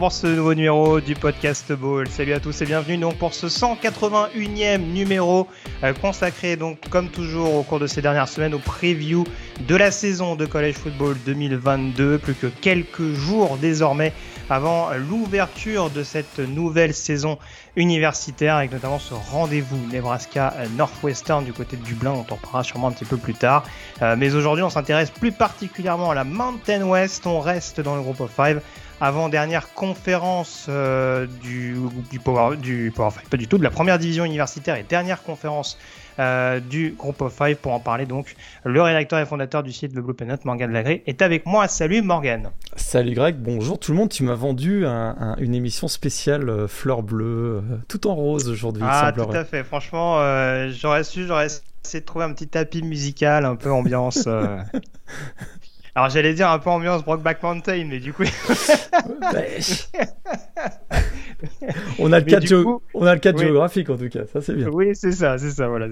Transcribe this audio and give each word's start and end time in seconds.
pour 0.00 0.12
ce 0.12 0.26
nouveau 0.26 0.54
numéro 0.54 0.98
du 0.98 1.14
podcast 1.14 1.70
Ball. 1.74 2.08
Salut 2.08 2.32
à 2.32 2.40
tous 2.40 2.62
et 2.62 2.64
bienvenue 2.64 2.96
donc 2.96 3.18
pour 3.18 3.34
ce 3.34 3.48
181e 3.48 4.78
numéro 4.78 5.46
euh, 5.84 5.92
consacré 5.92 6.56
donc 6.56 6.78
comme 6.88 7.10
toujours 7.10 7.54
au 7.54 7.62
cours 7.62 7.78
de 7.78 7.86
ces 7.86 8.00
dernières 8.00 8.28
semaines 8.28 8.54
au 8.54 8.58
preview 8.58 9.24
de 9.68 9.76
la 9.76 9.90
saison 9.90 10.36
de 10.36 10.46
College 10.46 10.76
Football 10.76 11.18
2022. 11.26 12.16
Plus 12.16 12.32
que 12.32 12.46
quelques 12.46 13.12
jours 13.12 13.58
désormais 13.58 14.14
avant 14.48 14.88
l'ouverture 14.94 15.90
de 15.90 16.02
cette 16.02 16.38
nouvelle 16.38 16.94
saison 16.94 17.38
universitaire 17.76 18.56
avec 18.56 18.72
notamment 18.72 18.98
ce 18.98 19.12
rendez-vous 19.12 19.86
Nebraska 19.92 20.54
Northwestern 20.78 21.44
du 21.44 21.52
côté 21.52 21.76
de 21.76 21.82
Dublin 21.82 22.14
dont 22.14 22.26
on 22.30 22.34
reparlera 22.36 22.64
sûrement 22.64 22.88
un 22.88 22.92
petit 22.92 23.04
peu 23.04 23.18
plus 23.18 23.34
tard. 23.34 23.64
Euh, 24.00 24.16
mais 24.16 24.34
aujourd'hui 24.34 24.64
on 24.64 24.70
s'intéresse 24.70 25.10
plus 25.10 25.32
particulièrement 25.32 26.10
à 26.10 26.14
la 26.14 26.24
Mountain 26.24 26.84
West. 26.84 27.26
On 27.26 27.40
reste 27.40 27.82
dans 27.82 27.96
le 27.96 28.00
groupe 28.00 28.20
of 28.20 28.30
five 28.34 28.62
avant-dernière 29.00 29.72
conférence 29.72 30.66
euh, 30.68 31.26
du, 31.42 31.74
du, 32.10 32.18
Power, 32.18 32.56
du 32.56 32.92
Power 32.94 33.10
Five, 33.10 33.28
pas 33.28 33.36
du 33.36 33.48
tout, 33.48 33.58
de 33.58 33.62
la 33.62 33.70
première 33.70 33.98
division 33.98 34.24
universitaire 34.24 34.76
et 34.76 34.82
dernière 34.82 35.22
conférence 35.22 35.78
euh, 36.18 36.60
du 36.60 36.94
Group 36.98 37.22
of 37.22 37.34
Five 37.34 37.56
pour 37.56 37.72
en 37.72 37.80
parler. 37.80 38.04
Donc, 38.04 38.36
le 38.64 38.82
rédacteur 38.82 39.18
et 39.18 39.24
fondateur 39.24 39.62
du 39.62 39.72
site 39.72 39.94
The 39.94 40.00
Blue 40.00 40.12
Planet, 40.12 40.44
Morgan 40.44 40.70
Lagré, 40.70 41.02
est 41.06 41.22
avec 41.22 41.46
moi. 41.46 41.66
Salut 41.66 42.02
Morgan. 42.02 42.50
Salut 42.76 43.14
Greg, 43.14 43.36
bonjour 43.36 43.78
tout 43.78 43.92
le 43.92 43.98
monde. 43.98 44.10
Tu 44.10 44.22
m'as 44.22 44.34
vendu 44.34 44.84
un, 44.86 45.16
un, 45.18 45.36
une 45.36 45.54
émission 45.54 45.88
spéciale 45.88 46.48
euh, 46.50 46.68
fleur 46.68 47.02
bleue, 47.02 47.62
euh, 47.64 47.76
tout 47.88 48.06
en 48.06 48.14
rose 48.14 48.48
aujourd'hui. 48.48 48.82
Ah, 48.84 49.12
tout 49.16 49.22
à 49.32 49.44
fait. 49.44 49.64
Franchement, 49.64 50.18
j'aurais 50.68 51.04
su, 51.04 51.26
j'aurais 51.26 51.46
essayé 51.46 52.00
de 52.00 52.04
trouver 52.04 52.26
un 52.26 52.32
petit 52.34 52.48
tapis 52.48 52.82
musical, 52.82 53.46
un 53.46 53.56
peu 53.56 53.72
ambiance. 53.72 54.28
Alors 55.94 56.08
j'allais 56.10 56.34
dire 56.34 56.50
un 56.50 56.58
peu 56.58 56.70
ambiance 56.70 57.04
Brokeback 57.04 57.42
Mountain, 57.42 57.86
mais 57.88 57.98
du 57.98 58.12
coup. 58.12 58.24
on, 61.98 62.12
a 62.12 62.18
le 62.20 62.24
cadre 62.24 62.46
géo... 62.46 62.82
on 62.94 63.06
a 63.06 63.14
le 63.14 63.20
cadre 63.20 63.38
oui. 63.38 63.46
géographique 63.46 63.88
en 63.90 63.96
tout 63.96 64.08
cas, 64.08 64.20
ça 64.32 64.40
c'est 64.40 64.54
bien. 64.54 64.68
Oui, 64.68 64.90
c'est 64.94 65.12
ça, 65.12 65.38
c'est 65.38 65.50
ça. 65.50 65.68
Voilà. 65.68 65.86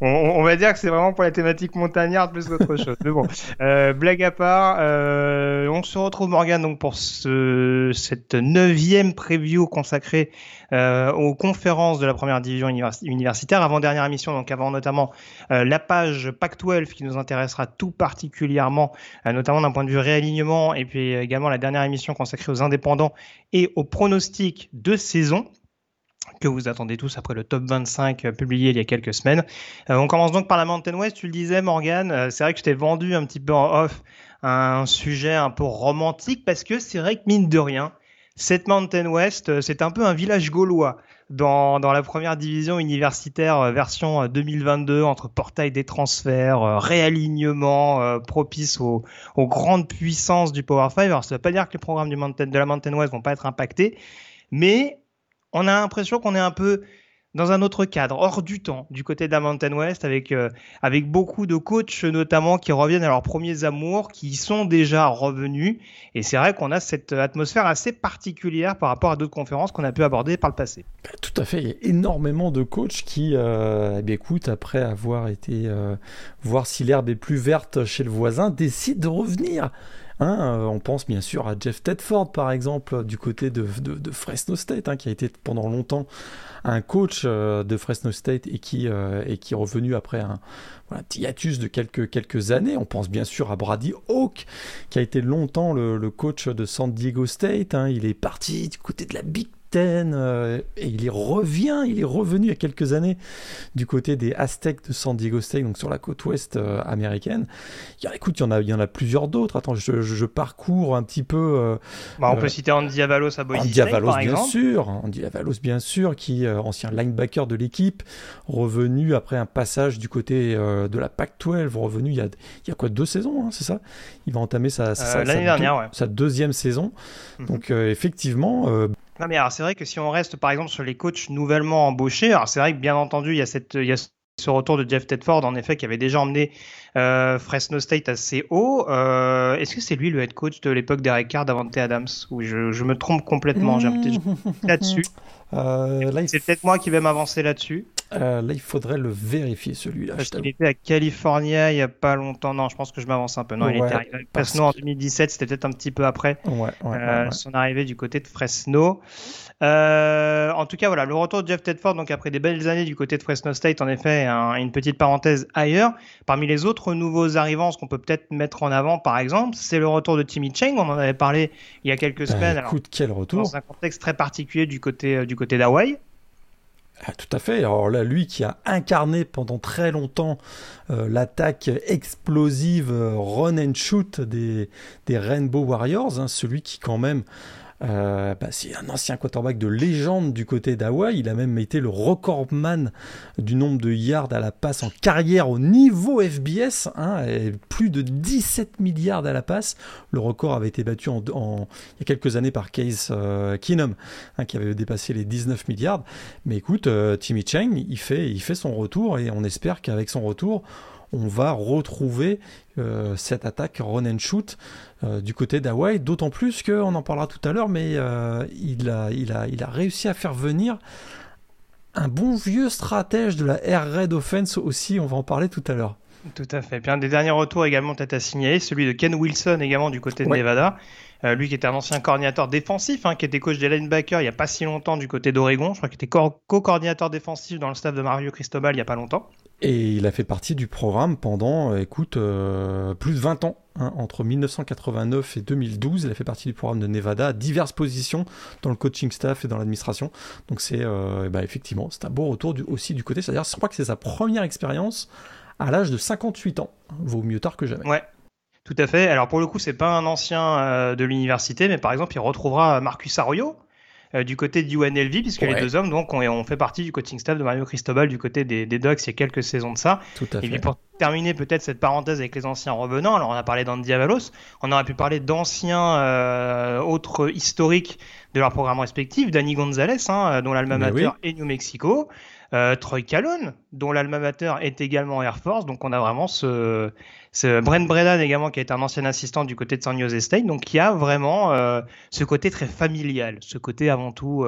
On, 0.00 0.06
on, 0.06 0.42
va 0.42 0.56
dire 0.56 0.72
que 0.72 0.78
c'est 0.78 0.88
vraiment 0.88 1.12
pour 1.12 1.24
la 1.24 1.30
thématique 1.30 1.74
montagnarde 1.74 2.32
plus 2.32 2.48
qu'autre 2.48 2.76
chose. 2.76 2.96
mais 3.04 3.10
bon, 3.10 3.26
euh, 3.60 3.92
blague 3.92 4.22
à 4.22 4.30
part, 4.30 4.76
euh, 4.80 5.68
on 5.68 5.82
se 5.82 5.98
retrouve 5.98 6.28
Morgan 6.28 6.62
donc 6.62 6.78
pour 6.78 6.94
ce, 6.94 7.90
cette 7.94 8.34
neuvième 8.34 9.14
preview 9.14 9.66
consacrée 9.66 10.30
euh, 10.72 11.12
aux 11.12 11.34
conférences 11.34 11.98
de 11.98 12.06
la 12.06 12.14
première 12.14 12.40
division 12.40 12.68
univers 12.68 12.92
universitaire. 13.02 13.62
Avant 13.62 13.80
dernière 13.80 14.04
émission, 14.04 14.32
donc 14.32 14.50
avant 14.50 14.70
notamment 14.70 15.10
la 15.50 15.78
page 15.78 16.30
Pac-12 16.30 16.86
qui 16.86 17.04
nous 17.04 17.16
intéressera 17.16 17.66
tout 17.66 17.90
particulièrement, 17.90 18.92
notamment 19.24 19.60
d'un 19.60 19.72
point 19.72 19.84
de 19.84 19.90
vue 19.90 19.98
réalignement, 19.98 20.74
et 20.74 20.84
puis 20.84 21.12
également 21.14 21.48
la 21.48 21.58
dernière 21.58 21.82
émission 21.82 22.14
consacrée 22.14 22.50
aux 22.52 22.62
indépendants 22.62 23.12
et 23.52 23.72
aux 23.76 23.84
pronostics 23.84 24.70
de 24.72 24.96
saison 24.96 25.46
que 26.40 26.48
vous 26.48 26.68
attendez 26.68 26.96
tous 26.96 27.18
après 27.18 27.34
le 27.34 27.44
top 27.44 27.64
25 27.64 28.24
euh, 28.24 28.32
publié 28.32 28.70
il 28.70 28.76
y 28.76 28.80
a 28.80 28.84
quelques 28.84 29.14
semaines. 29.14 29.44
Euh, 29.88 29.96
on 29.96 30.06
commence 30.06 30.32
donc 30.32 30.48
par 30.48 30.58
la 30.58 30.64
Mountain 30.64 30.94
West, 30.94 31.16
tu 31.16 31.26
le 31.26 31.32
disais 31.32 31.62
Morgan, 31.62 32.10
euh, 32.10 32.30
c'est 32.30 32.44
vrai 32.44 32.52
que 32.52 32.58
je 32.58 32.64
t'ai 32.64 32.74
vendu 32.74 33.14
un 33.14 33.24
petit 33.26 33.40
peu 33.40 33.52
en 33.52 33.84
off 33.84 34.02
un 34.42 34.86
sujet 34.86 35.34
un 35.34 35.50
peu 35.50 35.64
romantique 35.64 36.44
parce 36.46 36.64
que 36.64 36.78
c'est 36.78 36.98
vrai 36.98 37.16
que 37.16 37.22
mine 37.26 37.48
de 37.48 37.58
rien, 37.58 37.92
cette 38.36 38.68
Mountain 38.68 39.06
West, 39.06 39.60
c'est 39.60 39.82
un 39.82 39.90
peu 39.90 40.06
un 40.06 40.14
village 40.14 40.50
gaulois 40.50 40.96
dans, 41.30 41.78
la 41.78 42.02
première 42.02 42.36
division 42.36 42.78
universitaire 42.78 43.72
version 43.72 44.26
2022 44.26 45.02
entre 45.02 45.28
portail 45.28 45.70
des 45.70 45.84
transferts, 45.84 46.80
réalignement 46.80 48.20
propice 48.20 48.80
aux, 48.80 49.04
grandes 49.36 49.88
puissances 49.88 50.52
du 50.52 50.62
Power 50.62 50.88
5. 50.94 51.02
Alors 51.02 51.24
ça 51.24 51.34
ne 51.34 51.38
veut 51.38 51.42
pas 51.42 51.52
dire 51.52 51.68
que 51.68 51.74
les 51.74 51.78
programmes 51.78 52.10
de 52.10 52.58
la 52.58 52.66
Mountain 52.66 52.92
West 52.94 53.12
vont 53.12 53.22
pas 53.22 53.32
être 53.32 53.46
impactés, 53.46 53.96
mais 54.50 55.00
on 55.52 55.66
a 55.66 55.80
l'impression 55.80 56.20
qu'on 56.20 56.34
est 56.34 56.40
un 56.40 56.50
peu 56.50 56.82
dans 57.34 57.52
un 57.52 57.62
autre 57.62 57.84
cadre, 57.84 58.18
hors 58.18 58.42
du 58.42 58.60
temps, 58.60 58.86
du 58.90 59.04
côté 59.04 59.28
de 59.28 59.32
la 59.32 59.40
Mountain 59.40 59.72
West, 59.72 60.04
avec, 60.04 60.32
euh, 60.32 60.48
avec 60.82 61.08
beaucoup 61.08 61.46
de 61.46 61.56
coachs 61.56 62.02
notamment 62.02 62.58
qui 62.58 62.72
reviennent 62.72 63.04
à 63.04 63.08
leurs 63.08 63.22
premiers 63.22 63.62
amours, 63.62 64.08
qui 64.08 64.34
sont 64.34 64.64
déjà 64.64 65.06
revenus. 65.06 65.78
Et 66.16 66.22
c'est 66.22 66.36
vrai 66.36 66.54
qu'on 66.54 66.72
a 66.72 66.80
cette 66.80 67.12
atmosphère 67.12 67.66
assez 67.66 67.92
particulière 67.92 68.76
par 68.76 68.88
rapport 68.88 69.12
à 69.12 69.16
d'autres 69.16 69.30
conférences 69.30 69.70
qu'on 69.70 69.84
a 69.84 69.92
pu 69.92 70.02
aborder 70.02 70.36
par 70.36 70.50
le 70.50 70.56
passé. 70.56 70.84
Tout 71.22 71.40
à 71.40 71.44
fait, 71.44 71.62
il 71.62 71.68
y 71.68 71.70
a 71.70 71.74
énormément 71.82 72.50
de 72.50 72.64
coachs 72.64 73.02
qui, 73.04 73.32
euh, 73.34 74.02
eh 74.06 74.12
écoute, 74.12 74.48
après 74.48 74.82
avoir 74.82 75.28
été 75.28 75.62
euh, 75.66 75.94
voir 76.42 76.66
si 76.66 76.82
l'herbe 76.82 77.08
est 77.10 77.14
plus 77.14 77.36
verte 77.36 77.84
chez 77.84 78.02
le 78.02 78.10
voisin, 78.10 78.50
décident 78.50 79.00
de 79.00 79.08
revenir. 79.08 79.70
Hein, 80.20 80.68
on 80.70 80.80
pense 80.80 81.06
bien 81.06 81.22
sûr 81.22 81.48
à 81.48 81.54
Jeff 81.58 81.82
Tedford, 81.82 82.30
par 82.30 82.50
exemple, 82.50 83.04
du 83.04 83.16
côté 83.16 83.50
de, 83.50 83.64
Fresno 84.12 84.54
State, 84.54 84.88
hein, 84.88 84.96
qui 84.96 85.08
a 85.08 85.12
été 85.12 85.30
pendant 85.30 85.68
longtemps 85.68 86.06
un 86.62 86.82
coach 86.82 87.22
euh, 87.24 87.64
de 87.64 87.78
Fresno 87.78 88.12
State 88.12 88.46
et 88.46 88.58
qui, 88.58 88.86
euh, 88.86 89.24
et 89.26 89.38
qui 89.38 89.54
est 89.54 89.56
revenu 89.56 89.94
après 89.94 90.20
un, 90.20 90.38
hiatus 91.16 91.58
de 91.58 91.68
quelques, 91.68 92.50
années. 92.50 92.76
On 92.76 92.84
pense 92.84 93.08
bien 93.08 93.24
sûr 93.24 93.50
à 93.50 93.56
Brady 93.56 93.94
Hawk, 94.08 94.44
qui 94.90 94.98
a 94.98 95.02
été 95.02 95.22
longtemps 95.22 95.72
le, 95.72 95.96
le 95.96 96.10
coach 96.10 96.48
de 96.48 96.66
San 96.66 96.92
Diego 96.92 97.24
State. 97.24 97.74
Hein. 97.74 97.88
Il 97.88 98.04
est 98.04 98.12
parti 98.14 98.68
du 98.68 98.76
côté 98.76 99.06
de 99.06 99.14
la 99.14 99.22
Big 99.22 99.48
euh, 99.76 100.60
et 100.76 100.86
il 100.86 101.02
y 101.02 101.08
revient, 101.08 101.82
il 101.86 102.00
est 102.00 102.04
revenu 102.04 102.46
il 102.46 102.48
y 102.48 102.52
a 102.52 102.56
quelques 102.56 102.92
années 102.92 103.16
du 103.74 103.86
côté 103.86 104.16
des 104.16 104.32
Aztecs 104.34 104.86
de 104.88 104.92
San 104.92 105.16
Diego 105.16 105.40
State, 105.40 105.62
donc 105.62 105.78
sur 105.78 105.88
la 105.88 105.98
côte 105.98 106.24
ouest 106.24 106.56
euh, 106.56 106.82
américaine. 106.84 107.46
Il 108.00 108.06
y 108.06 108.08
a, 108.08 108.14
écoute, 108.14 108.38
il 108.38 108.42
y 108.42 108.46
en 108.46 108.50
a, 108.50 108.60
il 108.60 108.68
y 108.68 108.74
en 108.74 108.80
a 108.80 108.86
plusieurs 108.86 109.28
d'autres. 109.28 109.56
Attends, 109.56 109.74
je, 109.74 110.24
parcours 110.26 110.96
un 110.96 111.02
petit 111.02 111.22
peu. 111.22 111.36
Euh, 111.58 111.76
bah, 112.18 112.30
on 112.32 112.36
peut 112.36 112.48
citer 112.48 112.72
Andy 112.72 113.00
Avalos 113.02 113.38
à 113.38 113.44
Boise 113.44 113.60
Andy 113.60 113.72
State, 113.72 113.88
Avalos, 113.88 114.06
par 114.08 114.18
bien 114.18 114.30
exemple. 114.32 114.50
sûr. 114.50 114.88
Andy 114.88 115.24
Avalos, 115.24 115.60
bien 115.62 115.78
sûr, 115.78 116.16
qui 116.16 116.48
ancien 116.48 116.90
linebacker 116.90 117.46
de 117.46 117.54
l'équipe, 117.54 118.02
revenu 118.46 119.14
après 119.14 119.36
un 119.36 119.46
passage 119.46 119.98
du 119.98 120.08
côté 120.08 120.54
de 120.54 120.98
la 120.98 121.08
Pac-12, 121.08 121.76
revenu 121.76 122.10
il 122.10 122.16
y 122.16 122.20
a, 122.20 122.26
il 122.26 122.68
y 122.68 122.70
a 122.70 122.74
quoi 122.74 122.88
deux 122.88 123.06
saisons, 123.06 123.44
hein, 123.44 123.48
c'est 123.52 123.64
ça? 123.64 123.80
Il 124.26 124.32
va 124.32 124.40
entamer 124.40 124.70
sa, 124.70 124.94
sa, 124.94 125.24
sa, 125.24 125.24
dernière, 125.24 125.74
deux, 125.74 125.80
ouais. 125.80 125.88
sa 125.92 126.06
deuxième 126.06 126.52
saison. 126.52 126.92
Mm 127.38 127.44
-hmm. 127.44 127.46
Donc 127.46 127.70
effectivement. 127.70 128.88
Non 129.20 129.28
mais 129.28 129.36
alors 129.36 129.52
c'est 129.52 129.62
vrai 129.62 129.74
que 129.74 129.84
si 129.84 130.00
on 130.00 130.10
reste 130.10 130.36
par 130.38 130.50
exemple 130.50 130.70
sur 130.70 130.82
les 130.82 130.96
coachs 130.96 131.28
nouvellement 131.28 131.86
embauchés, 131.86 132.32
alors 132.32 132.48
c'est 132.48 132.58
vrai 132.58 132.72
que 132.72 132.78
bien 132.78 132.96
entendu 132.96 133.32
il 133.32 133.36
y 133.36 133.42
a 133.42 133.46
cette 133.46 133.74
ce 134.40 134.50
retour 134.50 134.76
de 134.76 134.88
Jeff 134.88 135.06
Tedford 135.06 135.44
en 135.44 135.54
effet 135.54 135.76
qui 135.76 135.84
avait 135.84 135.98
déjà 135.98 136.20
emmené 136.20 136.50
euh, 136.96 137.38
Fresno 137.38 137.78
State 137.78 138.08
assez 138.08 138.44
haut. 138.50 138.86
Euh, 138.88 139.56
Est-ce 139.56 139.74
que 139.74 139.80
c'est 139.80 139.94
lui 139.94 140.10
le 140.10 140.20
head 140.20 140.34
coach 140.34 140.60
de 140.60 140.70
l'époque 140.70 141.00
d'Eric 141.00 141.28
Carr 141.28 141.44
d'Avante 141.44 141.76
Adams? 141.76 142.08
Ou 142.30 142.42
je, 142.42 142.72
je, 142.72 142.84
me 142.84 142.96
trompe 142.96 143.24
complètement 143.24 143.78
J'ai 143.78 143.88
là-dessus. 144.64 145.04
Euh, 145.52 146.26
c'est 146.26 146.44
peut-être 146.44 146.64
moi 146.64 146.78
qui 146.78 146.90
vais 146.90 147.00
m'avancer 147.00 147.42
là-dessus. 147.42 147.86
Là, 148.12 148.42
il 148.42 148.60
faudrait 148.60 148.98
le 148.98 149.08
vérifier 149.08 149.74
celui-là. 149.74 150.16
Parce 150.16 150.30
qu'il 150.30 150.46
était 150.46 150.66
à 150.66 150.74
California 150.74 151.70
il 151.70 151.78
y 151.78 151.82
a 151.82 151.86
pas 151.86 152.16
longtemps. 152.16 152.54
Non, 152.54 152.68
je 152.68 152.74
pense 152.74 152.90
que 152.90 153.00
je 153.00 153.06
m'avance 153.06 153.38
un 153.38 153.44
peu. 153.44 153.54
Non, 153.54 153.66
ouais, 153.66 153.78
il 153.78 153.84
était 153.84 153.94
arrivé 153.94 154.10
à 154.14 154.18
Fresno 154.34 154.64
en 154.64 154.72
2017. 154.72 155.30
C'était 155.30 155.46
peut-être 155.46 155.64
un 155.64 155.70
petit 155.70 155.92
peu 155.92 156.04
après 156.04 156.38
ouais, 156.46 156.70
ouais, 156.82 157.28
son 157.30 157.54
arrivée 157.54 157.84
du 157.84 157.94
côté 157.94 158.18
de 158.18 158.26
Fresno. 158.26 159.00
Euh, 159.62 160.50
en 160.52 160.64
tout 160.64 160.76
cas, 160.76 160.86
voilà, 160.88 161.04
le 161.04 161.14
retour 161.14 161.42
de 161.42 161.48
Jeff 161.48 161.62
Tedford, 161.62 161.94
donc 161.94 162.10
après 162.10 162.30
des 162.30 162.38
belles 162.38 162.68
années 162.68 162.84
du 162.84 162.96
côté 162.96 163.18
de 163.18 163.22
Fresno 163.22 163.52
State, 163.52 163.82
en 163.82 163.88
effet, 163.88 164.24
un, 164.24 164.54
une 164.54 164.72
petite 164.72 164.96
parenthèse 164.96 165.46
ailleurs. 165.54 165.92
Parmi 166.24 166.46
les 166.46 166.64
autres 166.64 166.94
nouveaux 166.94 167.36
arrivants, 167.36 167.70
ce 167.70 167.78
qu'on 167.78 167.86
peut 167.86 167.98
peut-être 167.98 168.30
mettre 168.30 168.62
en 168.62 168.72
avant, 168.72 168.98
par 168.98 169.18
exemple, 169.18 169.56
c'est 169.56 169.78
le 169.78 169.88
retour 169.88 170.16
de 170.16 170.22
Timmy 170.22 170.52
Cheng. 170.54 170.76
On 170.78 170.88
en 170.88 170.98
avait 170.98 171.14
parlé 171.14 171.50
il 171.84 171.90
y 171.90 171.92
a 171.92 171.96
quelques 171.96 172.26
bah, 172.26 172.34
semaines. 172.34 172.58
Écoute, 172.58 172.88
alors, 173.00 173.08
quel 173.08 173.12
retour 173.12 173.42
Dans 173.42 173.56
un 173.56 173.60
contexte 173.60 174.00
très 174.00 174.14
particulier 174.14 174.66
du 174.66 174.80
côté, 174.80 175.26
du 175.26 175.36
côté 175.36 175.58
d'Hawaï. 175.58 175.98
Ah, 177.06 177.12
tout 177.12 177.34
à 177.34 177.38
fait. 177.38 177.58
Alors 177.58 177.88
là, 177.88 178.04
lui 178.04 178.26
qui 178.26 178.44
a 178.44 178.58
incarné 178.66 179.24
pendant 179.24 179.58
très 179.58 179.90
longtemps 179.90 180.36
euh, 180.90 181.08
l'attaque 181.08 181.70
explosive 181.86 182.90
euh, 182.92 183.14
run 183.16 183.56
and 183.56 183.72
shoot 183.74 184.20
des, 184.20 184.68
des 185.06 185.18
Rainbow 185.18 185.60
Warriors, 185.60 186.20
hein, 186.20 186.28
celui 186.28 186.60
qui 186.60 186.78
quand 186.78 186.98
même 186.98 187.22
Euh, 187.82 188.34
bah, 188.38 188.48
c'est 188.50 188.74
un 188.74 188.88
ancien 188.88 189.16
quarterback 189.16 189.56
de 189.56 189.66
légende 189.66 190.32
du 190.32 190.44
côté 190.44 190.76
d'Hawaï. 190.76 191.18
Il 191.18 191.28
a 191.28 191.34
même 191.34 191.58
été 191.58 191.80
le 191.80 191.88
recordman 191.88 192.92
du 193.38 193.54
nombre 193.54 193.80
de 193.80 193.90
yards 193.90 194.32
à 194.32 194.38
la 194.38 194.52
passe 194.52 194.82
en 194.82 194.90
carrière 195.00 195.48
au 195.48 195.58
niveau 195.58 196.20
FBS. 196.20 196.88
Hein, 196.96 197.24
plus 197.68 197.90
de 197.90 198.02
17 198.02 198.80
milliards 198.80 199.24
à 199.24 199.32
la 199.32 199.42
passe. 199.42 199.76
Le 200.10 200.20
record 200.20 200.54
avait 200.54 200.68
été 200.68 200.84
battu 200.84 201.08
en, 201.08 201.22
il 201.28 202.00
y 202.00 202.02
a 202.02 202.04
quelques 202.04 202.36
années 202.36 202.50
par 202.50 202.70
Case 202.70 203.08
euh, 203.10 203.56
Keenum, 203.56 203.94
hein, 204.36 204.44
qui 204.44 204.56
avait 204.56 204.74
dépassé 204.74 205.14
les 205.14 205.24
19 205.24 205.68
milliards. 205.68 206.04
Mais 206.44 206.56
écoute, 206.56 206.86
euh, 206.86 207.16
Timmy 207.16 207.44
Chang, 207.46 207.70
il 207.74 207.98
fait, 207.98 208.54
son 208.54 208.74
retour 208.74 209.18
et 209.18 209.30
on 209.30 209.44
espère 209.44 209.80
qu'avec 209.80 210.10
son 210.10 210.20
retour, 210.20 210.62
on 211.12 211.26
va 211.26 211.52
retrouver 211.52 212.40
euh, 212.78 213.16
cette 213.16 213.44
attaque 213.44 213.80
run 213.80 214.06
and 214.06 214.18
shoot 214.18 214.58
euh, 215.02 215.20
du 215.20 215.34
côté 215.34 215.60
d'Hawaï, 215.60 215.98
d'autant 215.98 216.30
plus 216.30 216.62
qu'on 216.62 216.94
en 216.94 217.02
parlera 217.02 217.26
tout 217.26 217.40
à 217.48 217.52
l'heure, 217.52 217.68
mais 217.68 217.92
euh, 217.94 218.44
il, 218.54 218.90
a, 218.90 219.10
il, 219.10 219.32
a, 219.32 219.46
il 219.48 219.62
a 219.62 219.66
réussi 219.66 220.08
à 220.08 220.14
faire 220.14 220.34
venir 220.34 220.78
un 221.94 222.08
bon 222.08 222.36
vieux 222.36 222.68
stratège 222.68 223.36
de 223.36 223.44
la 223.44 223.64
Air 223.64 223.90
Raid 223.90 224.12
Offense 224.12 224.58
aussi, 224.58 225.00
on 225.00 225.06
va 225.06 225.16
en 225.16 225.22
parler 225.22 225.48
tout 225.48 225.64
à 225.66 225.72
l'heure. 225.72 225.96
Tout 226.34 226.48
à 226.50 226.60
fait. 226.60 226.80
Puis 226.80 226.90
un 226.90 226.98
des 226.98 227.08
derniers 227.08 227.30
retours 227.30 227.64
également 227.64 227.94
peut-être 227.94 228.12
à 228.12 228.20
signaler, 228.20 228.60
celui 228.60 228.86
de 228.86 228.92
Ken 228.92 229.14
Wilson 229.14 229.58
également 229.60 229.90
du 229.90 230.00
côté 230.00 230.24
de 230.24 230.28
Nevada. 230.28 230.76
Lui 231.22 231.48
qui 231.48 231.54
était 231.54 231.66
un 231.66 231.74
ancien 231.74 232.00
coordinateur 232.00 232.48
défensif, 232.48 233.04
hein, 233.04 233.14
qui 233.14 233.24
était 233.24 233.40
coach 233.40 233.58
des 233.58 233.68
linebackers 233.68 234.20
il 234.20 234.24
n'y 234.24 234.28
a 234.28 234.32
pas 234.32 234.46
si 234.46 234.64
longtemps 234.64 234.96
du 234.96 235.08
côté 235.08 235.32
d'Oregon. 235.32 235.74
Je 235.74 235.78
crois 235.78 235.88
qu'il 235.88 235.96
était 235.96 236.06
co-coordinateur 236.06 237.10
défensif 237.10 237.58
dans 237.58 237.68
le 237.68 237.74
staff 237.74 237.94
de 237.94 238.02
Mario 238.02 238.30
Cristobal 238.30 238.74
il 238.74 238.76
n'y 238.76 238.82
a 238.82 238.86
pas 238.86 238.96
longtemps. 238.96 239.28
Et 239.62 239.92
il 239.92 240.06
a 240.06 240.10
fait 240.10 240.24
partie 240.24 240.54
du 240.54 240.66
programme 240.66 241.16
pendant, 241.18 241.72
euh, 241.72 241.80
écoute, 241.80 242.16
euh, 242.16 242.94
plus 242.94 243.12
de 243.12 243.18
20 243.18 243.44
ans. 243.44 243.56
Hein, 243.78 243.92
entre 243.96 244.24
1989 244.24 245.36
et 245.36 245.42
2012, 245.42 246.04
il 246.04 246.10
a 246.10 246.14
fait 246.14 246.24
partie 246.24 246.48
du 246.48 246.54
programme 246.54 246.80
de 246.80 246.86
Nevada 246.86 247.28
à 247.28 247.32
diverses 247.32 247.72
positions 247.72 248.24
dans 248.62 248.70
le 248.70 248.76
coaching 248.76 249.10
staff 249.12 249.44
et 249.44 249.48
dans 249.48 249.58
l'administration. 249.58 250.10
Donc 250.48 250.60
c'est 250.60 250.80
euh, 250.80 251.28
bah, 251.28 251.44
effectivement, 251.44 251.88
c'est 251.90 252.04
un 252.04 252.10
beau 252.10 252.26
retour 252.26 252.54
aussi 252.66 252.94
du 252.94 253.04
côté. 253.04 253.22
C'est-à-dire, 253.22 253.44
je 253.44 253.54
crois 253.54 253.68
que 253.68 253.74
c'est 253.74 253.84
sa 253.84 253.96
première 253.96 254.42
expérience 254.42 255.08
à 255.58 255.70
l'âge 255.70 255.90
de 255.90 255.98
58 255.98 256.60
ans. 256.60 256.70
Vaut 256.98 257.22
mieux 257.22 257.38
tard 257.38 257.56
que 257.56 257.66
jamais. 257.66 257.86
Ouais, 257.86 258.02
tout 258.64 258.76
à 258.78 258.86
fait. 258.86 259.08
Alors 259.08 259.28
pour 259.28 259.40
le 259.40 259.46
coup, 259.46 259.58
c'est 259.58 259.76
pas 259.76 259.96
un 259.96 260.06
ancien 260.06 260.94
de 260.94 261.04
l'université, 261.04 261.68
mais 261.68 261.78
par 261.78 261.92
exemple, 261.92 262.14
il 262.14 262.20
retrouvera 262.20 262.80
Marcus 262.80 263.18
Arroyo, 263.18 263.56
euh, 264.16 264.24
du 264.24 264.36
côté 264.36 264.64
du 264.64 264.76
UNLV, 264.76 265.22
puisque 265.22 265.42
les 265.42 265.54
deux 265.54 265.76
hommes 265.76 265.88
donc 265.88 266.12
ont, 266.12 266.44
fait 266.44 266.56
partie 266.56 266.82
du 266.82 266.90
coaching 266.90 267.20
staff 267.20 267.38
de 267.38 267.44
Mario 267.44 267.64
Cristobal 267.64 268.08
du 268.08 268.18
côté 268.18 268.42
des, 268.42 268.66
des 268.66 268.80
Dogs 268.80 268.98
il 269.00 269.06
y 269.06 269.10
a 269.10 269.12
quelques 269.12 269.44
saisons 269.44 269.72
de 269.72 269.78
ça. 269.78 270.00
Tout 270.16 270.26
à 270.32 270.38
et 270.38 270.48
puis 270.48 270.58
pour 270.58 270.78
terminer 270.98 271.32
peut-être 271.32 271.62
cette 271.62 271.78
parenthèse 271.78 272.18
avec 272.18 272.34
les 272.34 272.44
anciens 272.44 272.72
revenants, 272.72 273.14
alors 273.14 273.28
on 273.28 273.34
a 273.34 273.44
parlé 273.44 273.62
d'Andy 273.62 273.92
Avalos, 273.92 274.32
on 274.62 274.72
aurait 274.72 274.82
pu 274.82 274.94
parler 274.94 275.20
d'anciens 275.20 275.94
euh, 275.98 276.80
autres 276.80 277.30
historiques 277.30 278.00
de 278.34 278.40
leur 278.40 278.50
programme 278.50 278.80
respectif, 278.80 279.30
Danny 279.30 279.54
Gonzalez, 279.54 279.98
hein, 280.08 280.42
dont 280.42 280.54
l'alma 280.54 280.76
mater 280.76 281.10
est 281.22 281.38
New 281.38 281.46
Mexico. 281.46 282.08
Euh, 282.52 282.74
Troy 282.74 283.02
Calhoun, 283.02 283.54
dont 283.72 283.92
l'alma 283.92 284.18
mater 284.18 284.54
est 284.60 284.80
également 284.80 285.22
Air 285.22 285.38
Force. 285.38 285.66
Donc 285.66 285.84
on 285.84 285.92
a 285.92 286.00
vraiment 286.00 286.26
ce, 286.26 286.90
ce 287.30 287.60
Brent 287.60 287.86
Brennan 287.86 288.20
également 288.20 288.50
qui 288.50 288.58
est 288.58 288.72
un 288.72 288.82
ancien 288.82 289.04
assistant 289.04 289.44
du 289.44 289.54
côté 289.54 289.76
de 289.76 289.82
San 289.82 289.98
Jose 289.98 290.18
State, 290.18 290.46
donc 290.46 290.62
qui 290.62 290.80
a 290.80 290.92
vraiment 290.92 291.52
euh, 291.52 291.80
ce 292.10 292.24
côté 292.24 292.50
très 292.50 292.66
familial, 292.66 293.38
ce 293.40 293.56
côté 293.56 293.88
avant 293.88 294.10
tout 294.10 294.44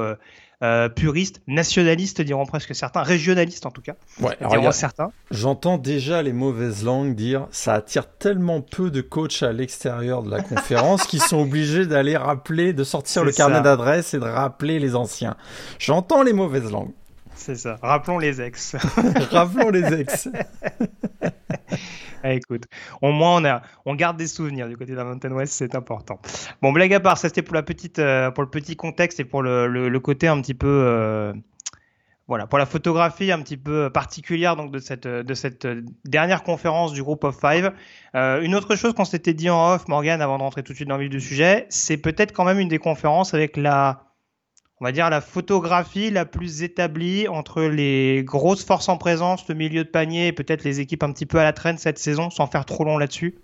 euh, 0.63 0.89
puriste, 0.89 1.43
nationaliste 1.49 2.21
diront 2.21 2.47
presque 2.47 2.73
certains, 2.75 3.03
régionaliste 3.03 3.67
en 3.67 3.73
tout 3.73 3.83
cas. 3.83 3.95
Ouais, 4.21 4.37
alors 4.41 4.73
certains. 4.73 5.11
J'entends 5.33 5.77
déjà 5.77 6.23
les 6.23 6.33
mauvaises 6.33 6.85
langues 6.85 7.17
dire 7.17 7.49
ça 7.51 7.75
attire 7.75 8.07
tellement 8.07 8.61
peu 8.61 8.91
de 8.91 9.01
coachs 9.01 9.43
à 9.43 9.53
l'extérieur 9.53 10.23
de 10.23 10.31
la 10.31 10.41
conférence 10.43 11.05
qu'ils 11.05 11.23
sont 11.23 11.43
obligés 11.43 11.87
d'aller 11.87 12.17
rappeler, 12.17 12.73
de 12.73 12.85
sortir 12.85 13.25
le 13.25 13.33
carnet 13.33 13.61
d'adresse 13.61 14.15
et 14.15 14.19
de 14.19 14.25
rappeler 14.25 14.79
les 14.79 14.95
anciens. 14.95 15.37
J'entends 15.81 16.23
les 16.23 16.33
mauvaises 16.33 16.71
langues. 16.71 16.93
C'est 17.43 17.57
ça. 17.57 17.77
Rappelons 17.83 18.19
les 18.19 18.41
ex. 18.41 18.77
Rappelons 19.31 19.71
les 19.71 20.01
ex. 20.01 20.29
Ah, 22.25 22.35
écoute, 22.35 22.67
au 23.01 23.11
moins 23.11 23.43
on, 23.43 23.45
a, 23.45 23.63
on 23.85 23.97
garde 23.97 24.17
des 24.17 24.29
souvenirs 24.29 24.69
du 24.69 24.77
côté 24.77 24.93
de 24.93 24.97
la 24.97 25.03
Mountain 25.03 25.33
West, 25.33 25.55
c'est 25.55 25.75
important. 25.75 26.21
Bon, 26.61 26.71
blague 26.71 26.95
à 26.95 27.01
part, 27.01 27.19
ça 27.19 27.27
c'était 27.27 27.43
pour, 27.43 27.57
la 27.57 27.65
petite, 27.65 27.99
euh, 27.99 28.31
pour 28.31 28.45
le 28.45 28.49
petit 28.49 28.77
contexte 28.77 29.19
et 29.19 29.25
pour 29.25 29.43
le, 29.43 29.67
le, 29.67 29.99
côté 30.01 30.29
un 30.29 30.41
petit 30.41 30.55
peu. 30.55 30.69
Euh, 30.69 31.33
voilà, 32.29 32.47
pour 32.47 32.61
la 32.61 32.67
photographie 32.67 33.33
un 33.33 33.43
petit 33.43 33.57
peu 33.57 33.91
particulière 33.91 34.55
donc 34.55 34.71
de 34.71 34.79
cette, 34.79 35.09
de 35.09 35.35
cette 35.35 35.67
dernière 36.05 36.45
conférence 36.45 36.93
du 36.93 37.03
groupe 37.03 37.25
of 37.25 37.41
five. 37.41 37.73
Euh, 38.15 38.41
une 38.41 38.55
autre 38.55 38.77
chose 38.77 38.95
qu'on 38.95 39.05
s'était 39.05 39.35
dit 39.35 39.51
en 39.51 39.73
off, 39.73 39.89
Morgan, 39.89 40.23
avant 40.23 40.39
de 40.39 40.43
rentrer 40.45 40.63
tout 40.63 40.75
de 40.75 40.77
suite 40.77 40.89
dans 40.89 40.99
le 40.99 41.03
vif 41.03 41.11
du 41.11 41.21
sujet, 41.21 41.67
c'est 41.71 41.97
peut-être 41.97 42.33
quand 42.33 42.45
même 42.45 42.61
une 42.61 42.69
des 42.69 42.79
conférences 42.79 43.35
avec 43.35 43.57
la 43.57 44.12
on 44.83 44.85
va 44.85 44.91
dire, 44.91 45.09
la 45.11 45.21
photographie 45.21 46.11
la 46.11 46.25
plus 46.25 46.65
établie 46.65 47.29
entre 47.29 47.63
les 47.63 48.25
grosses 48.25 48.65
forces 48.65 48.89
en 48.89 48.97
présence, 48.97 49.47
le 49.49 49.55
milieu 49.55 49.85
de 49.85 49.89
panier 49.89 50.27
et 50.27 50.33
peut-être 50.33 50.65
les 50.65 50.81
équipes 50.81 51.05
un 51.05 51.13
petit 51.13 51.25
peu 51.25 51.39
à 51.39 51.45
la 51.45 51.53
traîne 51.53 51.79
cette 51.79 52.01
saison, 52.01 52.31
sans 52.31 52.49
faire 52.49 52.65
trop 52.65 52.83
long 52.83 52.99
là-dessus? 52.99 53.37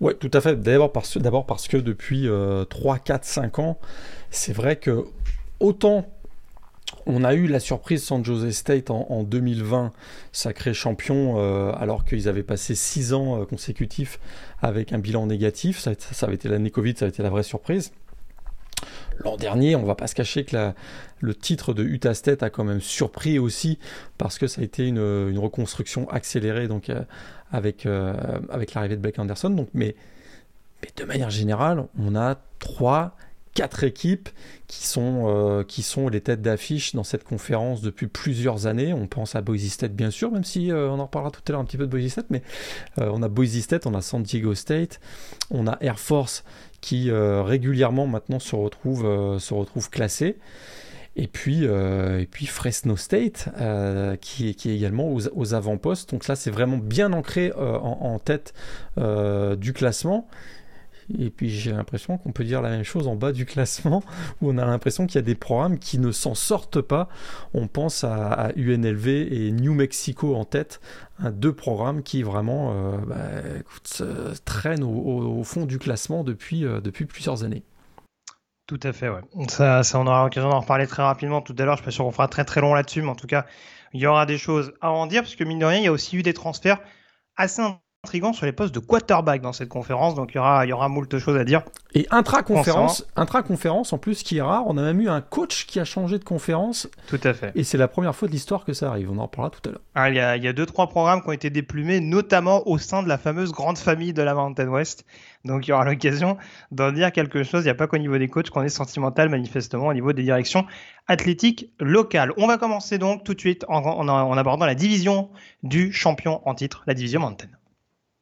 Oui, 0.00 0.14
tout 0.18 0.30
à 0.32 0.40
fait. 0.40 0.58
D'abord 0.58 0.90
parce, 0.90 1.68
que 1.68 1.76
depuis 1.76 2.26
3, 2.70 2.98
4, 3.00 3.22
5 3.22 3.58
ans, 3.58 3.78
c'est 4.30 4.54
vrai 4.54 4.76
que 4.76 5.04
autant 5.60 6.06
on 7.04 7.22
a 7.22 7.34
eu 7.34 7.48
la 7.48 7.60
surprise 7.60 8.02
San 8.02 8.24
Jose 8.24 8.50
State 8.52 8.90
en, 8.90 9.24
2020, 9.24 9.92
sacré 10.32 10.72
champion, 10.72 11.34
euh, 11.36 11.72
alors 11.72 12.06
qu'ils 12.06 12.28
avaient 12.28 12.42
passé 12.42 12.74
6 12.74 13.12
ans 13.12 13.42
euh, 13.42 13.44
consécutifs 13.44 14.18
avec 14.62 14.94
un 14.94 14.98
bilan 14.98 15.26
négatif. 15.26 15.78
Ça, 15.78 15.92
avait 16.22 16.36
été 16.36 16.48
l'année 16.48 16.70
Covid, 16.70 16.94
ça 16.96 17.04
a 17.04 17.08
été 17.08 17.22
la 17.22 17.28
vraie 17.28 17.42
surprise. 17.42 17.92
L'an 19.24 19.36
dernier, 19.36 19.76
on 19.76 19.84
va 19.84 19.94
pas 19.94 20.06
se 20.06 20.14
cacher 20.14 20.44
que 20.44 20.72
le 21.22 21.34
titre 21.34 21.72
de 21.72 21.84
Utah 21.84 22.14
State 22.14 22.42
a 22.42 22.50
quand 22.50 22.64
même 22.64 22.80
surpris 22.80 23.38
aussi 23.38 23.78
parce 24.18 24.38
que 24.38 24.46
ça 24.46 24.60
a 24.60 24.64
été 24.64 24.86
une, 24.86 25.38
reconstruction 25.38 26.08
accélérée 26.10 26.68
donc 26.68 26.90
euh, 26.90 27.02
avec, 27.50 27.86
euh, 27.86 28.14
avec 28.50 28.74
l'arrivée 28.74 28.96
de 28.96 29.00
Blake 29.00 29.18
Anderson. 29.18 29.50
Donc, 29.50 29.68
mais, 29.72 29.94
de 30.96 31.04
manière 31.04 31.30
générale, 31.30 31.86
on 31.98 32.16
a 32.16 32.36
trois, 32.58 33.16
quatre 33.54 33.84
équipes 33.84 34.30
qui 34.66 34.84
sont, 34.86 35.24
euh, 35.26 35.62
qui 35.62 35.82
sont 35.82 36.08
les 36.08 36.20
têtes 36.20 36.42
d'affiche 36.42 36.94
dans 36.94 37.04
cette 37.04 37.22
conférence 37.22 37.82
depuis 37.82 38.08
plusieurs 38.08 38.66
années. 38.66 38.92
On 38.92 39.06
pense 39.06 39.36
à 39.36 39.42
Boise 39.42 39.68
State 39.68 39.92
bien 39.92 40.10
sûr, 40.10 40.32
même 40.32 40.42
si 40.42 40.70
on 40.72 40.98
en 40.98 41.04
reparlera 41.04 41.30
tout 41.30 41.42
à 41.46 41.52
l'heure 41.52 41.60
un 41.60 41.64
petit 41.64 41.76
peu 41.76 41.86
de 41.86 41.90
Boise 41.90 42.08
State, 42.08 42.26
mais 42.30 42.42
on 42.96 43.22
a 43.22 43.28
Boise 43.28 43.60
State, 43.60 43.86
on 43.86 43.94
a 43.94 44.00
San 44.00 44.24
Diego 44.24 44.54
State, 44.56 44.98
on 45.50 45.68
a 45.68 45.76
Air 45.80 46.00
Force 46.00 46.42
qui 46.82 47.10
euh, 47.10 47.42
régulièrement 47.42 48.06
maintenant 48.06 48.40
se 48.40 48.54
retrouve, 48.54 49.06
euh, 49.06 49.38
se 49.38 49.54
retrouve 49.54 49.88
classé. 49.88 50.36
Et 51.14 51.28
puis, 51.28 51.66
euh, 51.66 52.20
et 52.20 52.26
puis 52.26 52.46
Fresno 52.46 52.96
State, 52.96 53.48
qui, 54.20 54.48
est, 54.48 54.54
qui 54.54 54.70
est 54.70 54.74
également 54.74 55.12
aux, 55.12 55.54
avant-postes. 55.54 56.10
Donc 56.10 56.26
là, 56.26 56.36
c'est 56.36 56.50
vraiment 56.50 56.78
bien 56.78 57.12
ancré 57.12 57.52
en, 57.54 58.18
tête 58.18 58.54
du 58.96 59.72
classement. 59.74 60.26
Et 61.18 61.30
puis 61.30 61.50
j'ai 61.50 61.72
l'impression 61.72 62.18
qu'on 62.18 62.32
peut 62.32 62.44
dire 62.44 62.62
la 62.62 62.70
même 62.70 62.84
chose 62.84 63.08
en 63.08 63.16
bas 63.16 63.32
du 63.32 63.46
classement, 63.46 64.02
où 64.40 64.50
on 64.50 64.58
a 64.58 64.64
l'impression 64.64 65.06
qu'il 65.06 65.16
y 65.16 65.18
a 65.18 65.22
des 65.22 65.34
programmes 65.34 65.78
qui 65.78 65.98
ne 65.98 66.12
s'en 66.12 66.34
sortent 66.34 66.80
pas. 66.80 67.08
On 67.54 67.66
pense 67.66 68.04
à, 68.04 68.52
UNLV 68.56 69.08
et 69.08 69.52
New 69.52 69.74
Mexico 69.74 70.34
en 70.34 70.44
tête, 70.44 70.80
deux 71.30 71.52
programmes 71.52 72.02
qui 72.02 72.22
vraiment 72.22 72.72
euh, 72.72 72.96
bah, 73.06 74.36
traînent 74.44 74.84
au, 74.84 75.42
fond 75.44 75.66
du 75.66 75.78
classement 75.78 76.24
depuis, 76.24 76.64
euh, 76.64 76.80
depuis 76.80 77.04
plusieurs 77.04 77.44
années. 77.44 77.62
Tout 78.66 78.80
à 78.82 78.92
fait, 78.92 79.08
ouais. 79.08 79.20
Ça, 79.48 79.82
on 79.94 80.06
aura 80.06 80.24
l'occasion 80.24 80.48
d'en 80.48 80.60
reparler 80.60 80.86
très 80.86 81.02
rapidement 81.02 81.42
tout 81.42 81.54
à 81.58 81.64
l'heure. 81.64 81.76
Je 81.76 81.82
suis 81.82 81.84
pas 81.84 81.90
sûr 81.90 82.04
qu'on 82.04 82.12
fera 82.12 82.28
très 82.28 82.44
très 82.44 82.60
long 82.60 82.74
là-dessus, 82.74 83.02
mais 83.02 83.10
en 83.10 83.16
tout 83.16 83.26
cas, 83.26 83.44
il 83.92 84.00
y 84.00 84.06
aura 84.06 84.24
des 84.24 84.38
choses 84.38 84.72
à 84.80 84.90
en 84.90 85.06
dire, 85.06 85.22
parce 85.22 85.34
que 85.34 85.44
mine 85.44 85.58
de 85.58 85.66
rien, 85.66 85.78
il 85.78 85.84
y 85.84 85.88
a 85.88 85.92
aussi 85.92 86.16
eu 86.16 86.22
des 86.22 86.32
transferts 86.32 86.78
assez 87.36 87.62
intrigant 88.04 88.32
sur 88.32 88.46
les 88.46 88.52
postes 88.52 88.74
de 88.74 88.80
quarterback 88.80 89.42
dans 89.42 89.52
cette 89.52 89.68
conférence, 89.68 90.16
donc 90.16 90.32
il 90.32 90.38
y 90.38 90.40
aura, 90.40 90.66
il 90.66 90.70
y 90.70 90.72
aura 90.72 90.88
moult 90.88 91.18
choses 91.18 91.36
à 91.36 91.44
dire. 91.44 91.62
Et 91.94 92.08
intra-conférence, 92.10 93.06
intra-conférence 93.14 93.92
en 93.92 93.98
plus 93.98 94.24
qui 94.24 94.38
est 94.38 94.42
rare, 94.42 94.64
on 94.66 94.76
a 94.76 94.82
même 94.82 95.00
eu 95.00 95.08
un 95.08 95.20
coach 95.20 95.66
qui 95.66 95.78
a 95.78 95.84
changé 95.84 96.18
de 96.18 96.24
conférence. 96.24 96.90
Tout 97.06 97.20
à 97.22 97.32
fait. 97.32 97.52
Et 97.54 97.62
c'est 97.62 97.78
la 97.78 97.86
première 97.86 98.16
fois 98.16 98.26
de 98.26 98.32
l'histoire 98.32 98.64
que 98.64 98.72
ça 98.72 98.88
arrive, 98.88 99.08
on 99.08 99.18
en 99.18 99.22
reparlera 99.26 99.50
tout 99.50 99.68
à 99.68 99.72
l'heure. 99.72 99.80
Ah, 99.94 100.10
il, 100.10 100.16
y 100.16 100.18
a, 100.18 100.36
il 100.36 100.42
y 100.42 100.48
a 100.48 100.52
deux, 100.52 100.66
trois 100.66 100.88
programmes 100.88 101.22
qui 101.22 101.28
ont 101.28 101.32
été 101.32 101.48
déplumés, 101.48 102.00
notamment 102.00 102.66
au 102.66 102.76
sein 102.76 103.04
de 103.04 103.08
la 103.08 103.18
fameuse 103.18 103.52
grande 103.52 103.78
famille 103.78 104.12
de 104.12 104.22
la 104.22 104.34
Mountain 104.34 104.66
West. 104.66 105.06
Donc 105.44 105.68
il 105.68 105.70
y 105.70 105.72
aura 105.72 105.84
l'occasion 105.84 106.38
d'en 106.72 106.90
dire 106.90 107.12
quelque 107.12 107.44
chose. 107.44 107.60
Il 107.62 107.66
n'y 107.66 107.70
a 107.70 107.76
pas 107.76 107.86
qu'au 107.86 107.98
niveau 107.98 108.18
des 108.18 108.26
coachs 108.26 108.50
qu'on 108.50 108.64
est 108.64 108.68
sentimental, 108.68 109.28
manifestement, 109.28 109.86
au 109.86 109.94
niveau 109.94 110.12
des 110.12 110.24
directions 110.24 110.66
athlétiques 111.06 111.70
locales. 111.78 112.32
On 112.36 112.48
va 112.48 112.58
commencer 112.58 112.98
donc 112.98 113.22
tout 113.22 113.34
de 113.34 113.40
suite 113.40 113.64
en, 113.68 113.80
en 113.80 114.36
abordant 114.36 114.66
la 114.66 114.74
division 114.74 115.30
du 115.62 115.92
champion 115.92 116.40
en 116.48 116.56
titre, 116.56 116.82
la 116.88 116.94
division 116.94 117.20
Mountain. 117.20 117.46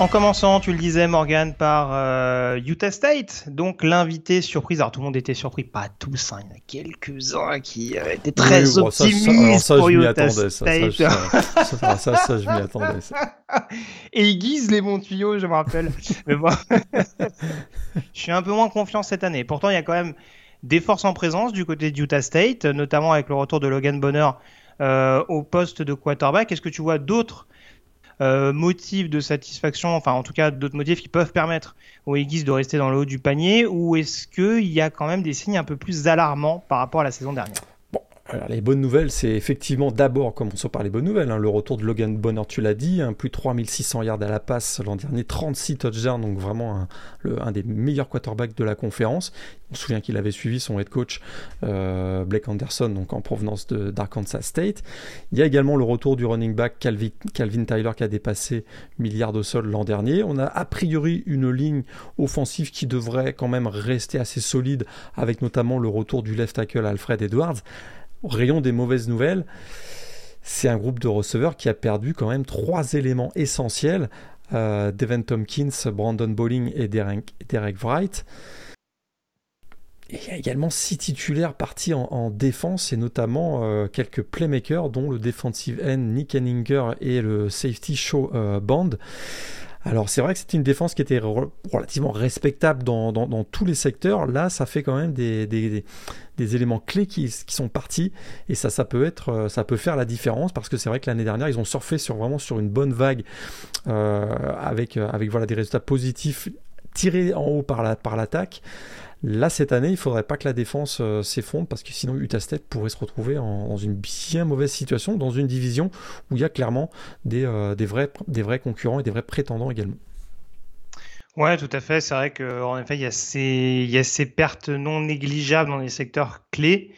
En 0.00 0.08
commençant, 0.08 0.58
tu 0.58 0.72
le 0.72 0.78
disais 0.78 1.06
Morgan, 1.06 1.54
par 1.54 1.90
euh, 1.92 2.58
Utah 2.66 2.90
State, 2.90 3.44
donc 3.48 3.84
l'invité 3.84 4.42
surprise. 4.42 4.80
Alors 4.80 4.90
tout 4.90 4.98
le 4.98 5.04
monde 5.04 5.16
était 5.16 5.34
surpris, 5.34 5.62
pas 5.62 5.88
tous, 5.88 6.32
hein. 6.32 6.40
il 6.42 6.48
y 6.48 6.52
en 6.52 6.56
a 6.56 6.60
quelques-uns 6.66 7.60
qui 7.60 7.96
euh, 7.96 8.12
étaient 8.12 8.32
très 8.32 8.76
optimistes 8.76 9.76
pour 9.76 9.88
Utah 9.90 10.28
State. 10.28 10.92
Ça, 10.92 11.96
ça, 11.96 12.16
ça, 12.16 12.38
je 12.38 12.50
m'y 12.50 12.60
attendais. 12.60 12.98
Et 14.12 14.28
ils 14.28 14.38
guisent 14.38 14.68
les 14.68 14.80
bons 14.80 14.98
tuyaux, 14.98 15.38
je 15.38 15.46
me 15.46 15.54
rappelle. 15.54 15.92
Mais 16.26 16.34
bon, 16.34 16.50
je 17.94 18.20
suis 18.20 18.32
un 18.32 18.42
peu 18.42 18.50
moins 18.50 18.68
confiant 18.68 19.04
cette 19.04 19.22
année. 19.22 19.44
Pourtant, 19.44 19.70
il 19.70 19.74
y 19.74 19.78
a 19.78 19.82
quand 19.82 19.92
même 19.92 20.14
des 20.64 20.80
forces 20.80 21.04
en 21.04 21.12
présence 21.12 21.52
du 21.52 21.64
côté 21.64 21.92
de 21.92 22.00
Utah 22.00 22.20
State, 22.20 22.64
notamment 22.64 23.12
avec 23.12 23.28
le 23.28 23.36
retour 23.36 23.60
de 23.60 23.68
Logan 23.68 24.00
Bonner 24.00 24.30
euh, 24.80 25.22
au 25.28 25.44
poste 25.44 25.82
de 25.82 25.94
quarterback. 25.94 26.50
Est-ce 26.50 26.60
que 26.60 26.68
tu 26.68 26.82
vois 26.82 26.98
d'autres 26.98 27.46
euh, 28.20 28.52
motifs 28.52 29.10
de 29.10 29.20
satisfaction, 29.20 29.90
enfin 29.90 30.12
en 30.12 30.22
tout 30.22 30.32
cas 30.32 30.50
d'autres 30.50 30.76
motifs 30.76 31.00
qui 31.00 31.08
peuvent 31.08 31.32
permettre 31.32 31.76
aux 32.06 32.16
Eagles 32.16 32.44
de 32.44 32.52
rester 32.52 32.78
dans 32.78 32.90
le 32.90 32.98
haut 32.98 33.04
du 33.04 33.18
panier, 33.18 33.66
ou 33.66 33.96
est-ce 33.96 34.26
qu'il 34.26 34.66
y 34.66 34.80
a 34.80 34.90
quand 34.90 35.06
même 35.06 35.22
des 35.22 35.32
signes 35.32 35.58
un 35.58 35.64
peu 35.64 35.76
plus 35.76 36.08
alarmants 36.08 36.64
par 36.68 36.78
rapport 36.78 37.00
à 37.00 37.04
la 37.04 37.10
saison 37.10 37.32
dernière? 37.32 37.62
Alors, 38.26 38.48
les 38.48 38.62
bonnes 38.62 38.80
nouvelles, 38.80 39.10
c'est 39.10 39.32
effectivement 39.32 39.90
d'abord, 39.90 40.32
commençons 40.32 40.70
par 40.70 40.82
les 40.82 40.88
bonnes 40.88 41.04
nouvelles, 41.04 41.30
hein, 41.30 41.36
le 41.36 41.48
retour 41.50 41.76
de 41.76 41.84
Logan 41.84 42.16
Bonner, 42.16 42.40
tu 42.48 42.62
l'as 42.62 42.72
dit, 42.72 43.02
un 43.02 43.12
plus 43.12 43.30
3600 43.30 44.00
yards 44.02 44.22
à 44.22 44.30
la 44.30 44.40
passe 44.40 44.80
l'an 44.82 44.96
dernier, 44.96 45.24
36 45.24 45.76
touchdowns, 45.76 46.22
donc 46.22 46.38
vraiment 46.38 46.88
un, 47.24 47.52
des 47.52 47.62
meilleurs 47.62 48.08
quarterbacks 48.08 48.56
de 48.56 48.64
la 48.64 48.74
conférence. 48.74 49.30
On 49.70 49.74
se 49.74 49.82
souvient 49.82 50.00
qu'il 50.00 50.16
avait 50.16 50.30
suivi 50.30 50.58
son 50.58 50.80
head 50.80 50.88
coach 50.88 51.20
euh, 51.64 52.24
Blake 52.24 52.48
Anderson, 52.48 52.88
donc 52.88 53.12
en 53.12 53.20
provenance 53.20 53.66
d'Arkansas 53.66 54.40
State. 54.40 54.82
Il 55.32 55.38
y 55.38 55.42
a 55.42 55.44
également 55.44 55.76
le 55.76 55.84
retour 55.84 56.16
du 56.16 56.24
running 56.24 56.54
back 56.54 56.78
Calvin, 56.78 57.08
Calvin 57.34 57.64
Tyler 57.64 57.90
qui 57.94 58.04
a 58.04 58.08
dépassé 58.08 58.64
milliard 58.98 59.34
de 59.34 59.42
sol 59.42 59.68
l'an 59.68 59.84
dernier. 59.84 60.22
On 60.22 60.38
a 60.38 60.46
a 60.46 60.64
priori 60.64 61.24
une 61.26 61.50
ligne 61.50 61.82
offensive 62.16 62.70
qui 62.70 62.86
devrait 62.86 63.34
quand 63.34 63.48
même 63.48 63.66
rester 63.66 64.18
assez 64.18 64.40
solide, 64.40 64.86
avec 65.14 65.42
notamment 65.42 65.78
le 65.78 65.88
retour 65.88 66.22
du 66.22 66.34
left 66.34 66.56
tackle 66.56 66.86
Alfred 66.86 67.20
Edwards 67.20 67.60
rayon 68.28 68.60
des 68.60 68.72
mauvaises 68.72 69.08
nouvelles, 69.08 69.44
c'est 70.42 70.68
un 70.68 70.76
groupe 70.76 71.00
de 71.00 71.08
receveurs 71.08 71.56
qui 71.56 71.68
a 71.68 71.74
perdu 71.74 72.12
quand 72.12 72.28
même 72.28 72.44
trois 72.44 72.92
éléments 72.92 73.32
essentiels 73.34 74.08
euh, 74.52 74.92
Devin 74.92 75.22
Tompkins, 75.22 75.90
Brandon 75.90 76.28
Bowling 76.28 76.70
et 76.74 76.86
Derek, 76.86 77.34
Wright. 77.82 78.24
il 80.10 80.22
y 80.22 80.30
a 80.30 80.36
également 80.36 80.68
six 80.68 80.98
titulaires 80.98 81.54
partis 81.54 81.94
en, 81.94 82.30
défense 82.30 82.92
et 82.92 82.98
notamment 82.98 83.64
euh, 83.64 83.86
quelques 83.88 84.22
playmakers 84.22 84.90
dont 84.90 85.10
le 85.10 85.18
defensive 85.18 85.82
end 85.82 85.96
Nick 85.96 86.34
Henninger 86.34 86.90
et 87.00 87.22
le 87.22 87.48
safety 87.48 87.96
Show 87.96 88.30
euh, 88.34 88.60
Band. 88.60 88.90
Alors 89.84 90.08
c'est 90.08 90.22
vrai 90.22 90.32
que 90.32 90.40
c'était 90.40 90.56
une 90.56 90.62
défense 90.62 90.94
qui 90.94 91.02
était 91.02 91.18
relativement 91.18 92.10
respectable 92.10 92.82
dans, 92.82 93.44
tous 93.44 93.64
les 93.64 93.74
secteurs. 93.74 94.26
Là, 94.26 94.48
ça 94.48 94.66
fait 94.66 94.82
quand 94.82 94.96
même 94.96 95.12
des, 95.12 95.84
éléments 96.38 96.80
clés 96.80 97.06
qui, 97.06 97.28
sont 97.28 97.68
partis 97.68 98.12
et 98.48 98.54
ça, 98.54 98.70
ça 98.70 98.84
peut 98.84 99.04
être, 99.04 99.28
euh, 99.28 99.48
ça 99.48 99.62
peut 99.64 99.76
faire 99.76 99.96
la 99.96 100.04
différence 100.04 100.52
parce 100.52 100.68
que 100.68 100.76
c'est 100.76 100.88
vrai 100.88 101.00
que 101.00 101.08
l'année 101.08 101.24
dernière, 101.24 101.48
ils 101.48 101.58
ont 101.58 101.64
surfé 101.64 101.98
sur 101.98 102.16
vraiment 102.16 102.38
sur 102.38 102.58
une 102.58 102.68
bonne 102.68 102.92
vague 102.92 103.24
euh, 103.86 104.26
avec, 104.58 104.96
euh, 104.96 105.46
des 105.46 105.54
résultats 105.54 105.80
positifs 105.80 106.48
tirés 106.94 107.34
en 107.34 107.44
haut 107.44 107.62
par 107.62 107.82
l'attaque. 107.82 108.62
Là, 109.26 109.48
cette 109.48 109.72
année, 109.72 109.88
il 109.88 109.92
ne 109.92 109.96
faudrait 109.96 110.22
pas 110.22 110.36
que 110.36 110.46
la 110.46 110.52
défense 110.52 110.98
euh, 111.00 111.22
s'effondre 111.22 111.66
parce 111.66 111.82
que 111.82 111.92
sinon 111.92 112.14
Utah 112.16 112.40
State 112.40 112.62
pourrait 112.68 112.90
se 112.90 112.98
retrouver 112.98 113.36
dans 113.36 113.76
une 113.78 113.94
bien 113.94 114.44
mauvaise 114.44 114.70
situation, 114.70 115.16
dans 115.16 115.30
une 115.30 115.46
division 115.46 115.90
où 116.30 116.36
il 116.36 116.42
y 116.42 116.44
a 116.44 116.50
clairement 116.50 116.90
des, 117.24 117.46
euh, 117.46 117.74
vrais, 117.80 118.58
concurrents 118.58 119.00
et 119.00 119.02
des 119.02 119.10
vrais 119.10 119.22
prétendants 119.22 119.70
également. 119.70 119.96
Ouais, 121.38 121.56
tout 121.56 121.70
à 121.72 121.80
fait. 121.80 122.02
C'est 122.02 122.14
vrai 122.14 122.32
qu'en 122.32 122.78
effet, 122.78 122.96
il 122.96 123.00
y, 123.00 123.06
a 123.06 123.10
ces, 123.10 123.84
il 123.84 123.90
y 123.90 123.96
a 123.96 124.04
ces 124.04 124.26
pertes 124.26 124.68
non 124.68 125.00
négligeables 125.00 125.70
dans 125.70 125.78
les 125.78 125.88
secteurs 125.88 126.42
clés. 126.50 126.92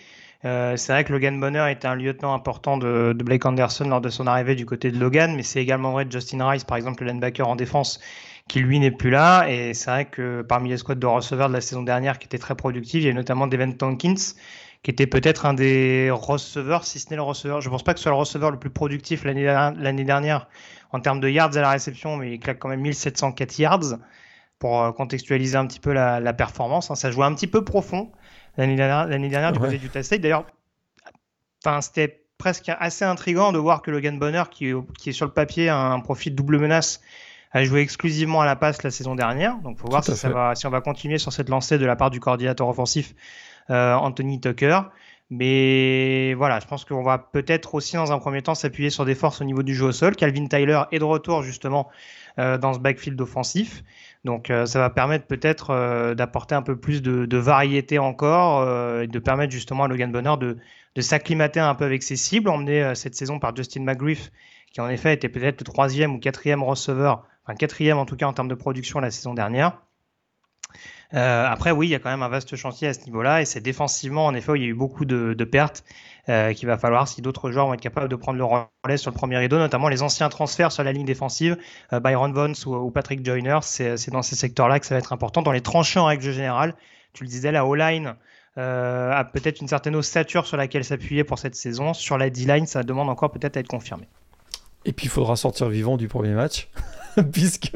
Euh, 0.44 0.76
c'est 0.76 0.92
vrai 0.92 1.04
que 1.04 1.12
Logan 1.12 1.38
Bonner 1.38 1.70
était 1.70 1.86
un 1.86 1.94
lieutenant 1.94 2.34
important 2.34 2.76
de, 2.76 3.14
de, 3.16 3.24
Blake 3.24 3.46
Anderson 3.46 3.88
lors 3.88 4.00
de 4.00 4.08
son 4.08 4.26
arrivée 4.26 4.56
du 4.56 4.66
côté 4.66 4.90
de 4.90 4.98
Logan, 4.98 5.34
mais 5.36 5.42
c'est 5.42 5.62
également 5.62 5.92
vrai 5.92 6.04
de 6.04 6.12
Justin 6.12 6.46
Rice, 6.48 6.64
par 6.64 6.76
exemple, 6.76 7.04
le 7.04 7.10
linebacker 7.10 7.48
en 7.48 7.56
défense, 7.56 8.00
qui 8.48 8.60
lui 8.60 8.78
n'est 8.78 8.90
plus 8.90 9.10
là. 9.10 9.46
Et 9.48 9.74
c'est 9.74 9.90
vrai 9.90 10.04
que 10.04 10.42
parmi 10.42 10.68
les 10.68 10.76
squads 10.76 10.94
de 10.94 11.06
receveurs 11.06 11.48
de 11.48 11.54
la 11.54 11.60
saison 11.60 11.82
dernière 11.82 12.18
qui 12.18 12.26
étaient 12.26 12.38
très 12.38 12.54
productifs, 12.54 13.02
il 13.02 13.06
y 13.06 13.10
a 13.10 13.12
notamment 13.12 13.46
Devin 13.46 13.72
Tonkins, 13.72 14.14
qui 14.82 14.90
était 14.90 15.06
peut-être 15.06 15.46
un 15.46 15.54
des 15.54 16.10
receveurs, 16.12 16.84
si 16.84 16.98
ce 16.98 17.10
n'est 17.10 17.16
le 17.16 17.22
receveur. 17.22 17.60
Je 17.60 17.68
pense 17.68 17.82
pas 17.82 17.92
que 17.92 17.98
ce 17.98 18.04
soit 18.04 18.12
le 18.12 18.18
receveur 18.18 18.50
le 18.50 18.58
plus 18.58 18.70
productif 18.70 19.24
l'année 19.24 20.04
dernière 20.04 20.48
en 20.92 21.00
termes 21.00 21.20
de 21.20 21.28
yards 21.28 21.56
à 21.56 21.60
la 21.60 21.70
réception, 21.70 22.16
mais 22.16 22.34
il 22.34 22.38
claque 22.38 22.58
quand 22.58 22.68
même 22.68 22.80
1704 22.80 23.58
yards 23.58 23.98
pour 24.58 24.82
euh, 24.82 24.92
contextualiser 24.92 25.56
un 25.56 25.66
petit 25.66 25.80
peu 25.80 25.92
la, 25.92 26.32
performance. 26.32 26.90
Hein. 26.90 26.94
Ça 26.94 27.10
jouait 27.10 27.26
un 27.26 27.34
petit 27.34 27.48
peu 27.48 27.64
profond 27.64 28.12
l'année 28.56 28.76
dernière, 28.76 29.06
dernière 29.08 29.52
du 29.52 29.58
côté 29.58 29.78
du 29.78 29.88
State. 29.88 30.20
D'ailleurs, 30.20 30.46
c'était 31.80 32.22
presque 32.38 32.70
assez 32.78 33.04
intriguant 33.04 33.52
de 33.52 33.58
voir 33.58 33.82
que 33.82 33.90
Logan 33.90 34.18
Bonner, 34.18 34.44
qui, 34.50 34.72
qui 34.98 35.10
est 35.10 35.12
sur 35.12 35.26
le 35.26 35.32
papier 35.32 35.68
un 35.68 35.98
profil 36.00 36.34
double 36.34 36.58
menace, 36.58 37.00
a 37.52 37.64
joué 37.64 37.80
exclusivement 37.80 38.40
à 38.40 38.46
la 38.46 38.56
passe 38.56 38.82
la 38.82 38.90
saison 38.90 39.14
dernière. 39.14 39.56
Donc, 39.58 39.78
faut 39.78 39.88
voir 39.88 40.04
si, 40.04 40.14
ça 40.16 40.28
va, 40.28 40.54
si 40.54 40.66
on 40.66 40.70
va 40.70 40.80
continuer 40.80 41.18
sur 41.18 41.32
cette 41.32 41.48
lancée 41.48 41.78
de 41.78 41.86
la 41.86 41.96
part 41.96 42.10
du 42.10 42.20
coordinateur 42.20 42.68
offensif 42.68 43.14
euh, 43.70 43.94
Anthony 43.94 44.40
Tucker. 44.40 44.80
Mais 45.28 46.34
voilà, 46.34 46.60
je 46.60 46.66
pense 46.66 46.84
qu'on 46.84 47.02
va 47.02 47.18
peut-être 47.18 47.74
aussi 47.74 47.96
dans 47.96 48.12
un 48.12 48.18
premier 48.18 48.42
temps 48.42 48.54
s'appuyer 48.54 48.90
sur 48.90 49.04
des 49.04 49.16
forces 49.16 49.40
au 49.40 49.44
niveau 49.44 49.64
du 49.64 49.74
jeu 49.74 49.86
au 49.86 49.92
sol. 49.92 50.14
Calvin 50.14 50.46
Tyler 50.46 50.82
est 50.92 51.00
de 51.00 51.04
retour 51.04 51.42
justement 51.42 51.88
euh, 52.38 52.58
dans 52.58 52.74
ce 52.74 52.78
backfield 52.78 53.20
offensif. 53.20 53.82
Donc 54.24 54.50
euh, 54.50 54.66
ça 54.66 54.78
va 54.78 54.88
permettre 54.88 55.26
peut-être 55.26 56.14
d'apporter 56.14 56.54
un 56.54 56.62
peu 56.62 56.76
plus 56.76 57.02
de, 57.02 57.36
variété 57.36 57.98
encore 57.98 58.62
et 59.02 59.08
de 59.08 59.18
permettre 59.18 59.52
justement 59.52 59.84
à 59.84 59.88
Logan 59.88 60.12
Bonner 60.12 60.34
de, 60.38 60.58
de 60.94 61.00
s'acclimater 61.00 61.58
un 61.58 61.74
peu 61.74 61.84
avec 61.84 62.04
ses 62.04 62.16
cibles, 62.16 62.48
emmené 62.48 62.94
cette 62.94 63.16
saison 63.16 63.40
par 63.40 63.54
Justin 63.56 63.82
McGriff, 63.82 64.30
qui 64.72 64.80
en 64.80 64.88
effet 64.88 65.12
était 65.12 65.28
peut-être 65.28 65.60
le 65.60 65.64
troisième 65.64 66.14
ou 66.14 66.20
quatrième 66.20 66.62
receveur 66.62 67.24
enfin 67.46 67.56
quatrième 67.56 67.98
en 67.98 68.06
tout 68.06 68.16
cas 68.16 68.26
en 68.26 68.32
termes 68.32 68.48
de 68.48 68.54
production 68.54 68.98
la 68.98 69.10
saison 69.10 69.34
dernière. 69.34 69.78
Euh, 71.14 71.46
après, 71.46 71.70
oui, 71.70 71.86
il 71.86 71.90
y 71.90 71.94
a 71.94 71.98
quand 71.98 72.10
même 72.10 72.22
un 72.22 72.28
vaste 72.28 72.56
chantier 72.56 72.88
à 72.88 72.94
ce 72.94 73.04
niveau-là, 73.04 73.40
et 73.42 73.44
c'est 73.44 73.60
défensivement, 73.60 74.26
en 74.26 74.34
effet, 74.34 74.52
il 74.56 74.62
y 74.62 74.64
a 74.64 74.68
eu 74.68 74.74
beaucoup 74.74 75.04
de, 75.04 75.34
pertes 75.44 75.84
euh, 76.28 76.52
qu'il 76.52 76.66
va 76.66 76.78
falloir 76.78 77.06
si 77.06 77.22
d'autres 77.22 77.50
joueurs 77.52 77.66
vont 77.66 77.74
être 77.74 77.80
capables 77.80 78.08
de 78.08 78.16
prendre 78.16 78.38
le 78.38 78.44
relais 78.44 78.96
sur 78.96 79.10
le 79.10 79.16
premier 79.16 79.38
rideau, 79.38 79.58
notamment 79.58 79.88
les 79.88 80.02
anciens 80.02 80.28
transferts 80.28 80.72
sur 80.72 80.82
la 80.82 80.92
ligne 80.92 81.06
défensive, 81.06 81.56
euh, 81.92 82.00
Byron 82.00 82.32
Vons 82.32 82.66
ou, 82.66 82.90
Patrick 82.90 83.24
Joyner, 83.24 83.58
c'est 83.62 84.10
dans 84.10 84.22
ces 84.22 84.34
secteurs-là 84.34 84.80
que 84.80 84.86
ça 84.86 84.94
va 84.94 84.98
être 84.98 85.12
important. 85.12 85.42
Dans 85.42 85.52
les 85.52 85.60
tranchants 85.60 86.02
en 86.02 86.06
règle 86.06 86.32
générale, 86.32 86.74
tu 87.12 87.22
le 87.22 87.28
disais, 87.28 87.52
la 87.52 87.64
O-line 87.64 88.16
a 88.58 89.24
peut-être 89.24 89.60
une 89.60 89.68
certaine 89.68 89.94
ossature 89.94 90.46
sur 90.46 90.56
laquelle 90.56 90.82
s'appuyer 90.82 91.24
pour 91.24 91.38
cette 91.38 91.54
saison. 91.54 91.92
Sur 91.92 92.16
la 92.16 92.30
D-line, 92.30 92.66
ça 92.66 92.82
demande 92.82 93.10
encore 93.10 93.30
peut-être 93.30 93.58
à 93.58 93.60
être 93.60 93.68
confirmé. 93.68 94.08
Et 94.86 94.92
puis 94.92 95.06
il 95.06 95.10
faudra 95.10 95.36
sortir 95.36 95.68
vivant 95.68 95.98
du 95.98 96.08
premier 96.08 96.32
match. 96.32 96.68
puisque 97.32 97.72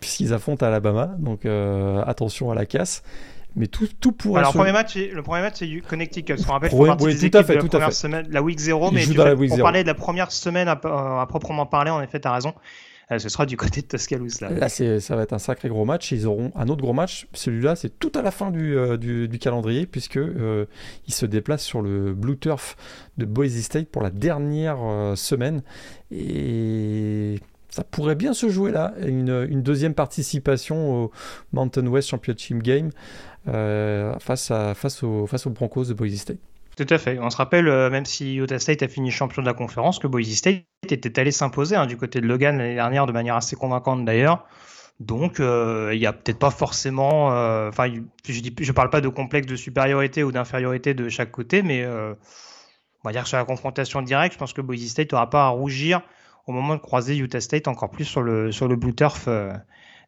puisqu'ils 0.00 0.32
affrontent 0.32 0.66
Alabama. 0.66 1.14
Donc 1.18 1.46
euh, 1.46 2.02
attention 2.06 2.50
à 2.50 2.54
la 2.54 2.66
casse. 2.66 3.02
Mais 3.56 3.68
tout, 3.68 3.88
tout 4.00 4.10
pourrait. 4.10 4.40
Alors, 4.40 4.52
le 4.52 4.58
premier 4.58 4.72
match, 4.72 4.96
le 4.96 5.22
premier 5.22 5.40
match, 5.40 5.54
c'est 5.58 5.80
Connecticut. 5.88 6.34
On 6.48 6.52
rappelle, 6.52 6.70
oui, 6.74 6.90
oui, 7.00 7.30
tout 7.30 7.38
à 7.38 7.44
fait, 7.44 7.56
tout 7.58 7.76
à 7.76 7.86
fait. 7.86 7.92
Semaine, 7.92 8.26
la 8.28 8.42
week 8.42 8.58
0, 8.58 8.90
mais 8.90 9.06
tu, 9.06 9.14
pour 9.14 9.58
parler 9.58 9.82
de 9.82 9.86
la 9.86 9.94
première 9.94 10.32
semaine 10.32 10.66
à, 10.66 10.72
à 10.72 11.26
proprement 11.28 11.64
parler, 11.64 11.92
en 11.92 12.02
effet, 12.02 12.18
tu 12.18 12.26
as 12.26 12.32
raison. 12.32 12.52
Euh, 13.12 13.18
ce 13.18 13.28
sera 13.28 13.44
du 13.46 13.56
côté 13.56 13.82
de 13.82 13.86
Tuscaloosa. 13.86 14.48
Là, 14.48 14.68
là 14.68 14.68
ça 14.68 15.16
va 15.16 15.22
être 15.22 15.32
un 15.32 15.38
sacré 15.38 15.68
gros 15.68 15.84
match. 15.84 16.10
Ils 16.12 16.26
auront 16.26 16.52
un 16.54 16.68
autre 16.68 16.82
gros 16.82 16.92
match. 16.92 17.26
Celui-là, 17.32 17.76
c'est 17.76 17.98
tout 17.98 18.12
à 18.14 18.22
la 18.22 18.30
fin 18.30 18.50
du, 18.50 18.76
euh, 18.76 18.96
du, 18.96 19.38
calendrier, 19.38 19.86
puisque 19.86 20.16
euh, 20.16 20.66
ils 21.06 21.14
se 21.14 21.26
déplacent 21.26 21.64
sur 21.64 21.82
le 21.82 22.14
Blue 22.14 22.38
Turf 22.38 22.76
de 23.18 23.26
Boise 23.26 23.60
State 23.60 23.88
pour 23.88 24.02
la 24.02 24.10
dernière 24.10 24.78
semaine. 25.16 25.62
Et 26.10 27.40
ça 27.74 27.84
pourrait 27.84 28.14
bien 28.14 28.32
se 28.34 28.48
jouer 28.48 28.70
là. 28.70 28.94
Une, 29.04 29.62
deuxième 29.62 29.94
participation 29.94 31.04
au 31.04 31.10
Mountain 31.52 31.86
West 31.86 32.08
Championship 32.08 32.62
Game 32.62 32.90
face, 33.44 34.50
à, 34.50 34.74
face, 34.74 35.02
au, 35.02 35.26
face 35.26 35.46
aux 35.46 35.50
Broncos 35.50 35.84
de 35.84 35.94
Boise 35.94 36.14
State. 36.16 36.38
Tout 36.76 36.86
à 36.90 36.98
fait. 36.98 37.18
On 37.20 37.30
se 37.30 37.36
rappelle, 37.36 37.68
euh, 37.68 37.88
même 37.88 38.04
si 38.04 38.34
Utah 38.36 38.58
State 38.58 38.82
a 38.82 38.88
fini 38.88 39.10
champion 39.10 39.42
de 39.42 39.46
la 39.46 39.54
conférence, 39.54 39.98
que 40.00 40.08
Boise 40.08 40.32
State 40.34 40.64
était 40.90 41.18
allé 41.20 41.30
s'imposer 41.30 41.76
hein, 41.76 41.86
du 41.86 41.96
côté 41.96 42.20
de 42.20 42.26
Logan 42.26 42.58
l'année 42.58 42.74
dernière 42.74 43.06
de 43.06 43.12
manière 43.12 43.36
assez 43.36 43.54
convaincante 43.54 44.04
d'ailleurs. 44.04 44.44
Donc, 44.98 45.38
euh, 45.38 45.90
il 45.92 46.00
n'y 46.00 46.06
a 46.06 46.12
peut-être 46.12 46.38
pas 46.38 46.50
forcément. 46.50 47.32
Euh, 47.32 47.68
enfin, 47.68 47.92
je 48.28 48.40
ne 48.40 48.72
parle 48.72 48.90
pas 48.90 49.00
de 49.00 49.08
complexe 49.08 49.46
de 49.46 49.56
supériorité 49.56 50.24
ou 50.24 50.32
d'infériorité 50.32 50.94
de 50.94 51.08
chaque 51.08 51.30
côté, 51.30 51.62
mais 51.62 51.86
on 51.86 52.16
va 53.04 53.12
dire 53.12 53.22
que 53.22 53.28
sur 53.28 53.38
la 53.38 53.44
confrontation 53.44 54.02
directe, 54.02 54.34
je 54.34 54.38
pense 54.38 54.52
que 54.52 54.60
Boise 54.60 54.86
State 54.86 55.12
n'aura 55.12 55.30
pas 55.30 55.44
à 55.44 55.48
rougir 55.48 56.02
au 56.46 56.52
moment 56.52 56.74
de 56.74 56.80
croiser 56.80 57.16
Utah 57.16 57.40
State, 57.40 57.68
encore 57.68 57.90
plus 57.90 58.04
sur 58.04 58.22
le, 58.22 58.52
sur 58.52 58.68
le 58.68 58.76
Blue 58.76 58.94
Turf 58.94 59.28
euh, 59.28 59.52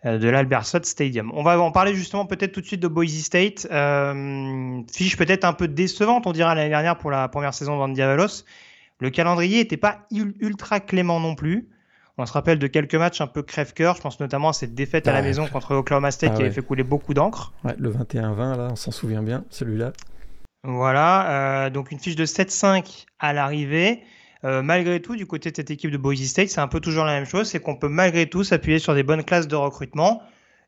de 0.05 0.29
l'Albersot 0.29 0.83
Stadium. 0.83 1.33
On 1.35 1.43
va 1.43 1.59
en 1.59 1.73
parler 1.73 1.95
justement 1.95 2.27
peut-être 2.27 2.53
tout 2.53 2.61
de 2.61 2.67
suite 2.67 2.81
de 2.81 2.89
Boise 2.89 3.23
State. 3.23 3.67
Euh, 3.71 4.81
fiche 4.93 5.17
peut-être 5.17 5.45
un 5.45 5.53
peu 5.53 5.69
décevante, 5.69 6.27
on 6.27 6.33
dira 6.33 6.55
l'année 6.55 6.69
dernière 6.69 6.99
pour 6.99 7.11
la 7.11 7.29
première 7.29 7.55
saison 7.55 7.79
d'Andy 7.79 8.03
Avalos. 8.03 8.45
Le 9.01 9.11
calendrier 9.11 9.59
n'était 9.59 9.77
pas 9.77 10.07
ultra 10.11 10.81
clément 10.81 11.21
non 11.21 11.35
plus. 11.35 11.69
On 12.19 12.25
se 12.25 12.33
rappelle 12.33 12.59
de 12.59 12.67
quelques 12.67 12.95
matchs 12.95 13.21
un 13.21 13.27
peu 13.27 13.43
crève-cœur. 13.43 13.97
Je 13.97 14.01
pense 14.01 14.21
notamment 14.21 14.51
à 14.51 14.53
cette 14.55 14.75
défaite 14.75 15.07
à 15.07 15.13
la 15.13 15.21
maison 15.21 15.47
contre 15.47 15.75
Oklahoma 15.75 16.11
State 16.11 16.31
ah 16.33 16.37
qui 16.37 16.43
avait 16.43 16.51
fait 16.51 16.63
couler 16.63 16.83
beaucoup 16.83 17.13
d'encre. 17.13 17.53
Ouais, 17.63 17.75
le 17.79 17.93
21-20, 17.93 18.57
là, 18.57 18.69
on 18.71 18.77
s'en 18.77 18.91
souvient 18.91 19.23
bien, 19.23 19.45
celui-là. 19.51 19.93
Voilà, 20.65 21.67
euh, 21.67 21.71
donc 21.71 21.93
une 21.93 21.99
fiche 21.99 22.17
de 22.17 22.25
7-5 22.25 23.05
à 23.19 23.35
l'arrivée. 23.35 24.03
Euh, 24.45 24.63
malgré 24.63 25.01
tout, 25.01 25.17
du 25.17 25.27
côté 25.27 25.51
de 25.51 25.57
cette 25.57 25.71
équipe 25.71 25.91
de 25.91 25.97
Boise 25.97 26.23
State, 26.23 26.49
c'est 26.49 26.61
un 26.61 26.69
peu 26.69 26.81
toujours 26.81 27.05
la 27.05 27.13
même 27.13 27.27
chose, 27.27 27.49
c'est 27.49 27.61
qu'on 27.61 27.77
peut 27.77 27.89
malgré 27.89 28.29
tout 28.29 28.45
s'appuyer 28.45 28.79
sur 28.79 28.95
des 28.95 29.03
bonnes 29.03 29.25
classes 29.25 29.49
de 29.49 29.57
recrutement 29.57 30.23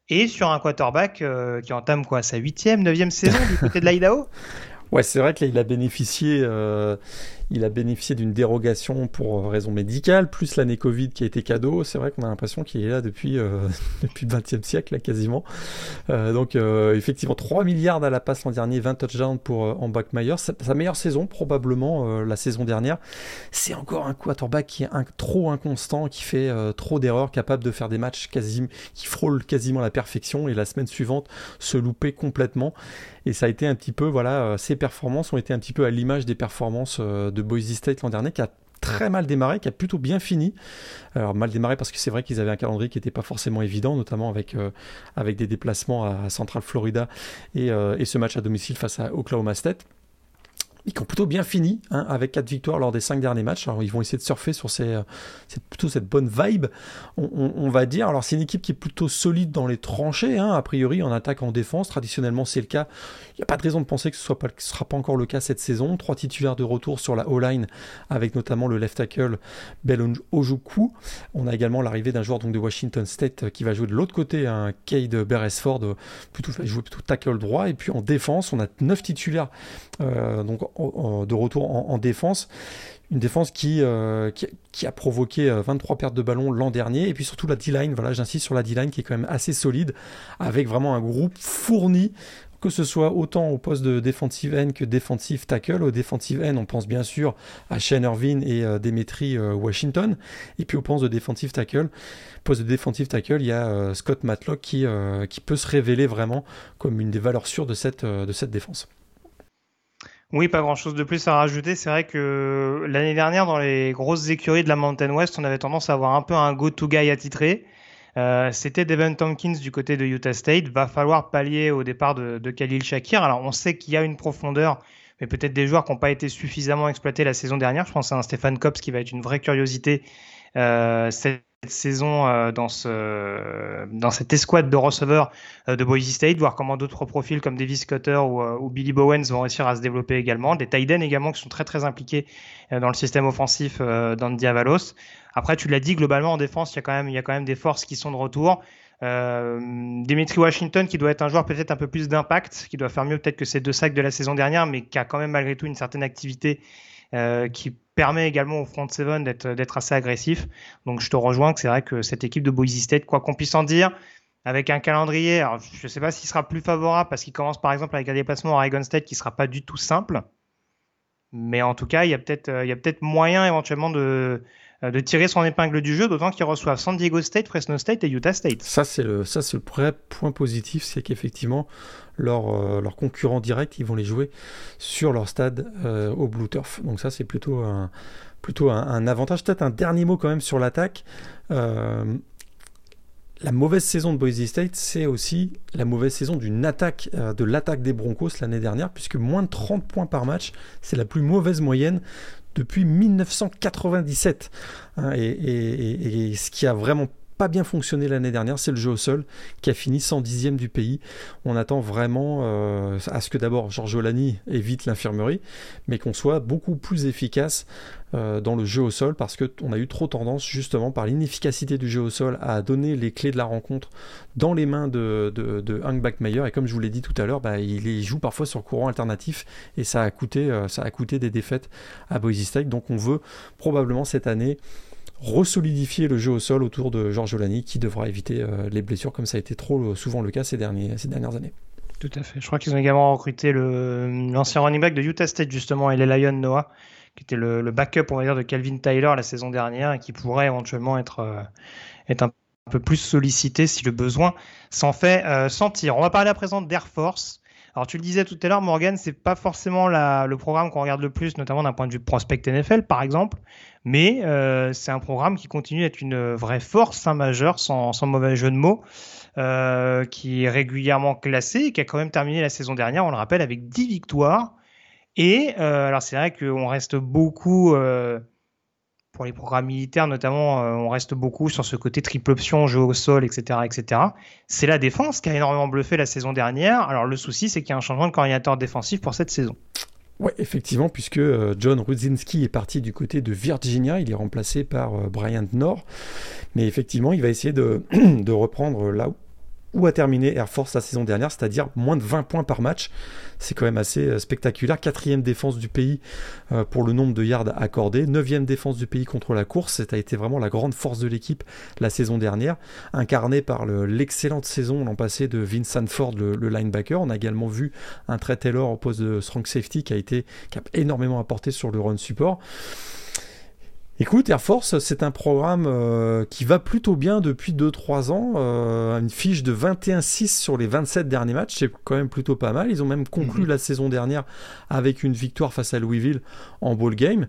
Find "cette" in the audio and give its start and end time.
55.48-55.62, 55.88-56.06, 65.40-65.60, 107.74-108.04, 134.10-134.32, 162.00-162.22, 234.04-234.26, 289.14-289.30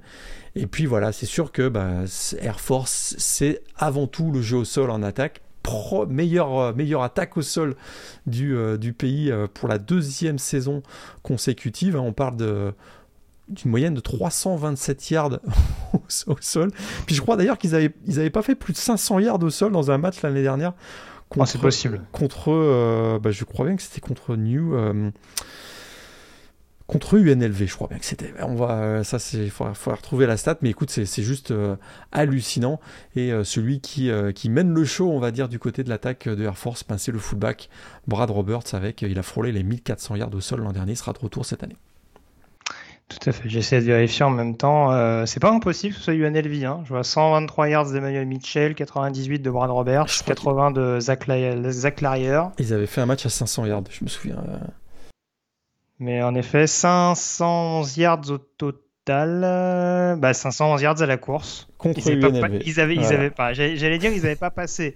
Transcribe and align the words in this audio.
Et 0.55 0.67
puis 0.67 0.85
voilà, 0.85 1.11
c'est 1.11 1.25
sûr 1.25 1.51
que 1.51 1.69
bah, 1.69 2.03
Air 2.39 2.59
Force, 2.59 3.15
c'est 3.17 3.63
avant 3.75 4.05
tout 4.05 4.31
le 4.31 4.43
jeu 4.43 4.57
au 4.57 4.65
sol 4.65 4.91
en 4.91 5.01
attaque. 5.01 5.41
meilleure, 6.07 6.59
euh, 6.59 6.73
meilleure 6.73 7.01
attaque 7.01 7.35
au 7.35 7.41
sol 7.41 7.75
du, 8.27 8.55
du 8.77 8.93
pays 8.93 9.33
pour 9.55 9.67
la 9.69 9.79
deuxième 9.79 10.37
saison 10.37 10.83
consécutive. 11.23 11.95
On 11.95 12.13
parle 12.13 12.37
de 12.37 12.73
d'une 13.49 13.71
moyenne 13.71 13.93
de 13.93 13.99
327 13.99 15.09
yards 15.11 15.39
au, 16.27 16.35
sol. 16.39 16.71
Puis 17.05 17.15
je 17.15 17.21
crois 17.21 17.35
d'ailleurs 17.35 17.57
qu'ils 17.57 17.71
n'avaient 17.71 17.93
ils 18.05 18.19
avaient 18.19 18.29
pas 18.29 18.41
fait 18.41 18.55
plus 18.55 18.73
de 18.73 18.77
500 18.77 19.19
yards 19.19 19.43
au 19.43 19.49
sol 19.49 19.71
dans 19.71 19.91
un 19.91 19.97
match 19.97 20.21
l'année 20.21 20.43
dernière. 20.43 20.73
Ah, 21.31 21.35
contre, 21.35 21.51
c'est 21.51 21.59
possible. 21.59 22.01
Contre, 22.11 22.51
euh, 22.51 23.19
bah, 23.19 23.31
je 23.31 23.43
crois 23.43 23.65
bien 23.65 23.75
que 23.75 23.83
c'était 23.83 24.01
contre 24.01 24.35
New. 24.35 24.75
Euh, 24.75 25.11
contre 26.87 27.19
UNLV, 27.19 27.67
je 27.67 27.75
crois 27.75 27.87
bien 27.87 27.99
que 27.99 28.05
c'était. 28.05 28.33
On 28.39 28.55
va, 28.55 28.81
euh, 28.81 29.03
ça, 29.03 29.19
c'est, 29.19 29.37
il 29.37 29.51
faudra, 29.51 29.73
retrouver 29.93 30.25
la 30.25 30.37
stat, 30.37 30.57
mais 30.63 30.71
écoute, 30.71 30.89
c'est, 30.89 31.05
juste 31.21 31.53
hallucinant. 32.11 32.79
Et 33.15 33.31
celui 33.43 33.79
qui, 33.79 34.09
qui 34.33 34.49
mène 34.49 34.73
le 34.73 34.85
show, 34.85 35.11
on 35.11 35.19
va 35.19 35.29
dire, 35.29 35.49
du 35.49 35.59
côté 35.59 35.83
de 35.83 35.89
l'attaque 35.89 36.27
de 36.27 36.43
Air 36.43 36.57
Force, 36.57 36.83
ben, 36.87 36.97
c'est 36.97 37.11
le 37.11 37.19
fullback 37.19 37.69
Brad 38.07 38.31
Roberts, 38.31 38.73
avec, 38.73 39.03
il 39.03 39.19
a 39.19 39.23
frôlé 39.23 39.51
les 39.51 39.61
1400 39.61 40.15
yards 40.15 40.33
au 40.33 40.41
sol 40.41 40.61
l'an 40.61 40.71
dernier, 40.71 40.93
il 40.93 40.97
sera 40.97 41.13
de 41.13 41.19
retour 41.19 41.45
cette 41.45 41.63
année. 41.63 41.77
Tout 43.09 43.29
à 43.29 43.31
fait. 43.31 43.49
J'essaie 43.49 43.81
de 43.81 43.85
vérifier 43.85 44.23
en 44.23 44.29
même 44.29 44.55
temps. 44.55 44.91
Euh, 44.91 45.25
c'est 45.25 45.39
pas 45.39 45.49
impossible 45.49 45.93
que 45.93 45.99
ce 45.99 46.05
soit 46.05 46.13
UNLV. 46.13 46.63
Hein. 46.63 46.81
Je 46.85 46.89
vois 46.89 47.03
123 47.03 47.69
yards 47.69 47.91
d'Emmanuel 47.91 48.27
Mitchell, 48.27 48.75
98 48.75 49.39
de 49.39 49.49
Brad 49.49 49.71
Roberts, 49.71 50.23
80 50.25 50.71
de 50.71 50.99
Zach, 50.99 51.27
Larrier. 51.27 52.41
Ils 52.59 52.71
avaient 52.71 52.85
fait 52.85 53.01
un 53.01 53.07
match 53.07 53.25
à 53.25 53.29
500 53.29 53.65
yards, 53.65 53.83
je 53.89 54.03
me 54.03 54.09
souviens. 54.09 54.37
Mais 55.97 56.21
en 56.21 56.35
effet, 56.35 56.67
511 56.67 57.97
yards 57.97 58.29
au 58.29 58.37
total. 58.37 60.17
Bah, 60.19 60.33
511 60.33 60.81
yards 60.83 61.01
à 61.01 61.07
la 61.07 61.17
course. 61.17 61.67
Contre 61.79 61.99
ils 62.07 62.23
UNLV. 62.23 62.41
Pas, 62.41 62.47
ils, 62.63 62.79
avaient, 62.79 62.95
ils 62.95 63.11
avaient 63.11 63.31
pas. 63.31 63.53
J'allais 63.53 63.97
dire 63.97 64.11
qu'ils 64.11 64.21
n'avaient 64.21 64.35
pas 64.35 64.51
passé. 64.51 64.95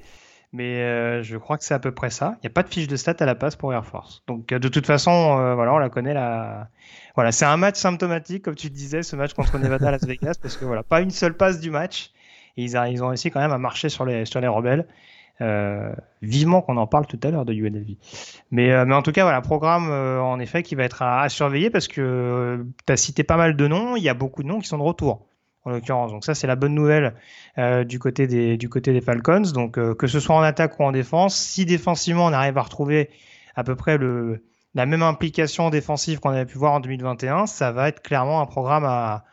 Mais 0.54 0.84
euh, 0.84 1.24
je 1.24 1.36
crois 1.38 1.58
que 1.58 1.64
c'est 1.64 1.74
à 1.74 1.80
peu 1.80 1.92
près 1.92 2.12
ça. 2.12 2.36
Il 2.38 2.46
n'y 2.46 2.48
a 2.48 2.54
pas 2.54 2.64
de 2.64 2.70
fiche 2.70 2.88
de 2.88 2.96
stats 2.96 3.16
à 3.20 3.26
la 3.26 3.36
passe 3.36 3.56
pour 3.56 3.74
Air 3.74 3.86
Force. 3.86 4.24
Donc 4.28 4.52
euh, 4.52 4.60
de 4.60 4.68
toute 4.68 4.86
façon, 4.86 5.54
voilà, 5.56 5.74
on 5.74 5.80
la 5.80 5.90
connaît 5.90 6.14
la, 6.14 6.70
voilà, 7.16 7.32
c'est 7.32 7.46
un 7.46 7.58
match 7.58 7.78
symptomatique, 7.78 8.44
comme 8.44 8.56
tu 8.56 8.70
disais, 8.70 9.04
ce 9.04 9.16
match 9.16 9.34
contre 9.34 9.58
Nevada 9.58 9.88
à 9.88 9.92
Las 9.92 10.06
Vegas, 10.06 10.36
parce 10.42 10.58
que 10.58 10.66
voilà, 10.66 10.84
pas 10.84 11.02
une 11.02 11.12
seule 11.12 11.36
passe 11.36 11.60
du 11.60 11.72
match. 11.72 12.12
Ils, 12.56 12.76
ils 12.90 13.04
ont 13.04 13.08
réussi 13.08 13.32
quand 13.32 13.40
même 13.40 13.52
à 13.52 13.58
marcher 13.58 13.90
sur 13.90 14.06
les, 14.06 14.26
sur 14.26 14.40
les 14.40 14.48
rebelles. 14.48 14.86
Euh, 15.42 15.92
vivement 16.22 16.62
qu'on 16.62 16.78
en 16.78 16.86
parle 16.86 17.08
tout 17.08 17.20
à 17.24 17.32
l'heure 17.32 17.44
de 17.44 17.54
UNLV. 17.54 17.96
Mais, 18.52 18.72
euh, 18.72 18.86
mais 18.86 18.94
en 18.94 19.02
tout 19.02 19.12
cas, 19.12 19.24
voilà, 19.24 19.42
programme 19.42 19.90
euh, 19.90 20.22
en 20.22 20.40
effet 20.40 20.62
qui 20.62 20.76
va 20.76 20.84
être 20.84 21.02
à, 21.02 21.28
surveiller 21.28 21.72
parce 21.72 21.88
que 21.88 22.64
tu 22.86 22.94
as 22.94 22.98
cité 22.98 23.24
pas 23.24 23.36
mal 23.36 23.56
de 23.56 23.68
noms, 23.68 23.96
il 23.96 24.04
y 24.04 24.10
a 24.10 24.14
beaucoup 24.14 24.44
de 24.44 24.48
noms 24.48 24.60
qui 24.60 24.68
sont 24.68 24.78
de 24.78 24.84
retour 24.84 25.26
en 25.66 25.72
l'occurrence. 25.72 26.12
Donc 26.12 26.26
ça, 26.26 26.36
c'est 26.36 26.48
la 26.48 26.56
bonne 26.56 26.74
nouvelle 26.74 27.14
du, 27.86 28.00
côté 28.00 28.28
des, 28.28 28.58
du 28.58 28.70
côté 28.70 28.94
des 28.94 29.02
Falcons. 29.02 29.44
Donc 29.54 29.74
que 29.96 30.08
ce 30.08 30.20
soit 30.20 30.36
en 30.36 30.42
attaque 30.42 30.80
ou 30.80 30.84
en 30.84 30.92
défense, 30.92 31.36
si 31.36 31.66
défensivement 31.66 32.26
on 32.26 32.34
arrive 32.34 32.58
à 32.58 32.62
retrouver 32.62 33.10
à 33.56 33.64
peu 33.64 33.76
près 33.76 33.98
la 34.76 34.86
même 34.86 35.04
implication 35.04 35.70
défensive 35.70 36.20
qu'on 36.20 36.32
avait 36.32 36.46
pu 36.46 36.58
voir 36.58 36.74
en 36.74 36.80
2021, 36.80 37.46
ça 37.46 37.72
va 37.72 37.88
être 37.88 38.02
clairement 38.02 38.42
un 38.42 38.46
programme 38.46 38.86
à, 38.86 39.24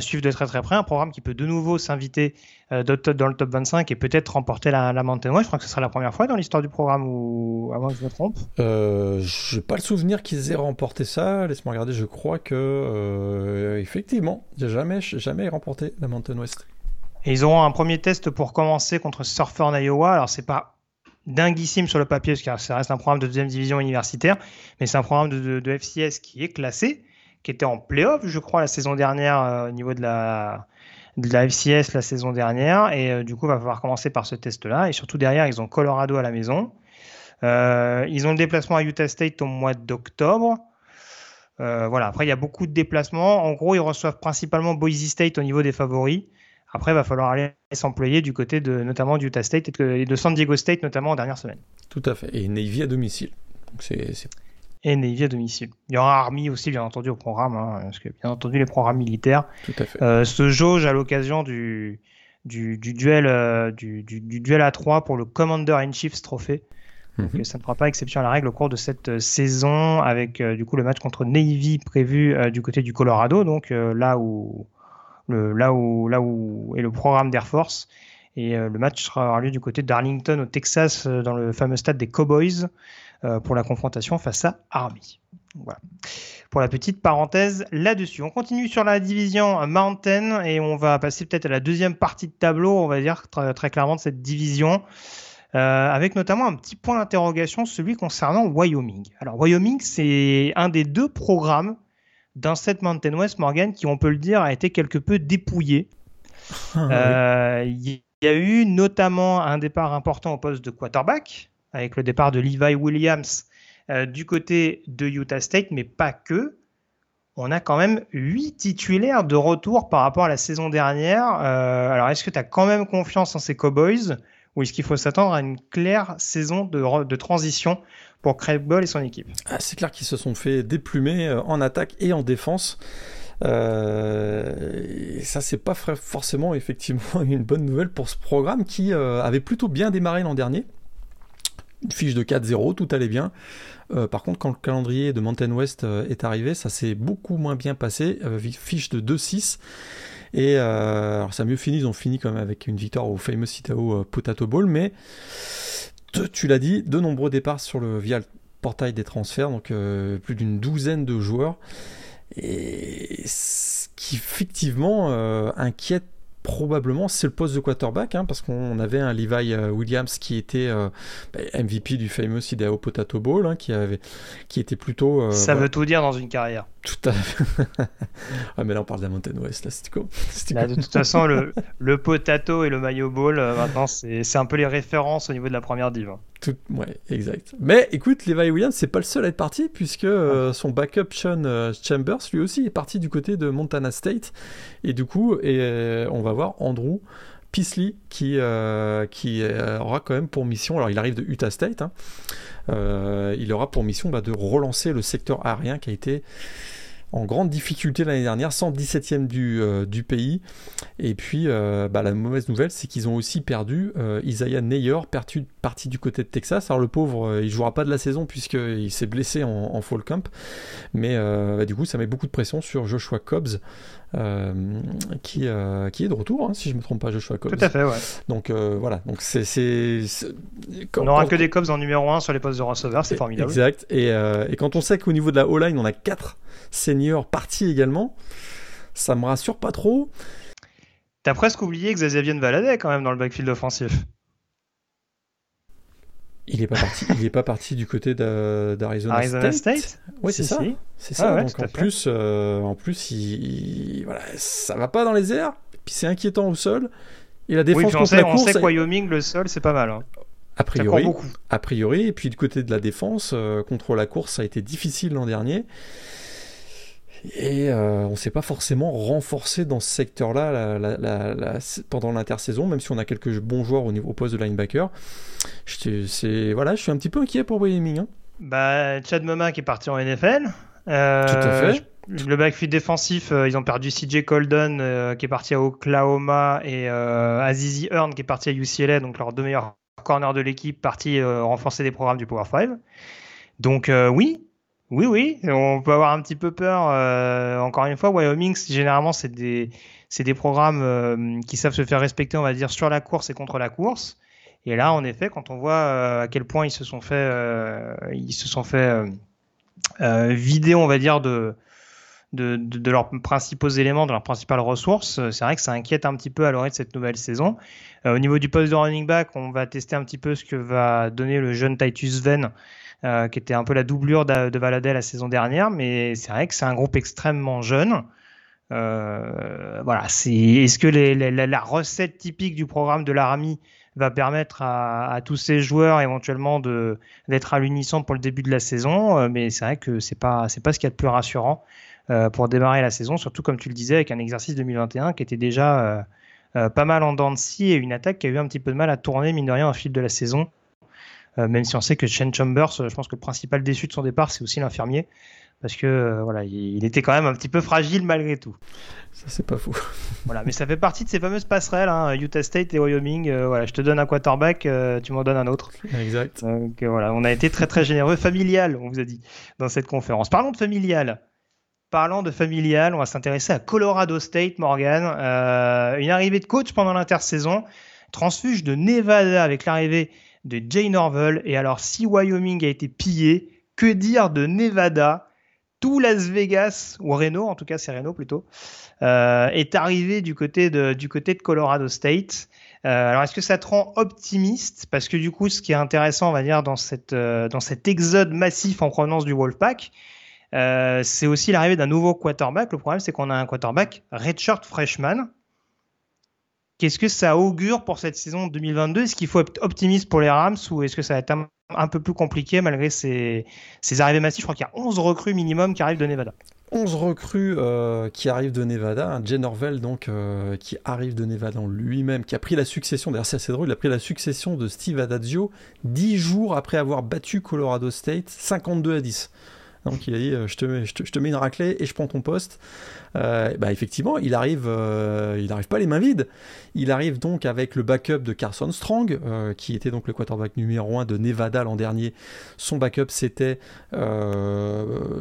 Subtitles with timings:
[0.00, 2.34] suivre de très très près, un programme qui peut de nouveau s'inviter
[2.72, 5.44] euh, dans le top 25 et peut-être remporter la, la Mountain West.
[5.44, 7.94] Je crois que ce sera la première fois dans l'histoire du programme, ou avant que
[7.94, 8.36] je me trompe.
[8.60, 11.46] Euh, je n'ai pas le souvenir qu'ils aient remporté ça.
[11.46, 11.92] Laisse-moi regarder.
[11.92, 16.66] Je crois que euh, effectivement, j'ai jamais jamais remporté la Mountain West.
[17.24, 20.12] Et ils auront un premier test pour commencer contre Surfer en Iowa.
[20.12, 20.78] Alors c'est pas
[21.28, 24.36] dinguissime sur le papier, parce que ça reste un programme de deuxième division universitaire,
[24.80, 27.04] mais c'est un programme de, FCS qui est classé,
[27.48, 30.66] qui était en playoff, je crois, la saison dernière euh, au niveau de la,
[31.16, 34.26] de la FCS la saison dernière, et euh, du coup, il va falloir commencer par
[34.26, 36.72] ce test-là, et surtout derrière, ils ont Colorado à la maison.
[37.44, 40.58] Euh, ils ont le déplacement à Utah State au mois d'octobre.
[41.58, 42.08] voilà.
[42.08, 43.42] Après, il y a beaucoup de déplacements.
[43.42, 46.24] En gros, ils reçoivent principalement Boise State au niveau des favoris.
[46.74, 50.16] Après, il va falloir aller s'employer du côté de notamment du Utah State et de
[50.16, 51.60] San Diego State, notamment en dernière semaine.
[51.88, 52.28] Tout à fait.
[52.36, 53.30] Et Navy à domicile.
[53.70, 54.28] Donc c'est,
[54.84, 55.70] Et Navy à domicile.
[55.88, 58.66] Il y aura Army aussi, bien entendu, au programme, hein, parce que bien entendu, les
[58.66, 60.02] programmes militaires Tout à fait.
[60.02, 62.00] Euh, se jauge à l'occasion du,
[62.44, 66.62] du, duel, euh, du, duel à 3 pour le Commander in Chiefs trophée.
[67.18, 67.44] Donc, mhm.
[67.44, 70.40] ça ne fera pas exception à la règle au cours de cette euh, saison, avec
[70.40, 74.66] du coup le match contre Navy prévu du côté du Colorado, donc là où
[75.28, 77.88] là, où, là où est le programme d'Air Force.
[78.38, 81.76] Et euh, le match sera lieu du côté d'Arlington au Texas, euh, dans le fameux
[81.76, 82.68] stade des Cowboys, euh,
[83.44, 85.20] pour la confrontation face à Army.
[85.54, 85.80] Voilà.
[86.50, 88.22] Pour la petite parenthèse là-dessus.
[88.22, 92.28] On continue sur la division Mountain et on va passer peut-être à la deuxième partie
[92.28, 94.82] de tableau, on va dire très, clairement de cette division.
[95.52, 99.04] avec notamment un petit point d'interrogation, celui concernant Wyoming.
[99.20, 101.76] Alors Wyoming, c'est un des deux programmes
[102.38, 105.88] dans cette Mountain West, Morgan, qui, on peut le dire, a été quelque peu dépouillé.
[106.74, 111.96] Ah, euh, il y a eu notamment un départ important au poste de quarterback, avec
[111.96, 113.46] le départ de Levi Williams
[113.90, 116.58] euh, du côté de Utah State, mais pas que.
[117.40, 121.24] On a quand même huit titulaires de retour par rapport à la saison dernière.
[121.40, 124.16] Euh, alors, est-ce que tu as quand même confiance en ces Cowboys
[124.56, 127.78] ou est-ce qu'il faut s'attendre à une claire saison de, transition
[128.22, 129.28] pour Craig Ball et son équipe?
[129.46, 132.80] Ah, c'est clair qu'ils se sont fait déplumer euh, en attaque et en défense.
[133.44, 139.68] Euh, ça, c'est pas forcément effectivement une bonne nouvelle pour ce programme qui avait plutôt
[139.68, 140.66] bien démarré l'an dernier.
[141.92, 143.32] Fiche de 4-0, tout allait bien.
[143.94, 147.56] Euh, par contre, quand le calendrier de Mountain West est arrivé, ça s'est beaucoup moins
[147.56, 148.18] bien passé.
[148.40, 149.58] fiche de 2-6.
[150.34, 153.16] Et alors ça a mieux fini, ils ont fini quand même avec une victoire au
[153.16, 154.92] Famous Itao Potato Bowl, mais
[156.32, 158.24] tu l'as dit, de nombreux départs sur le via le
[158.60, 159.72] portail des transferts, donc
[160.22, 161.56] plus d'une douzaine de joueurs
[162.36, 166.04] et ce qui effectivement euh, inquiète
[166.48, 170.38] probablement c'est le poste de quarterback hein, parce qu'on avait un Levi euh, Williams qui
[170.38, 170.88] était euh,
[171.34, 174.00] bah, MVP du fameux Idaho Potato Bowl hein, qui avait
[174.48, 177.64] qui était plutôt ça veut tout dire dans une carrière tout à fait.
[178.56, 180.04] ah, mais là, on parle de la Mountain West, là, c'était quoi
[180.66, 184.66] De toute façon, le, le potato et le ball, euh, maintenant, c'est un peu les
[184.66, 186.08] références au niveau de la première div.
[186.08, 186.20] Hein.
[186.40, 187.54] Tout, ouais, exact.
[187.58, 191.08] Mais écoute, Levi Williams, c'est pas le seul à être parti, puisque euh, son backup
[191.10, 194.32] Sean euh, Chambers, lui aussi, est parti du côté de Montana State.
[194.84, 197.00] Et du coup, et, on va Andrew
[197.52, 198.38] Peasley qui,
[199.10, 199.42] qui
[199.80, 201.92] aura quand même pour mission, alors il arrive de Utah State, hein,
[203.38, 206.22] il aura pour mission bah, de relancer le secteur aérien qui a été
[207.12, 210.40] en grande difficulté l'année dernière, 117e du, euh, pays.
[210.98, 214.98] Et puis, euh, bah, la mauvaise nouvelle, c'est qu'ils ont aussi perdu euh, Isaiah Neyer,
[215.10, 216.70] perdu, parti du côté de Texas.
[216.70, 220.28] Alors, le pauvre, il jouera pas de la saison puisqu'il s'est blessé en, fall camp.
[220.92, 223.60] Mais bah, du coup, ça met beaucoup de pression sur Joshua Cobbs.
[225.22, 225.40] Qui,
[225.92, 227.56] qui est de retour, hein, si je ne me trompe pas, Joshua Cobbs.
[227.56, 227.98] Tout à fait, ouais.
[228.28, 229.44] Donc voilà, donc c'est.
[230.96, 233.50] On n'aura que des Cobbs en numéro 1 sur les postes de receveur, c'est formidable.
[233.50, 233.86] Exact.
[233.90, 236.36] Et, et, quand on sait qu'au niveau de la O-line, on a 4
[236.70, 238.16] senior parti également.
[238.94, 240.10] Ça me rassure pas trop.
[241.22, 243.92] T'as presque oublié que Xavier Valadez quand même dans le backfield offensif.
[246.50, 247.06] Il est pas parti.
[247.18, 249.52] il est pas parti du côté d'Arizona State.
[249.52, 250.58] State oui, c'est ça.
[250.96, 251.42] C'est ça.
[251.42, 255.52] Donc en plus, euh, en plus, il, voilà, ça va pas dans les airs.
[255.84, 256.90] Puis c'est inquiétant au sol.
[257.48, 259.90] Et la défense on, sait, que Wyoming, le sol, c'est pas mal.
[259.90, 260.00] Hein.
[260.56, 261.06] A priori,
[261.50, 264.44] a priori, et puis du côté de la défense, euh, contre la course, ça a
[264.44, 265.64] été difficile l'an dernier.
[267.34, 270.78] Et euh, on ne s'est pas forcément renforcé dans ce secteur-là
[271.90, 274.90] pendant l'intersaison, même si on a quelques bons joueurs au, niveau, poste de linebacker.
[275.66, 278.00] Je, voilà, je suis un petit peu inquiet pour Wyoming.
[278.00, 278.06] Hein.
[278.40, 280.48] Bah, Chad Moma qui est parti en NFL.
[280.88, 281.84] Euh, Tout à fait.
[282.08, 284.78] Le backfield défensif, euh, ils ont perdu CJ Colden
[285.18, 289.32] qui est parti à Oklahoma et Azizi Earn qui est parti à UCLA, donc leurs
[289.32, 292.70] deux meilleurs corners de l'équipe, partis renforcer des programmes du Power 5.
[293.60, 294.47] Donc oui,
[294.90, 296.88] oui, oui, on peut avoir un petit peu peur.
[296.88, 299.70] Euh, encore une fois, Wyoming, généralement, c'est des,
[300.34, 303.58] programmes euh, qui savent se faire respecter, on va dire, sur la course et contre
[303.58, 304.16] la course.
[304.64, 307.30] Et là, en effet, quand on voit euh, à quel point ils se sont fait,
[308.12, 309.04] ils se sont fait
[310.00, 311.54] vider, on va dire, de,
[312.32, 316.46] leurs principaux éléments, de leurs principales ressources, c'est vrai que ça inquiète un petit peu
[316.46, 317.58] à l'oreille de cette nouvelle saison.
[318.06, 320.56] au niveau du poste de running back, on va tester un petit peu ce que
[320.56, 322.52] va donner le jeune Titus Venn
[323.04, 326.32] euh, qui était un peu la doublure de, de Valadez la saison dernière, mais c'est
[326.32, 328.02] vrai que c'est un groupe extrêmement jeune.
[328.72, 333.60] Euh, voilà, est-ce que la, recette typique du programme de l'Army
[333.94, 338.50] va permettre à, tous ces joueurs éventuellement de d'être à l'unisson pour le début de
[338.50, 340.90] la saison, euh, mais c'est vrai que c'est pas c'est pas ce qu'il y a
[340.90, 341.64] de plus rassurant
[342.32, 345.36] pour démarrer la saison, surtout comme tu le disais avec un exercice 2021 qui était
[345.36, 346.06] déjà
[346.54, 348.72] pas mal en dents de scie et une attaque qui a eu un petit peu
[348.72, 350.48] de mal à tourner mine de rien au fil de la saison.
[351.38, 353.86] Euh, même si on sait que Shane Chambers, euh, je pense que le principal déçu
[353.86, 355.06] de son départ, c'est aussi l'infirmier
[355.60, 358.56] parce que euh, voilà, il, était quand même un petit peu fragile malgré tout.
[359.12, 359.76] Ça c'est pas fou.
[360.26, 363.32] voilà, mais ça fait partie de ces fameuses passerelles, hein, Utah State et Wyoming.
[363.32, 364.68] voilà, je te donne un quarterback,
[365.02, 365.72] tu m'en donnes un autre.
[365.98, 366.42] Exact.
[366.42, 369.20] Donc voilà, on a été très très généreux, familial, on vous a dit
[369.58, 370.28] dans cette conférence.
[370.28, 371.22] Parlons de familial.
[371.90, 375.02] Parlant de familial, on va s'intéresser à Colorado State, Morgan.
[375.98, 377.64] une arrivée de coach pendant l'intersaison,
[378.12, 380.12] transfuge de Nevada avec l'arrivée
[380.48, 381.42] de Jay Norvell.
[381.44, 385.28] Et alors, si Wyoming a été pillé, que dire de Nevada?
[385.80, 388.44] Tout Las Vegas, ou Reno, en tout cas c'est Reno plutôt,
[389.02, 392.48] euh, est arrivé du côté de, du côté de Colorado State.
[392.84, 394.86] Euh, alors, est-ce que ça te rend optimiste?
[394.90, 397.60] Parce que du coup, ce qui est intéressant, on va dire, dans, cette, euh, dans
[397.60, 399.92] cet exode massif en provenance du Wolfpack,
[400.52, 402.72] c'est aussi l'arrivée d'un nouveau quarterback.
[402.72, 405.28] Le problème, c'est qu'on a un quarterback redshirt freshman
[406.78, 410.30] Qu'est-ce que ça augure pour cette saison 2022 Est-ce qu'il faut être optimiste pour les
[410.30, 411.34] Rams ou est-ce que ça va être
[411.70, 413.44] un, peu plus compliqué malgré ces,
[413.98, 414.42] arrivées massives?
[414.42, 416.32] Je crois qu'il y a 11 recrues minimum qui arrivent de Nevada.
[416.70, 421.58] 11 recrues euh, qui arrivent de Nevada, Jay Norvell donc euh, qui arrive de Nevada
[421.68, 424.54] lui-même, qui a pris la succession, d'ailleurs c'est assez drôle, il a pris la succession
[424.54, 425.50] de Steve Adazio
[425.82, 429.30] 10 jours après avoir battu Colorado State 52 à 10.
[429.90, 431.94] Donc il a dit je te, je, te, je te mets une raclée et je
[431.94, 432.58] prends ton poste.
[433.16, 436.28] Euh, bah effectivement, il arrive, euh, il arrive pas les mains vides.
[436.74, 440.56] Il arrive donc avec le backup de Carson Strong, euh, qui était donc le quarterback
[440.56, 442.12] numéro 1 de Nevada l'an dernier.
[442.56, 443.58] Son backup c'était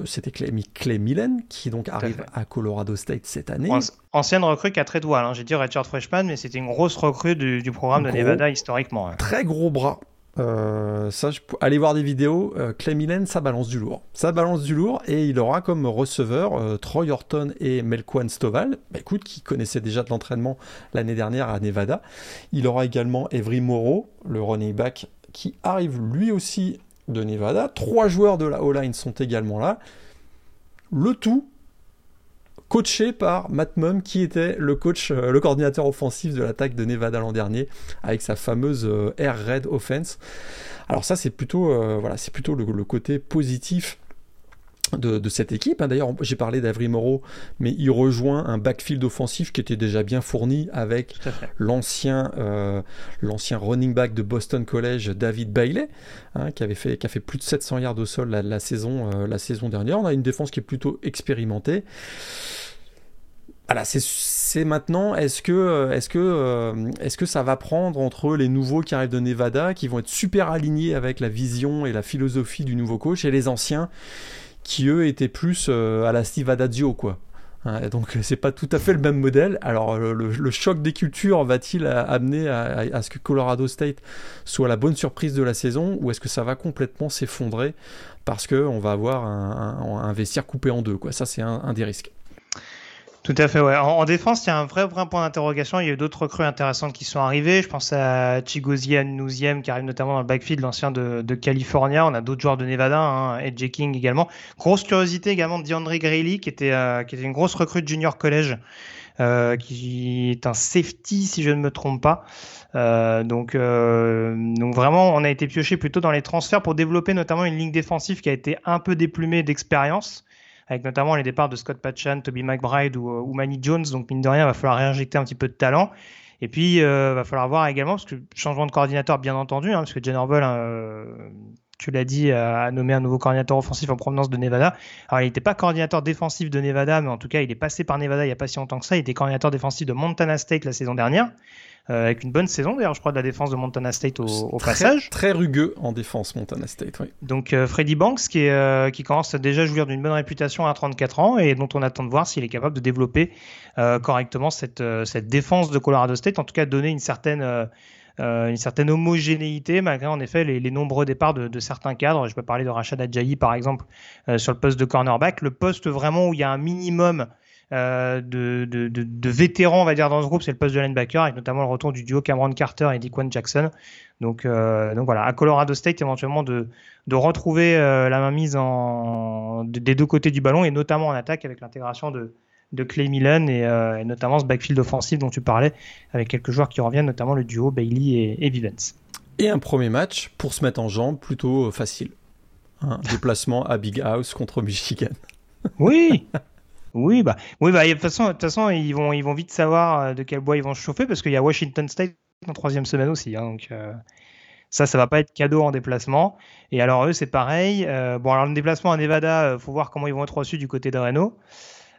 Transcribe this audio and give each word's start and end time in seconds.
c'était 0.05 0.31
Clay, 0.31 0.51
Clay, 0.73 0.97
Millen, 0.97 1.41
qui 1.49 1.69
donc 1.69 1.89
arrive 1.89 2.23
à 2.33 2.45
Colorado 2.45 2.95
State 2.95 3.25
cette 3.25 3.49
année. 3.49 3.69
Ancienne 4.13 4.43
recrue 4.43 4.71
qui 4.71 4.79
a 4.79 4.85
très 4.85 4.99
doual, 4.99 5.25
hein. 5.25 5.33
j'ai 5.33 5.43
dit 5.43 5.53
Richard 5.53 5.85
Freshman, 5.85 6.23
mais 6.23 6.37
c'était 6.37 6.57
une 6.57 6.67
grosse 6.67 6.95
recrue 6.95 7.35
du, 7.35 7.71
programme 7.71 8.03
de 8.03 8.11
Nevada 8.11 8.49
historiquement. 8.49 9.09
Hein. 9.09 9.15
Très 9.17 9.43
gros 9.43 9.69
bras. 9.69 9.99
Euh, 10.39 11.09
ça, 11.11 11.31
je... 11.31 11.39
allez 11.61 11.77
voir 11.77 11.93
des 11.93 12.03
vidéos. 12.03 12.53
Euh, 12.57 12.73
Clay 12.73 12.95
Millen, 12.95 13.25
ça 13.25 13.41
balance 13.41 13.67
du 13.67 13.79
lourd. 13.79 14.01
Ça 14.13 14.31
balance 14.31 14.63
du 14.63 14.75
lourd 14.75 15.01
et 15.07 15.27
il 15.27 15.39
aura 15.39 15.61
comme 15.61 15.85
receveur 15.85 16.59
euh, 16.59 16.77
Troy 16.77 17.09
Horton 17.09 17.53
et 17.59 17.81
Melquan 17.81 18.29
Stovall, 18.29 18.77
bah, 18.91 18.99
écoute, 18.99 19.23
qui 19.23 19.41
connaissaient 19.41 19.81
déjà 19.81 20.03
de 20.03 20.09
l'entraînement 20.09 20.57
l'année 20.93 21.15
dernière 21.15 21.49
à 21.49 21.59
Nevada. 21.59 22.01
Il 22.51 22.67
aura 22.67 22.85
également 22.85 23.29
Every 23.29 23.61
Moreau, 23.61 24.09
le 24.27 24.41
running 24.41 24.73
back, 24.73 25.07
qui 25.33 25.55
arrive 25.63 25.99
lui 26.13 26.31
aussi 26.31 26.79
de 27.07 27.23
Nevada. 27.23 27.69
Trois 27.69 28.07
joueurs 28.07 28.37
de 28.37 28.45
la 28.45 28.61
O-line 28.61 28.93
sont 28.93 29.11
également 29.11 29.59
là. 29.59 29.79
Le 30.91 31.13
tout 31.13 31.47
coaché 32.69 33.13
par 33.13 33.49
Matt 33.49 33.77
Mum, 33.77 34.01
qui 34.01 34.21
était 34.21 34.55
le 34.57 34.75
coach, 34.75 35.11
euh, 35.11 35.31
le 35.31 35.39
coordinateur 35.39 35.85
offensif 35.85 36.33
de 36.33 36.43
l'attaque 36.43 36.75
de 36.75 36.85
Nevada 36.85 37.19
l'an 37.19 37.31
dernier, 37.31 37.67
avec 38.03 38.21
sa 38.21 38.35
fameuse 38.35 38.85
euh, 38.85 39.13
Air 39.17 39.37
Red 39.45 39.67
Offense. 39.67 40.17
Alors 40.89 41.05
ça, 41.05 41.15
c'est 41.15 41.29
plutôt, 41.29 41.71
euh, 41.71 41.97
voilà, 41.99 42.17
c'est 42.17 42.31
plutôt 42.31 42.55
le, 42.55 42.83
côté 42.83 43.19
positif 43.19 43.99
de, 44.93 45.29
cette 45.29 45.51
équipe. 45.51 45.81
Hein. 45.81 45.87
D'ailleurs, 45.87 46.13
j'ai 46.21 46.35
parlé 46.35 46.61
d'Avry 46.61 46.87
Moreau, 46.87 47.21
mais 47.59 47.73
il 47.77 47.89
rejoint 47.91 48.45
un 48.45 48.57
backfield 48.57 49.03
offensif 49.03 49.51
qui 49.51 49.61
était 49.61 49.75
déjà 49.75 50.03
bien 50.03 50.21
fourni 50.21 50.69
avec 50.71 51.15
l'ancien 51.57 52.31
l'ancien 53.21 53.57
running 53.57 53.93
back 53.93 54.13
de 54.13 54.21
Boston 54.21 54.65
College, 54.65 55.09
David 55.09 55.51
Bailey, 55.51 55.89
hein, 56.35 56.51
qui 56.51 56.63
avait 56.63 56.75
fait 56.75 56.97
qui 56.97 57.05
a 57.05 57.09
fait 57.09 57.19
plus 57.19 57.37
de 57.37 57.43
700 57.43 57.79
yards 57.79 57.97
au 57.97 58.05
sol 58.05 58.29
la, 58.29 58.59
saison 58.59 59.25
la 59.27 59.37
saison 59.37 59.69
dernière. 59.69 59.99
On 59.99 60.05
a 60.05 60.13
une 60.13 60.23
défense 60.23 60.51
qui 60.51 60.59
est 60.59 60.63
plutôt 60.63 60.99
expérimentée 61.03 61.83
voilà, 63.67 63.83
c'est 63.83 64.63
maintenant, 64.63 65.13
est-ce 65.13 65.41
que, 65.41 65.51
euh, 65.51 65.93
est-ce 67.01 67.17
que 67.17 67.25
ça 67.25 67.43
va 67.43 67.57
prendre 67.57 67.99
entre 67.99 68.37
les 68.37 68.47
nouveaux 68.47 68.79
qui 68.79 68.95
arrivent 68.95 69.09
de 69.09 69.19
Nevada, 69.19 69.73
qui 69.73 69.89
vont 69.89 69.99
être 69.99 70.07
super 70.07 70.49
alignés 70.49 70.95
avec 70.95 71.19
la 71.19 71.27
vision 71.27 71.85
et 71.85 71.91
la 71.91 72.01
philosophie 72.01 72.63
du 72.63 72.77
nouveau 72.77 72.97
coach, 72.97 73.25
et 73.25 73.31
les 73.31 73.49
anciens 73.49 73.89
qui 74.67 74.89
eux 74.89 75.07
étaient 75.07 75.29
plus 75.29 75.67
euh, 75.69 76.03
à 76.03 76.11
la 76.11 76.25
Steve 76.25 76.49
Adazio, 76.49 76.93
quoi. 76.93 77.17
Hein, 77.63 77.87
donc 77.87 78.17
c'est 78.21 78.35
pas 78.35 78.51
tout 78.51 78.67
à 78.73 78.79
fait 78.79 78.91
le 78.91 78.99
même 78.99 79.17
modèle. 79.17 79.57
Alors 79.61 79.97
le, 79.97 80.51
choc 80.51 80.81
des 80.81 80.91
cultures 80.91 81.45
va-t-il 81.45 81.87
amener 81.87 82.49
à, 82.49 83.01
ce 83.01 83.09
que 83.09 83.17
Colorado 83.17 83.67
State 83.67 83.99
soit 84.43 84.67
la 84.67 84.75
bonne 84.75 84.95
surprise 84.95 85.33
de 85.33 85.41
la 85.41 85.53
saison, 85.53 85.97
ou 86.01 86.11
est-ce 86.11 86.19
que 86.19 86.29
ça 86.29 86.43
va 86.43 86.55
complètement 86.55 87.07
s'effondrer 87.07 87.75
parce 88.25 88.45
qu'on 88.45 88.79
va 88.79 88.91
avoir 88.91 89.25
un, 89.25 90.11
vestiaire 90.11 90.45
coupé 90.45 90.69
en 90.69 90.81
deux, 90.81 90.97
quoi? 90.97 91.13
Ça 91.13 91.25
c'est 91.25 91.41
un 91.41 91.73
des 91.73 91.85
risques. 91.85 92.11
Tout 93.27 93.35
à 93.39 93.49
fait, 93.49 93.59
ouais. 93.59 93.75
En, 93.75 94.05
défense, 94.05 94.45
il 94.45 94.47
y 94.47 94.51
a 94.51 94.57
un 94.57 94.65
vrai, 94.65 94.87
vrai 94.87 95.05
point 95.05 95.21
d'interrogation. 95.21 95.81
Il 95.81 95.87
y 95.87 95.89
a 95.89 95.93
eu 95.93 95.97
d'autres 95.97 96.21
recrues 96.21 96.45
intéressantes 96.45 96.93
qui 96.93 97.03
sont 97.03 97.19
arrivées. 97.19 97.61
Je 97.61 97.67
pense 97.67 97.91
à 97.91 98.41
Chigozie 98.45 99.03
Nouziem 99.03 99.63
qui 99.63 99.69
arrive 99.69 99.83
notamment 99.83 100.13
dans 100.13 100.21
le 100.21 100.25
backfield, 100.25 100.61
l'ancien 100.61 100.91
de, 100.91 101.21
de 101.21 101.35
California. 101.35 102.05
On 102.05 102.13
a 102.13 102.21
d'autres 102.21 102.39
joueurs 102.39 102.55
de 102.55 102.65
Nevada, 102.65 102.97
hein, 102.97 103.39
Ed 103.39 103.69
King 103.69 103.97
également. 103.97 104.29
Grosse 104.57 104.85
curiosité 104.85 105.29
également 105.31 105.59
de 105.59 105.67
DeAndre 105.67 105.93
Grayley, 105.97 106.39
qui 106.39 106.47
était, 106.47 106.71
euh, 106.71 107.03
qui 107.03 107.15
était 107.15 107.25
une 107.25 107.33
grosse 107.33 107.53
recrue 107.53 107.81
de 107.81 107.87
junior 107.89 108.17
college, 108.17 108.57
euh, 109.19 109.57
qui 109.57 110.31
est 110.31 110.47
un 110.47 110.53
safety, 110.53 111.25
si 111.25 111.43
je 111.43 111.49
ne 111.49 111.59
me 111.59 111.69
trompe 111.69 112.01
pas. 112.01 112.23
Euh, 112.75 113.25
donc, 113.25 113.55
euh, 113.55 114.35
donc 114.55 114.73
vraiment, 114.73 115.13
on 115.13 115.25
a 115.25 115.29
été 115.29 115.47
pioché 115.47 115.75
plutôt 115.75 115.99
dans 115.99 116.11
les 116.11 116.21
transferts 116.21 116.61
pour 116.61 116.75
développer 116.75 117.13
notamment 117.13 117.43
une 117.43 117.57
ligne 117.57 117.73
défensive 117.73 118.21
qui 118.21 118.29
a 118.29 118.33
été 118.33 118.55
un 118.63 118.79
peu 118.79 118.95
déplumée 118.95 119.43
d'expérience 119.43 120.23
avec 120.67 120.83
notamment 120.83 121.15
les 121.15 121.23
départs 121.23 121.49
de 121.49 121.55
Scott 121.55 121.77
Patchan, 121.81 122.21
Toby 122.21 122.43
McBride 122.43 122.95
ou, 122.95 123.09
ou 123.09 123.33
Manny 123.33 123.59
Jones. 123.61 123.85
Donc 123.91 124.09
mine 124.09 124.21
de 124.21 124.29
rien, 124.29 124.43
il 124.43 124.47
va 124.47 124.53
falloir 124.53 124.77
réinjecter 124.77 125.17
un 125.17 125.23
petit 125.23 125.35
peu 125.35 125.47
de 125.47 125.53
talent. 125.53 125.91
Et 126.41 126.47
puis, 126.47 126.75
il 126.75 126.83
euh, 126.83 127.13
va 127.15 127.23
falloir 127.23 127.47
voir 127.47 127.67
également, 127.67 127.93
parce 127.93 128.05
que 128.05 128.15
changement 128.35 128.67
de 128.67 128.71
coordinateur, 128.71 129.17
bien 129.17 129.35
entendu, 129.35 129.71
hein, 129.71 129.79
parce 129.79 129.93
que 129.93 129.99
Jen 130.03 130.15
Orwell, 130.15 130.43
euh, 130.43 131.29
tu 131.77 131.91
l'as 131.91 132.05
dit, 132.05 132.31
a 132.31 132.71
nommé 132.71 132.93
un 132.93 132.99
nouveau 132.99 133.17
coordinateur 133.17 133.57
offensif 133.57 133.89
en 133.89 133.95
provenance 133.95 134.29
de 134.29 134.37
Nevada. 134.37 134.75
Alors, 135.09 135.21
il 135.21 135.25
n'était 135.25 135.41
pas 135.41 135.53
coordinateur 135.53 136.01
défensif 136.01 136.49
de 136.49 136.59
Nevada, 136.59 137.01
mais 137.01 137.09
en 137.09 137.17
tout 137.17 137.27
cas, 137.27 137.41
il 137.41 137.51
est 137.51 137.55
passé 137.55 137.83
par 137.83 137.97
Nevada 137.97 138.23
il 138.23 138.27
n'y 138.27 138.33
a 138.33 138.35
pas 138.35 138.47
si 138.47 138.57
longtemps 138.57 138.79
que 138.79 138.85
ça. 138.85 138.95
Il 138.95 138.99
était 138.99 139.13
coordinateur 139.13 139.51
défensif 139.51 139.85
de 139.85 139.93
Montana 139.93 140.37
State 140.37 140.65
la 140.65 140.73
saison 140.73 140.95
dernière. 140.95 141.31
Euh, 141.89 142.05
avec 142.05 142.23
une 142.23 142.33
bonne 142.33 142.47
saison 142.47 142.75
d'ailleurs, 142.75 142.93
je 142.93 142.99
crois, 142.99 143.13
de 143.13 143.17
la 143.17 143.23
défense 143.23 143.49
de 143.49 143.55
Montana 143.55 143.93
State 143.93 144.19
au, 144.19 144.57
passage. 144.57 145.09
Très 145.09 145.31
rugueux 145.31 145.73
en 145.77 145.93
défense, 145.93 146.35
Montana 146.35 146.67
State, 146.67 146.99
oui. 146.99 147.07
Donc 147.21 147.53
euh, 147.53 147.65
Freddy 147.65 147.95
Banks, 147.95 148.19
qui, 148.27 148.39
est, 148.39 148.51
euh, 148.51 148.89
qui 148.89 149.03
commence 149.03 149.35
déjà 149.35 149.61
à 149.61 149.65
jouir 149.65 149.85
d'une 149.85 150.01
bonne 150.01 150.11
réputation 150.11 150.67
à 150.67 150.73
34 150.73 151.19
ans 151.19 151.37
et 151.37 151.55
dont 151.55 151.69
on 151.73 151.81
attend 151.81 152.03
de 152.03 152.09
voir 152.09 152.27
s'il 152.27 152.43
est 152.43 152.49
capable 152.49 152.75
de 152.75 152.81
développer 152.81 153.31
correctement 154.01 154.49
cette, 154.49 154.83
cette 155.05 155.27
défense 155.27 155.69
de 155.69 155.77
Colorado 155.77 156.15
State, 156.15 156.39
en 156.39 156.43
tout 156.43 156.53
cas 156.53 156.65
donner 156.65 156.89
une 156.89 156.99
certaine... 156.99 157.69
une 158.19 158.57
certaine 158.57 158.89
homogénéité 158.89 159.81
malgré 159.81 160.07
en 160.07 160.19
effet 160.19 160.43
les, 160.43 160.71
nombreux 160.71 161.05
départs 161.05 161.33
de, 161.33 161.59
certains 161.59 161.95
cadres. 161.95 162.27
Je 162.27 162.35
peux 162.35 162.41
parler 162.41 162.63
de 162.63 162.69
Rachad 162.69 162.99
Adjayi 162.99 163.35
par 163.35 163.53
exemple 163.53 163.85
sur 164.37 164.53
le 164.53 164.59
poste 164.59 164.79
de 164.79 164.85
cornerback, 164.85 165.41
le 165.41 165.51
poste 165.51 165.87
vraiment 165.87 166.29
où 166.29 166.33
il 166.33 166.39
y 166.39 166.43
a 166.43 166.49
un 166.49 166.57
minimum 166.57 167.27
euh, 167.73 168.21
de, 168.21 168.65
de, 168.65 169.29
vétérans, 169.29 169.81
on 169.81 169.85
va 169.85 169.93
dire, 169.93 170.09
dans 170.09 170.21
ce 170.21 170.27
groupe, 170.27 170.41
c'est 170.41 170.51
le 170.51 170.57
poste 170.57 170.73
de 170.73 170.79
linebacker, 170.79 171.21
avec 171.21 171.35
notamment 171.35 171.63
le 171.63 171.67
retour 171.67 171.91
du 171.91 172.03
duo 172.03 172.21
Cameron 172.21 172.51
Carter 172.51 172.89
et 172.93 172.99
Dequan 172.99 173.29
Jackson. 173.29 173.71
Donc, 174.21 174.45
euh, 174.45 174.95
donc 174.95 175.05
voilà, 175.05 175.23
à 175.23 175.33
Colorado 175.33 175.73
State, 175.73 176.01
éventuellement 176.01 176.43
de, 176.43 176.69
de 177.07 177.15
retrouver 177.15 177.75
euh, 177.75 178.07
la 178.07 178.19
mainmise 178.19 178.55
en, 178.55 179.65
des 179.65 179.95
deux 179.95 180.05
côtés 180.05 180.31
du 180.31 180.39
ballon, 180.39 180.63
et 180.63 180.71
notamment 180.71 181.07
en 181.07 181.11
attaque 181.11 181.43
avec 181.43 181.59
l'intégration 181.59 182.09
de, 182.09 182.33
de 182.71 182.83
Clay 182.83 183.07
Millen 183.07 183.49
et, 183.49 183.61
et, 183.61 184.03
notamment 184.05 184.39
ce 184.39 184.45
backfield 184.45 184.79
offensif 184.79 185.19
dont 185.19 185.29
tu 185.29 185.41
parlais, 185.41 185.73
avec 186.11 186.27
quelques 186.27 186.51
joueurs 186.51 186.69
qui 186.69 186.81
reviennent, 186.81 187.05
notamment 187.05 187.33
le 187.33 187.43
duo 187.43 187.71
Bailey 187.71 188.11
et, 188.11 188.45
et 188.45 188.49
Vivens. 188.49 188.95
Et 189.39 189.49
un 189.49 189.59
premier 189.59 189.89
match 189.89 190.31
pour 190.37 190.53
se 190.53 190.63
mettre 190.63 190.79
en 190.79 190.89
jambe 190.89 191.19
plutôt 191.19 191.71
facile. 191.71 192.11
Un 192.81 192.97
déplacement 193.11 193.63
à 193.63 193.77
Big 193.77 194.01
House 194.01 194.33
contre 194.33 194.61
Michigan. 194.61 195.07
Oui, 195.79 196.27
Oui, 196.93 197.21
bah, 197.23 197.35
oui, 197.59 197.71
bah, 197.71 197.85
de 197.85 197.93
toute 197.93 198.41
façon, 198.41 198.69
ils 198.69 198.93
vont, 198.93 199.13
ils 199.13 199.21
vont 199.21 199.33
vite 199.33 199.51
savoir 199.51 199.99
euh, 200.01 200.13
de 200.13 200.23
quel 200.23 200.39
bois 200.39 200.57
ils 200.57 200.63
vont 200.63 200.73
se 200.73 200.81
chauffer 200.81 201.05
parce 201.05 201.21
qu'il 201.21 201.31
y 201.31 201.35
a 201.35 201.43
Washington 201.43 201.87
State 201.87 202.15
en 202.47 202.53
troisième 202.53 202.85
semaine 202.85 203.09
aussi. 203.09 203.35
Hein, 203.35 203.41
donc, 203.41 203.67
euh, 203.71 203.93
ça, 204.69 204.85
ça 204.85 204.97
va 204.97 205.07
pas 205.07 205.19
être 205.19 205.33
cadeau 205.33 205.61
en 205.61 205.71
déplacement. 205.71 206.37
Et 206.71 206.81
alors, 206.81 207.05
eux, 207.05 207.13
c'est 207.13 207.27
pareil. 207.27 207.85
Euh, 207.85 208.17
bon, 208.17 208.31
alors, 208.31 208.45
le 208.45 208.53
déplacement 208.53 208.91
à 208.91 208.97
Nevada, 208.97 209.57
faut 209.59 209.71
voir 209.71 209.91
comment 209.91 210.07
ils 210.07 210.13
vont 210.13 210.23
être 210.23 210.37
reçus 210.37 210.57
du 210.57 210.67
côté 210.67 210.89
de 210.89 210.97
Reno. 210.97 211.37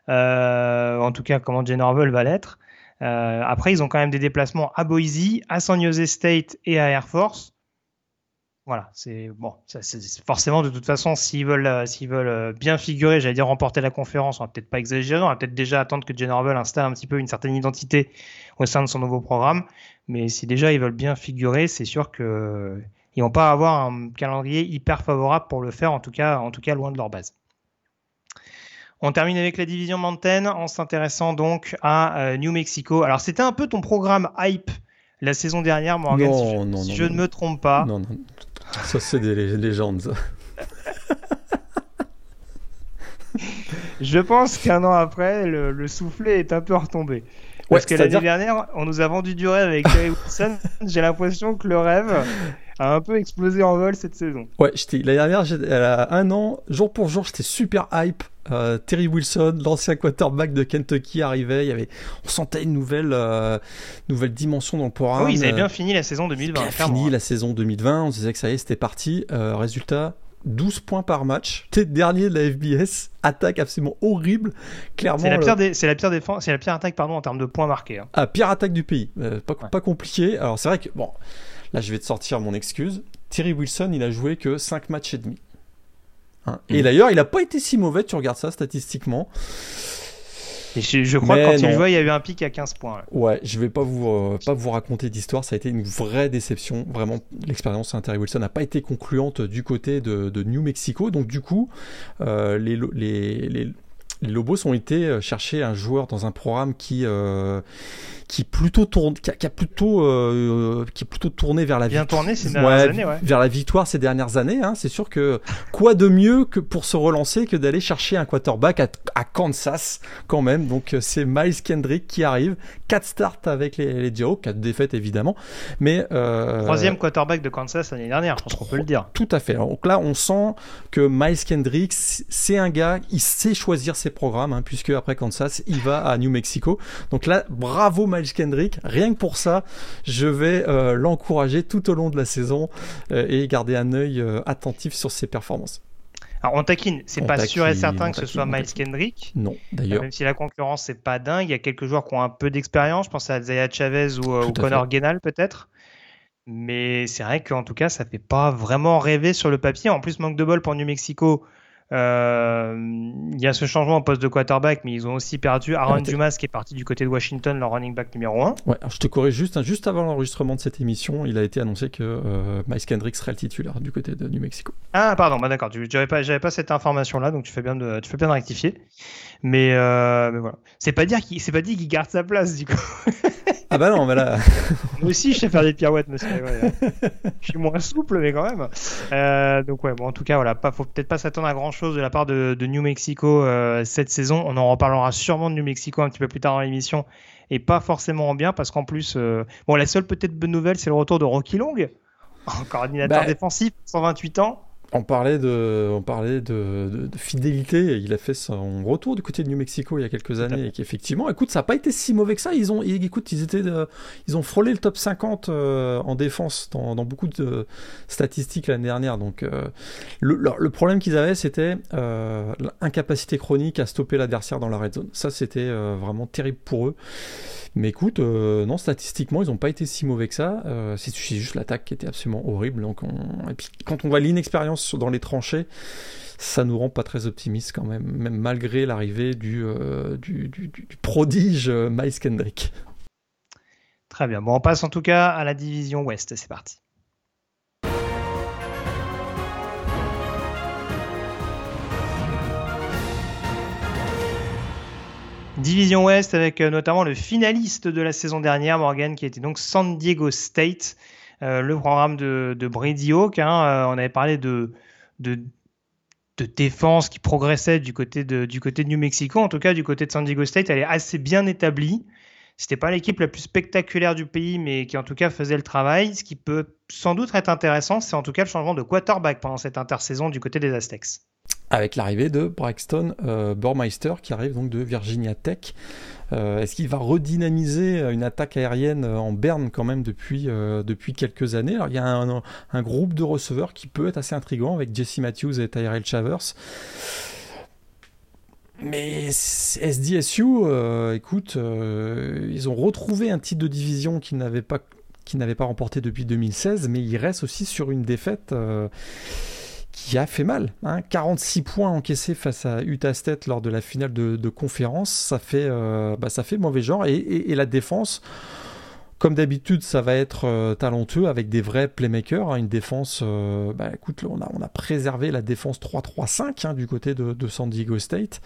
En 0.08 1.12
tout 1.12 1.22
cas, 1.22 1.38
comment 1.40 1.64
Jen 1.64 1.80
Orwell 1.80 2.10
va 2.10 2.24
l'être. 2.24 2.58
après, 3.00 3.72
ils 3.72 3.82
ont 3.82 3.88
quand 3.88 3.98
même 3.98 4.10
des 4.10 4.18
déplacements 4.18 4.72
à 4.74 4.84
Boise, 4.84 5.40
à 5.48 5.60
San 5.60 5.82
Jose 5.82 6.04
State 6.06 6.56
et 6.64 6.80
à 6.80 6.88
Air 6.90 7.06
Force 7.08 7.54
voilà, 8.68 8.90
c'est 8.92 9.30
bon. 9.30 9.54
Forcément, 10.26 10.60
de 10.60 10.68
toute 10.68 10.84
façon, 10.84 11.14
s'ils 11.16 11.46
veulent, 11.46 11.66
euh, 11.66 11.86
s'ils 11.86 12.06
veulent 12.06 12.28
euh, 12.28 12.52
bien 12.52 12.76
figurer, 12.76 13.18
j'allais 13.18 13.32
dire 13.32 13.46
remporter 13.46 13.80
la 13.80 13.88
conférence, 13.88 14.40
on 14.40 14.44
va 14.44 14.48
peut-être 14.48 14.68
pas 14.68 14.78
exagérer, 14.78 15.22
on 15.22 15.28
va 15.28 15.36
peut-être 15.36 15.54
déjà 15.54 15.80
attendre 15.80 16.04
que 16.04 16.14
Jen 16.14 16.30
Orwell 16.30 16.58
installe 16.58 16.84
un 16.84 16.92
petit 16.92 17.06
peu 17.06 17.18
une 17.18 17.28
certaine 17.28 17.54
identité 17.54 18.10
au 18.58 18.66
sein 18.66 18.82
de 18.82 18.86
son 18.86 18.98
nouveau 18.98 19.22
programme. 19.22 19.64
Mais 20.06 20.28
si 20.28 20.46
déjà 20.46 20.70
ils 20.70 20.80
veulent 20.80 20.92
bien 20.92 21.16
figurer, 21.16 21.66
c'est 21.66 21.86
sûr 21.86 22.10
que 22.10 22.82
ils 23.16 23.22
vont 23.22 23.30
pas 23.30 23.50
avoir 23.50 23.86
un 23.86 24.10
calendrier 24.10 24.66
hyper 24.66 25.00
favorable 25.02 25.46
pour 25.48 25.62
le 25.62 25.70
faire, 25.70 25.92
en 25.92 26.00
tout 26.00 26.10
cas, 26.10 26.38
en 26.38 26.50
tout 26.50 26.60
cas 26.60 26.74
loin 26.74 26.92
de 26.92 26.98
leur 26.98 27.08
base. 27.08 27.37
On 29.00 29.12
termine 29.12 29.36
avec 29.36 29.56
la 29.56 29.64
division 29.64 29.96
Mountain 29.96 30.46
en 30.46 30.66
s'intéressant 30.66 31.32
donc 31.32 31.76
à 31.82 32.18
euh, 32.18 32.36
New 32.36 32.50
Mexico. 32.50 33.04
Alors 33.04 33.20
c'était 33.20 33.42
un 33.42 33.52
peu 33.52 33.68
ton 33.68 33.80
programme 33.80 34.30
hype 34.38 34.70
la 35.20 35.34
saison 35.34 35.62
dernière, 35.62 35.98
Morgan, 35.98 36.32
si 36.76 36.94
je, 36.94 37.04
ne 37.04 37.14
me 37.14 37.26
trompe 37.26 37.60
pas. 37.60 37.84
Non, 37.86 37.98
non. 37.98 38.06
Ça, 38.84 39.00
c'est 39.00 39.18
des 39.18 39.56
légendes. 39.56 40.14
je 44.00 44.18
pense 44.20 44.58
qu'un 44.58 44.84
an 44.84 44.92
après, 44.92 45.46
le, 45.46 45.88
soufflet 45.88 46.38
est 46.38 46.52
un 46.52 46.60
peu 46.60 46.76
retombé. 46.76 47.24
Parce 47.68 47.84
que 47.84 47.96
l'année 47.96 48.20
dernière, 48.20 48.68
on 48.74 48.84
nous 48.84 49.00
a 49.00 49.08
vendu 49.08 49.34
du 49.34 49.48
rêve 49.48 49.68
avec 49.68 49.86
Terry 49.86 50.10
Wilson. 50.10 50.56
J'ai 50.86 51.00
l'impression 51.00 51.56
que 51.56 51.66
le 51.66 51.78
rêve 51.78 52.24
a 52.78 52.94
un 52.94 53.00
peu 53.00 53.16
explosé 53.16 53.62
en 53.62 53.76
vol 53.76 53.94
cette 53.96 54.14
saison. 54.14 54.48
Ouais, 54.58 54.72
l'année 54.92 55.04
dernière, 55.04 55.40
a 55.40 56.14
un 56.14 56.30
an, 56.30 56.60
jour 56.68 56.92
pour 56.92 57.08
jour, 57.08 57.24
j'étais 57.24 57.42
super 57.42 57.88
hype. 57.92 58.22
Euh, 58.50 58.78
Terry 58.78 59.08
Wilson, 59.08 59.58
l'ancien 59.62 59.96
quarterback 59.96 60.54
de 60.54 60.62
Kentucky, 60.62 61.20
arrivait. 61.20 61.66
Il 61.66 61.68
y 61.68 61.72
avait, 61.72 61.88
on 62.24 62.28
sentait 62.28 62.62
une 62.62 62.72
nouvelle, 62.72 63.10
euh, 63.12 63.58
nouvelle 64.08 64.32
dimension 64.32 64.78
dans 64.78 64.86
le 64.86 64.90
programme. 64.90 65.26
oui, 65.26 65.34
ils 65.34 65.44
avaient 65.44 65.52
bien 65.52 65.68
fini 65.68 65.92
la 65.92 66.02
saison 66.02 66.28
2020. 66.28 66.64
Ils 66.64 66.72
fini 66.72 67.10
la 67.10 67.20
saison 67.20 67.52
2020. 67.52 68.04
On 68.04 68.10
se 68.10 68.18
disait 68.18 68.32
que 68.32 68.38
ça 68.38 68.48
y 68.48 68.54
est, 68.54 68.58
c'était 68.58 68.76
parti. 68.76 69.26
Euh, 69.32 69.54
résultat, 69.56 70.14
12 70.46 70.80
points 70.80 71.02
par 71.02 71.24
match. 71.24 71.66
Tête 71.70 71.92
dernier 71.92 72.30
de 72.30 72.34
la 72.34 72.50
FBS. 72.50 73.10
Attaque 73.22 73.58
absolument 73.58 73.96
horrible. 74.00 74.52
Clairement. 74.96 75.22
C'est 75.22 75.30
la 75.30 75.38
pire, 75.38 75.74
c'est 75.74 75.86
la 75.86 75.94
pire 75.94 76.10
défense, 76.10 76.44
c'est 76.44 76.52
la 76.52 76.58
pire 76.58 76.72
attaque 76.72 76.94
pardon 76.94 77.14
en 77.14 77.20
termes 77.20 77.38
de 77.38 77.44
points 77.44 77.66
marqués. 77.66 77.98
Hein. 77.98 78.08
Ah, 78.14 78.26
pire 78.26 78.48
attaque 78.48 78.72
du 78.72 78.84
pays. 78.84 79.10
Euh, 79.20 79.40
pas, 79.44 79.54
pas 79.54 79.80
compliqué. 79.80 80.38
Alors 80.38 80.58
c'est 80.58 80.68
vrai 80.68 80.78
que 80.78 80.88
bon, 80.94 81.10
là 81.72 81.80
je 81.80 81.92
vais 81.92 81.98
te 81.98 82.04
sortir 82.04 82.40
mon 82.40 82.54
excuse. 82.54 83.02
Thierry 83.30 83.52
Wilson, 83.52 83.90
il 83.92 84.02
a 84.02 84.10
joué 84.10 84.36
que 84.36 84.58
5 84.58 84.88
matchs 84.90 85.14
et 85.14 85.18
demi. 85.18 85.36
Hein. 86.46 86.60
Et 86.68 86.80
mmh. 86.80 86.82
d'ailleurs, 86.82 87.10
il 87.10 87.16
n'a 87.16 87.24
pas 87.24 87.42
été 87.42 87.60
si 87.60 87.76
mauvais. 87.76 88.04
Tu 88.04 88.16
regardes 88.16 88.38
ça 88.38 88.50
statistiquement 88.50 89.28
je, 90.80 91.18
crois 91.18 91.36
que 91.36 91.44
quand 91.44 91.68
il 91.68 91.72
jouait, 91.72 91.90
il 91.92 91.94
y 91.94 91.96
a 91.96 92.00
eu 92.00 92.10
un 92.10 92.20
pic 92.20 92.42
à 92.42 92.50
15 92.50 92.74
points. 92.74 93.02
Ouais, 93.10 93.40
je 93.42 93.58
vais 93.58 93.68
pas 93.68 93.82
vous, 93.82 94.08
euh, 94.08 94.38
pas 94.44 94.54
vous 94.54 94.70
raconter 94.70 95.10
d'histoire. 95.10 95.44
Ça 95.44 95.54
a 95.54 95.56
été 95.56 95.68
une 95.68 95.82
vraie 95.82 96.28
déception. 96.28 96.86
Vraiment, 96.92 97.18
l'expérience 97.46 97.94
Terry 98.02 98.18
Wilson 98.18 98.38
n'a 98.38 98.48
pas 98.48 98.62
été 98.62 98.82
concluante 98.82 99.40
du 99.40 99.62
côté 99.62 100.00
de, 100.00 100.42
New 100.42 100.62
Mexico. 100.62 101.10
Donc, 101.10 101.26
du 101.26 101.40
coup, 101.40 101.68
euh, 102.20 102.58
les, 102.58 102.76
les, 102.76 103.48
les, 103.48 103.64
les, 104.22 104.30
Lobos 104.30 104.66
ont 104.66 104.72
été 104.72 105.06
euh, 105.06 105.20
chercher 105.20 105.62
un 105.62 105.74
joueur 105.74 106.06
dans 106.06 106.26
un 106.26 106.32
programme 106.32 106.74
qui 106.74 107.04
qui 108.28 108.44
plutôt 108.44 108.84
tourne, 108.84 109.14
qui 109.14 109.46
a, 109.46 109.50
plutôt, 109.50 110.04
euh, 110.04 110.84
qui 110.92 111.04
est 111.04 111.06
plutôt 111.06 111.30
tourné 111.30 111.64
vers 111.64 111.78
la 111.78 111.88
victoire. 111.88 112.06
tourné 112.06 112.36
ces 112.36 112.50
dernières 112.50 112.90
années, 112.90 113.04
ouais. 113.06 113.18
Vers 113.22 113.38
la 113.38 113.48
victoire 113.48 113.86
ces 113.86 113.98
dernières 113.98 114.36
années. 114.36 114.60
Hein. 114.62 114.74
C'est 114.76 114.90
sûr 114.90 115.08
que 115.08 115.40
quoi 115.72 115.94
de 115.94 116.08
mieux 116.08 116.44
que 116.44 116.60
pour 116.60 116.84
se 116.84 116.98
relancer 116.98 117.46
que 117.46 117.56
d'aller 117.56 117.80
chercher 117.80 118.18
un 118.18 118.26
quarterback 118.26 118.80
à, 118.80 118.88
à, 119.14 119.24
Kansas 119.24 120.00
quand 120.26 120.42
même. 120.42 120.66
Donc 120.66 120.92
euh, 120.92 121.00
c'est 121.00 121.24
Miles 121.24 121.62
Kendrick 121.62 122.06
qui 122.06 122.22
arrive. 122.22 122.56
4 122.88 123.04
starts 123.04 123.38
avec 123.46 123.78
les, 123.78 123.94
les 123.94 124.10
Dio, 124.10 124.36
4 124.36 124.60
défaites 124.60 124.92
évidemment. 124.92 125.34
Mais 125.80 126.06
euh, 126.12 126.64
troisième 126.64 126.98
quarterback 126.98 127.40
de 127.40 127.48
Kansas 127.48 127.90
l'année 127.92 128.08
dernière, 128.08 128.36
je 128.38 128.44
pense 128.44 128.54
qu'on 128.54 128.66
peut 128.66 128.76
le 128.76 128.84
dire. 128.84 129.08
Tout 129.14 129.28
à 129.30 129.40
fait. 129.40 129.54
Donc 129.54 129.86
là, 129.86 129.98
on 129.98 130.12
sent 130.12 130.54
que 130.90 131.00
Miles 131.00 131.44
Kendrick, 131.46 131.92
c'est 131.94 132.58
un 132.58 132.68
gars, 132.68 132.98
il 133.10 133.20
sait 133.20 133.54
choisir 133.54 133.96
ses 133.96 134.10
programmes, 134.10 134.52
hein, 134.52 134.62
puisque 134.62 134.90
après 134.90 135.16
Kansas, 135.16 135.62
il 135.66 135.80
va 135.80 136.04
à 136.04 136.18
New 136.18 136.30
Mexico. 136.30 136.78
Donc 137.10 137.24
là, 137.24 137.44
bravo 137.48 138.06
Miles 138.06 138.17
Kendrick. 138.22 138.78
Rien 138.84 139.12
que 139.12 139.18
pour 139.18 139.36
ça, 139.36 139.64
je 140.04 140.26
vais 140.26 140.68
euh, 140.68 140.94
l'encourager 140.94 141.62
tout 141.62 141.90
au 141.90 141.94
long 141.94 142.10
de 142.10 142.16
la 142.16 142.24
saison 142.24 142.68
euh, 143.12 143.26
et 143.28 143.46
garder 143.48 143.76
un 143.76 143.92
œil 143.92 144.20
euh, 144.20 144.40
attentif 144.46 144.92
sur 144.92 145.10
ses 145.10 145.26
performances. 145.26 145.82
Alors 146.42 146.54
on 146.56 146.62
taquine, 146.62 147.02
c'est 147.06 147.26
pas 147.26 147.38
sûr 147.38 147.66
et 147.66 147.74
certain 147.74 148.12
que 148.12 148.16
ce 148.16 148.26
soit 148.26 148.46
Miles 148.46 148.72
Kendrick. 148.72 149.32
Non, 149.34 149.56
d'ailleurs. 149.72 150.02
Même 150.02 150.12
si 150.12 150.22
la 150.22 150.34
concurrence 150.34 150.84
c'est 150.84 151.02
pas 151.02 151.18
dingue, 151.18 151.48
il 151.48 151.50
y 151.50 151.54
a 151.54 151.58
quelques 151.58 151.86
joueurs 151.86 152.04
qui 152.04 152.14
ont 152.14 152.22
un 152.22 152.28
peu 152.28 152.48
d'expérience. 152.48 153.06
Je 153.06 153.10
pense 153.10 153.28
à 153.28 153.42
Zaya 153.42 153.68
Chavez 153.68 154.18
ou, 154.18 154.52
Connor 154.52 154.86
Guénal 154.86 155.20
peut-être. 155.20 155.68
Mais 156.46 157.06
c'est 157.08 157.24
vrai 157.24 157.42
qu'en 157.42 157.62
tout 157.62 157.74
cas, 157.74 157.90
ça 157.90 158.06
fait 158.06 158.18
pas 158.18 158.50
vraiment 158.50 159.00
rêver 159.00 159.34
sur 159.34 159.50
le 159.50 159.58
papier. 159.58 159.90
En 159.90 160.00
plus, 160.00 160.18
manque 160.18 160.36
de 160.36 160.44
bol 160.44 160.62
pour 160.62 160.74
New 160.74 160.86
Mexico. 160.86 161.44
Euh, 161.90 162.76
il 163.32 163.40
y 163.40 163.46
a 163.46 163.52
ce 163.54 163.64
changement 163.64 163.96
en 163.96 164.02
poste 164.02 164.20
de 164.20 164.28
quarterback, 164.28 164.82
mais 164.84 164.92
ils 164.92 165.06
ont 165.06 165.14
aussi 165.14 165.38
perdu 165.38 165.74
Aaron 165.74 166.00
Dumas 166.02 166.36
qui 166.38 166.44
est 166.44 166.48
parti 166.48 166.74
du 166.74 166.84
côté 166.84 167.04
de 167.04 167.08
Washington, 167.08 167.58
leur 167.58 167.70
running 167.70 167.94
back 167.94 168.14
numéro 168.14 168.42
1. 168.42 168.54
Ouais, 168.66 168.76
je 168.90 168.98
te 168.98 169.06
corrige 169.06 169.34
juste, 169.34 169.56
hein, 169.56 169.62
juste 169.62 169.86
avant 169.86 170.04
l'enregistrement 170.04 170.54
de 170.54 170.60
cette 170.60 170.80
émission, 170.80 171.24
il 171.24 171.38
a 171.38 171.42
été 171.42 171.60
annoncé 171.60 171.88
que 171.88 172.02
euh, 172.02 172.62
Miles 172.66 172.84
Kendrick 172.84 173.16
serait 173.16 173.32
le 173.32 173.36
titulaire 173.38 173.80
du 173.80 173.90
côté 173.90 174.14
de 174.14 174.28
New 174.28 174.40
Mexico. 174.40 174.74
Ah, 174.92 175.14
pardon, 175.16 175.38
bah 175.38 175.48
d'accord, 175.48 175.70
j'avais 175.72 176.06
pas, 176.06 176.22
pas 176.38 176.50
cette 176.50 176.70
information-là, 176.70 177.30
donc 177.30 177.44
tu 177.44 177.52
fais 177.52 177.62
bien 177.62 177.76
de, 177.76 178.00
tu 178.00 178.10
fais 178.10 178.16
bien 178.18 178.28
de 178.28 178.32
rectifier. 178.32 178.74
Mais, 179.42 179.72
euh, 179.72 180.30
mais 180.32 180.40
voilà. 180.40 180.56
C'est 180.78 180.92
pas 180.92 181.06
dire 181.06 181.20
qu'il, 181.20 181.40
c'est 181.40 181.52
pas 181.52 181.62
dit 181.62 181.76
qu'il 181.76 181.88
garde 181.88 182.10
sa 182.10 182.22
place, 182.22 182.56
du 182.56 182.66
coup. 182.66 182.74
Ah 183.70 183.76
bah 183.76 183.90
non, 183.90 184.06
mais 184.06 184.14
là. 184.14 184.38
Moi 185.00 185.10
aussi, 185.10 185.34
je 185.34 185.40
sais 185.40 185.48
faire 185.50 185.62
des 185.62 185.74
pirouettes, 185.74 186.08
monsieur. 186.08 186.28
je 187.40 187.46
suis 187.46 187.58
moins 187.58 187.78
souple, 187.80 188.18
mais 188.18 188.32
quand 188.32 188.44
même. 188.44 188.68
Euh, 189.12 189.62
donc 189.62 189.84
ouais, 189.84 189.92
bon, 189.92 190.06
en 190.08 190.12
tout 190.12 190.24
cas, 190.24 190.36
voilà, 190.36 190.54
pas, 190.54 190.72
faut 190.72 190.84
peut-être 190.84 191.08
pas 191.08 191.18
s'attendre 191.18 191.48
à 191.48 191.54
grand 191.54 191.70
chose 191.70 191.94
de 191.94 192.00
la 192.00 192.08
part 192.08 192.24
de, 192.24 192.56
New 192.60 192.80
Mexico 192.80 193.44
euh, 193.44 193.84
cette 193.84 194.08
saison. 194.08 194.42
On 194.46 194.56
en 194.56 194.70
reparlera 194.70 195.12
sûrement 195.12 195.50
de 195.50 195.54
New 195.56 195.64
Mexico 195.64 196.00
un 196.00 196.08
petit 196.08 196.18
peu 196.18 196.28
plus 196.28 196.40
tard 196.40 196.54
dans 196.54 196.60
l'émission, 196.60 197.04
et 197.50 197.58
pas 197.58 197.80
forcément 197.80 198.30
en 198.30 198.34
bien, 198.34 198.54
parce 198.54 198.70
qu'en 198.70 198.84
plus, 198.84 199.14
euh, 199.16 199.44
bon, 199.66 199.76
la 199.76 199.86
seule 199.86 200.06
peut-être 200.06 200.32
bonne 200.32 200.52
nouvelle, 200.52 200.78
c'est 200.78 200.88
le 200.88 200.96
retour 200.96 201.18
de 201.18 201.26
Rocky 201.26 201.58
Long, 201.58 201.74
en 202.46 202.64
coordinateur 202.64 203.20
bah, 203.20 203.26
défensif, 203.26 203.72
128 203.84 204.38
ans. 204.38 204.67
On 204.92 205.02
parlait 205.02 205.38
de, 205.38 205.90
on 205.92 206.00
parlait 206.00 206.40
de, 206.40 207.10
fidélité. 207.16 207.98
Il 207.98 208.14
a 208.14 208.18
fait 208.18 208.32
son 208.32 208.84
retour 208.84 209.16
du 209.16 209.22
côté 209.22 209.44
de 209.44 209.50
New 209.50 209.56
Mexico 209.58 209.98
il 209.98 210.02
y 210.02 210.04
a 210.04 210.08
quelques 210.08 210.40
années 210.40 210.68
et 210.68 210.72
qu'effectivement, 210.72 211.28
écoute, 211.28 211.50
ça 211.50 211.58
n'a 211.58 211.62
pas 211.64 211.74
été 211.74 211.92
si 211.92 212.14
mauvais 212.14 212.34
que 212.34 212.40
ça. 212.40 212.54
Ils 212.54 212.72
ont, 212.72 212.82
écoute, 212.82 213.30
ils 213.32 213.42
étaient, 213.42 213.62
ils 214.28 214.36
ont 214.36 214.42
frôlé 214.42 214.72
le 214.72 214.78
top 214.78 214.96
50 214.96 215.50
euh, 215.50 215.98
en 215.98 216.14
défense 216.14 216.70
dans, 216.72 216.94
beaucoup 217.04 217.28
de 217.28 217.66
statistiques 218.08 218.66
l'année 218.66 218.84
dernière. 218.84 219.18
Donc, 219.18 219.42
euh, 219.42 219.68
le, 220.20 220.70
problème 220.70 221.00
qu'ils 221.00 221.18
avaient, 221.18 221.34
c'était 221.34 221.76
euh, 221.92 222.54
l'incapacité 222.80 223.36
chronique 223.36 223.78
à 223.80 223.86
stopper 223.86 224.16
l'adversaire 224.16 224.58
dans 224.58 224.70
la 224.70 224.78
red 224.78 224.94
zone. 224.94 225.08
Ça, 225.12 225.28
c'était 225.30 225.70
vraiment 225.70 226.26
terrible 226.26 226.58
pour 226.64 226.88
eux. 226.88 226.94
Mais 227.78 227.90
écoute, 227.90 228.18
euh, 228.18 228.66
non, 228.66 228.76
statistiquement, 228.76 229.42
ils 229.42 229.48
n'ont 229.48 229.56
pas 229.56 229.68
été 229.68 229.86
si 229.86 230.06
mauvais 230.06 230.26
que 230.26 230.34
ça. 230.34 230.62
Euh, 230.66 230.96
c'est 230.96 231.14
juste 231.14 231.54
l'attaque 231.54 231.84
qui 231.84 231.94
était 231.94 232.06
absolument 232.06 232.42
horrible. 232.48 232.82
Donc 232.82 233.02
Et 233.48 233.54
puis 233.54 233.68
quand 233.84 234.04
on 234.04 234.08
voit 234.08 234.20
l'inexpérience 234.20 234.77
dans 234.94 235.10
les 235.10 235.20
tranchées, 235.20 235.66
ça 236.38 236.64
nous 236.64 236.78
rend 236.78 236.88
pas 236.88 237.02
très 237.02 237.26
optimistes 237.26 237.72
quand 237.72 237.84
même, 237.84 238.04
même 238.04 238.36
malgré 238.36 238.86
l'arrivée 238.86 239.34
du, 239.34 239.64
euh, 239.64 240.16
prodige 241.02 241.68
Miles 241.68 242.18
Kendrick. 242.20 242.72
Très 244.08 244.26
bien. 244.26 244.40
Bon, 244.40 244.54
on 244.54 244.60
passe 244.60 244.84
en 244.84 244.88
tout 244.88 245.02
cas 245.02 245.28
à 245.28 245.44
la 245.44 245.54
division 245.54 246.02
Ouest. 246.02 246.34
C'est 246.36 246.48
parti. 246.48 246.78
Division 255.58 256.04
Ouest 256.04 256.34
avec 256.34 256.60
euh, 256.60 256.70
notamment 256.70 257.02
le 257.02 257.14
finaliste 257.14 257.88
de 257.88 258.00
la 258.00 258.12
saison 258.12 258.38
dernière, 258.38 258.78
Morgan, 258.78 259.16
qui 259.16 259.26
était 259.26 259.40
donc 259.40 259.58
San 259.58 259.98
Diego 259.98 260.30
State, 260.30 260.96
euh, 260.96 261.17
le 261.40 261.74
programme 261.74 262.16
de, 262.16 262.68
Brady 262.70 263.12
Hawk. 263.12 263.38
Hein, 263.38 263.64
euh, 263.64 263.86
on 263.86 263.92
avait 263.92 264.08
parlé 264.08 264.38
de, 264.38 264.72
défense 266.56 267.08
qui 267.08 267.18
progressait 267.18 267.80
du 267.80 267.92
côté, 267.92 268.24
du 268.24 268.60
côté 268.60 268.84
de 268.84 268.88
New 268.88 268.98
Mexico. 268.98 269.40
En 269.40 269.48
tout 269.48 269.58
cas, 269.58 269.74
du 269.74 269.84
côté 269.84 270.06
de 270.06 270.12
San 270.12 270.24
Diego 270.24 270.44
State, 270.44 270.70
elle 270.70 270.78
est 270.78 270.84
assez 270.84 271.18
bien 271.18 271.46
établie. 271.46 272.04
C'était 272.58 272.76
pas 272.76 272.90
l'équipe 272.90 273.18
la 273.20 273.28
plus 273.28 273.42
spectaculaire 273.42 274.14
du 274.14 274.26
pays, 274.26 274.58
mais 274.58 274.86
qui 274.86 274.98
en 274.98 275.04
tout 275.04 275.14
cas 275.14 275.30
faisait 275.30 275.56
le 275.56 275.62
travail. 275.62 276.14
Ce 276.14 276.24
qui 276.24 276.36
peut 276.36 276.76
sans 276.90 277.14
doute 277.14 277.34
être 277.34 277.48
intéressant, 277.48 278.00
c'est 278.00 278.16
en 278.16 278.22
tout 278.22 278.32
cas 278.32 278.42
le 278.42 278.48
changement 278.48 278.74
de 278.74 278.82
quarterback 278.82 279.40
pendant 279.40 279.56
cette 279.56 279.78
intersaison 279.78 280.28
du 280.28 280.40
côté 280.40 280.58
des 280.58 280.74
Aztecs 280.74 281.20
avec 281.70 281.96
l'arrivée 281.96 282.30
de 282.30 282.46
Braxton 282.46 283.14
euh, 283.24 283.54
Burmeister 283.54 284.14
qui 284.22 284.32
arrive 284.32 284.54
donc 284.54 284.70
de 284.70 284.78
Virginia 284.78 285.34
Tech. 285.34 285.74
Euh, 286.32 286.60
est-ce 286.60 286.74
qu'il 286.74 286.88
va 286.88 286.98
redynamiser 286.98 288.00
une 288.10 288.22
attaque 288.22 288.56
aérienne 288.56 289.04
en 289.04 289.32
berne 289.32 289.70
quand 289.70 289.84
même 289.84 290.02
depuis, 290.02 290.46
euh, 290.48 290.82
depuis 290.82 291.12
quelques 291.12 291.54
années? 291.54 291.74
Alors, 291.74 291.88
Il 291.88 291.94
y 291.94 291.98
a 291.98 292.06
un, 292.06 292.82
groupe 292.82 293.14
de 293.14 293.22
receveurs 293.22 293.72
qui 293.72 293.86
peut 293.86 294.08
être 294.08 294.18
assez 294.18 294.34
intrigant 294.34 294.74
avec 294.74 294.94
Jesse 294.94 295.18
Matthews 295.18 295.60
et 295.60 295.68
Tyrell 295.68 296.04
Chavers. 296.04 296.54
Mais 298.80 299.30
SDSU, 299.30 300.44
écoute, 301.14 301.56
ils 301.56 302.68
ont 302.68 302.74
retrouvé 302.74 303.30
un 303.30 303.38
titre 303.38 303.60
de 303.60 303.68
division 303.68 304.20
qu'ils 304.20 304.38
n'avaient 304.38 304.62
pas, 304.62 304.78
pas 304.78 305.64
remporté 305.64 306.00
depuis 306.00 306.24
2016, 306.24 306.88
mais 306.88 307.00
ils 307.00 307.16
restent 307.16 307.42
aussi 307.42 307.64
sur 307.64 307.90
une 307.90 308.02
défaite 308.02 308.54
qui 309.98 310.16
a 310.16 310.26
fait 310.26 310.44
mal. 310.44 310.72
46 311.10 311.58
hein. 311.58 311.62
points 311.64 311.90
encaissés 311.90 312.34
face 312.34 312.64
à 312.66 312.82
Utah 312.82 313.14
State 313.14 313.46
lors 313.46 313.60
de 313.60 313.68
la 313.68 313.80
finale 313.80 314.12
de, 314.12 314.48
conférence, 314.48 315.10
ça 315.10 315.38
fait, 315.38 315.66
euh, 315.68 316.16
bah, 316.16 316.30
ça 316.30 316.44
fait 316.44 316.56
mauvais 316.56 316.82
genre. 316.82 317.04
Et, 317.06 317.54
la 317.54 317.66
défense, 317.66 318.22
comme 319.18 319.34
d'habitude, 319.34 319.82
ça 319.82 320.00
va 320.00 320.14
être 320.14 320.46
euh, 320.46 320.74
talentueux 320.74 321.26
avec 321.26 321.48
des 321.48 321.60
vrais 321.60 321.88
playmakers. 321.88 322.50
Hein. 322.50 322.56
une 322.56 322.68
défense, 322.68 323.20
euh, 323.22 323.72
bah, 323.72 323.90
écoute, 323.92 324.24
on 324.28 324.40
a, 324.40 324.48
on 324.54 324.62
a 324.62 324.68
préservé 324.68 325.30
la 325.30 325.42
défense 325.42 325.80
3-3-5 325.80 326.66
hein, 326.66 326.74
du 326.74 326.86
côté 326.86 327.14
de, 327.14 327.48
San 327.48 327.68
Diego 327.68 327.98
State. 327.98 328.40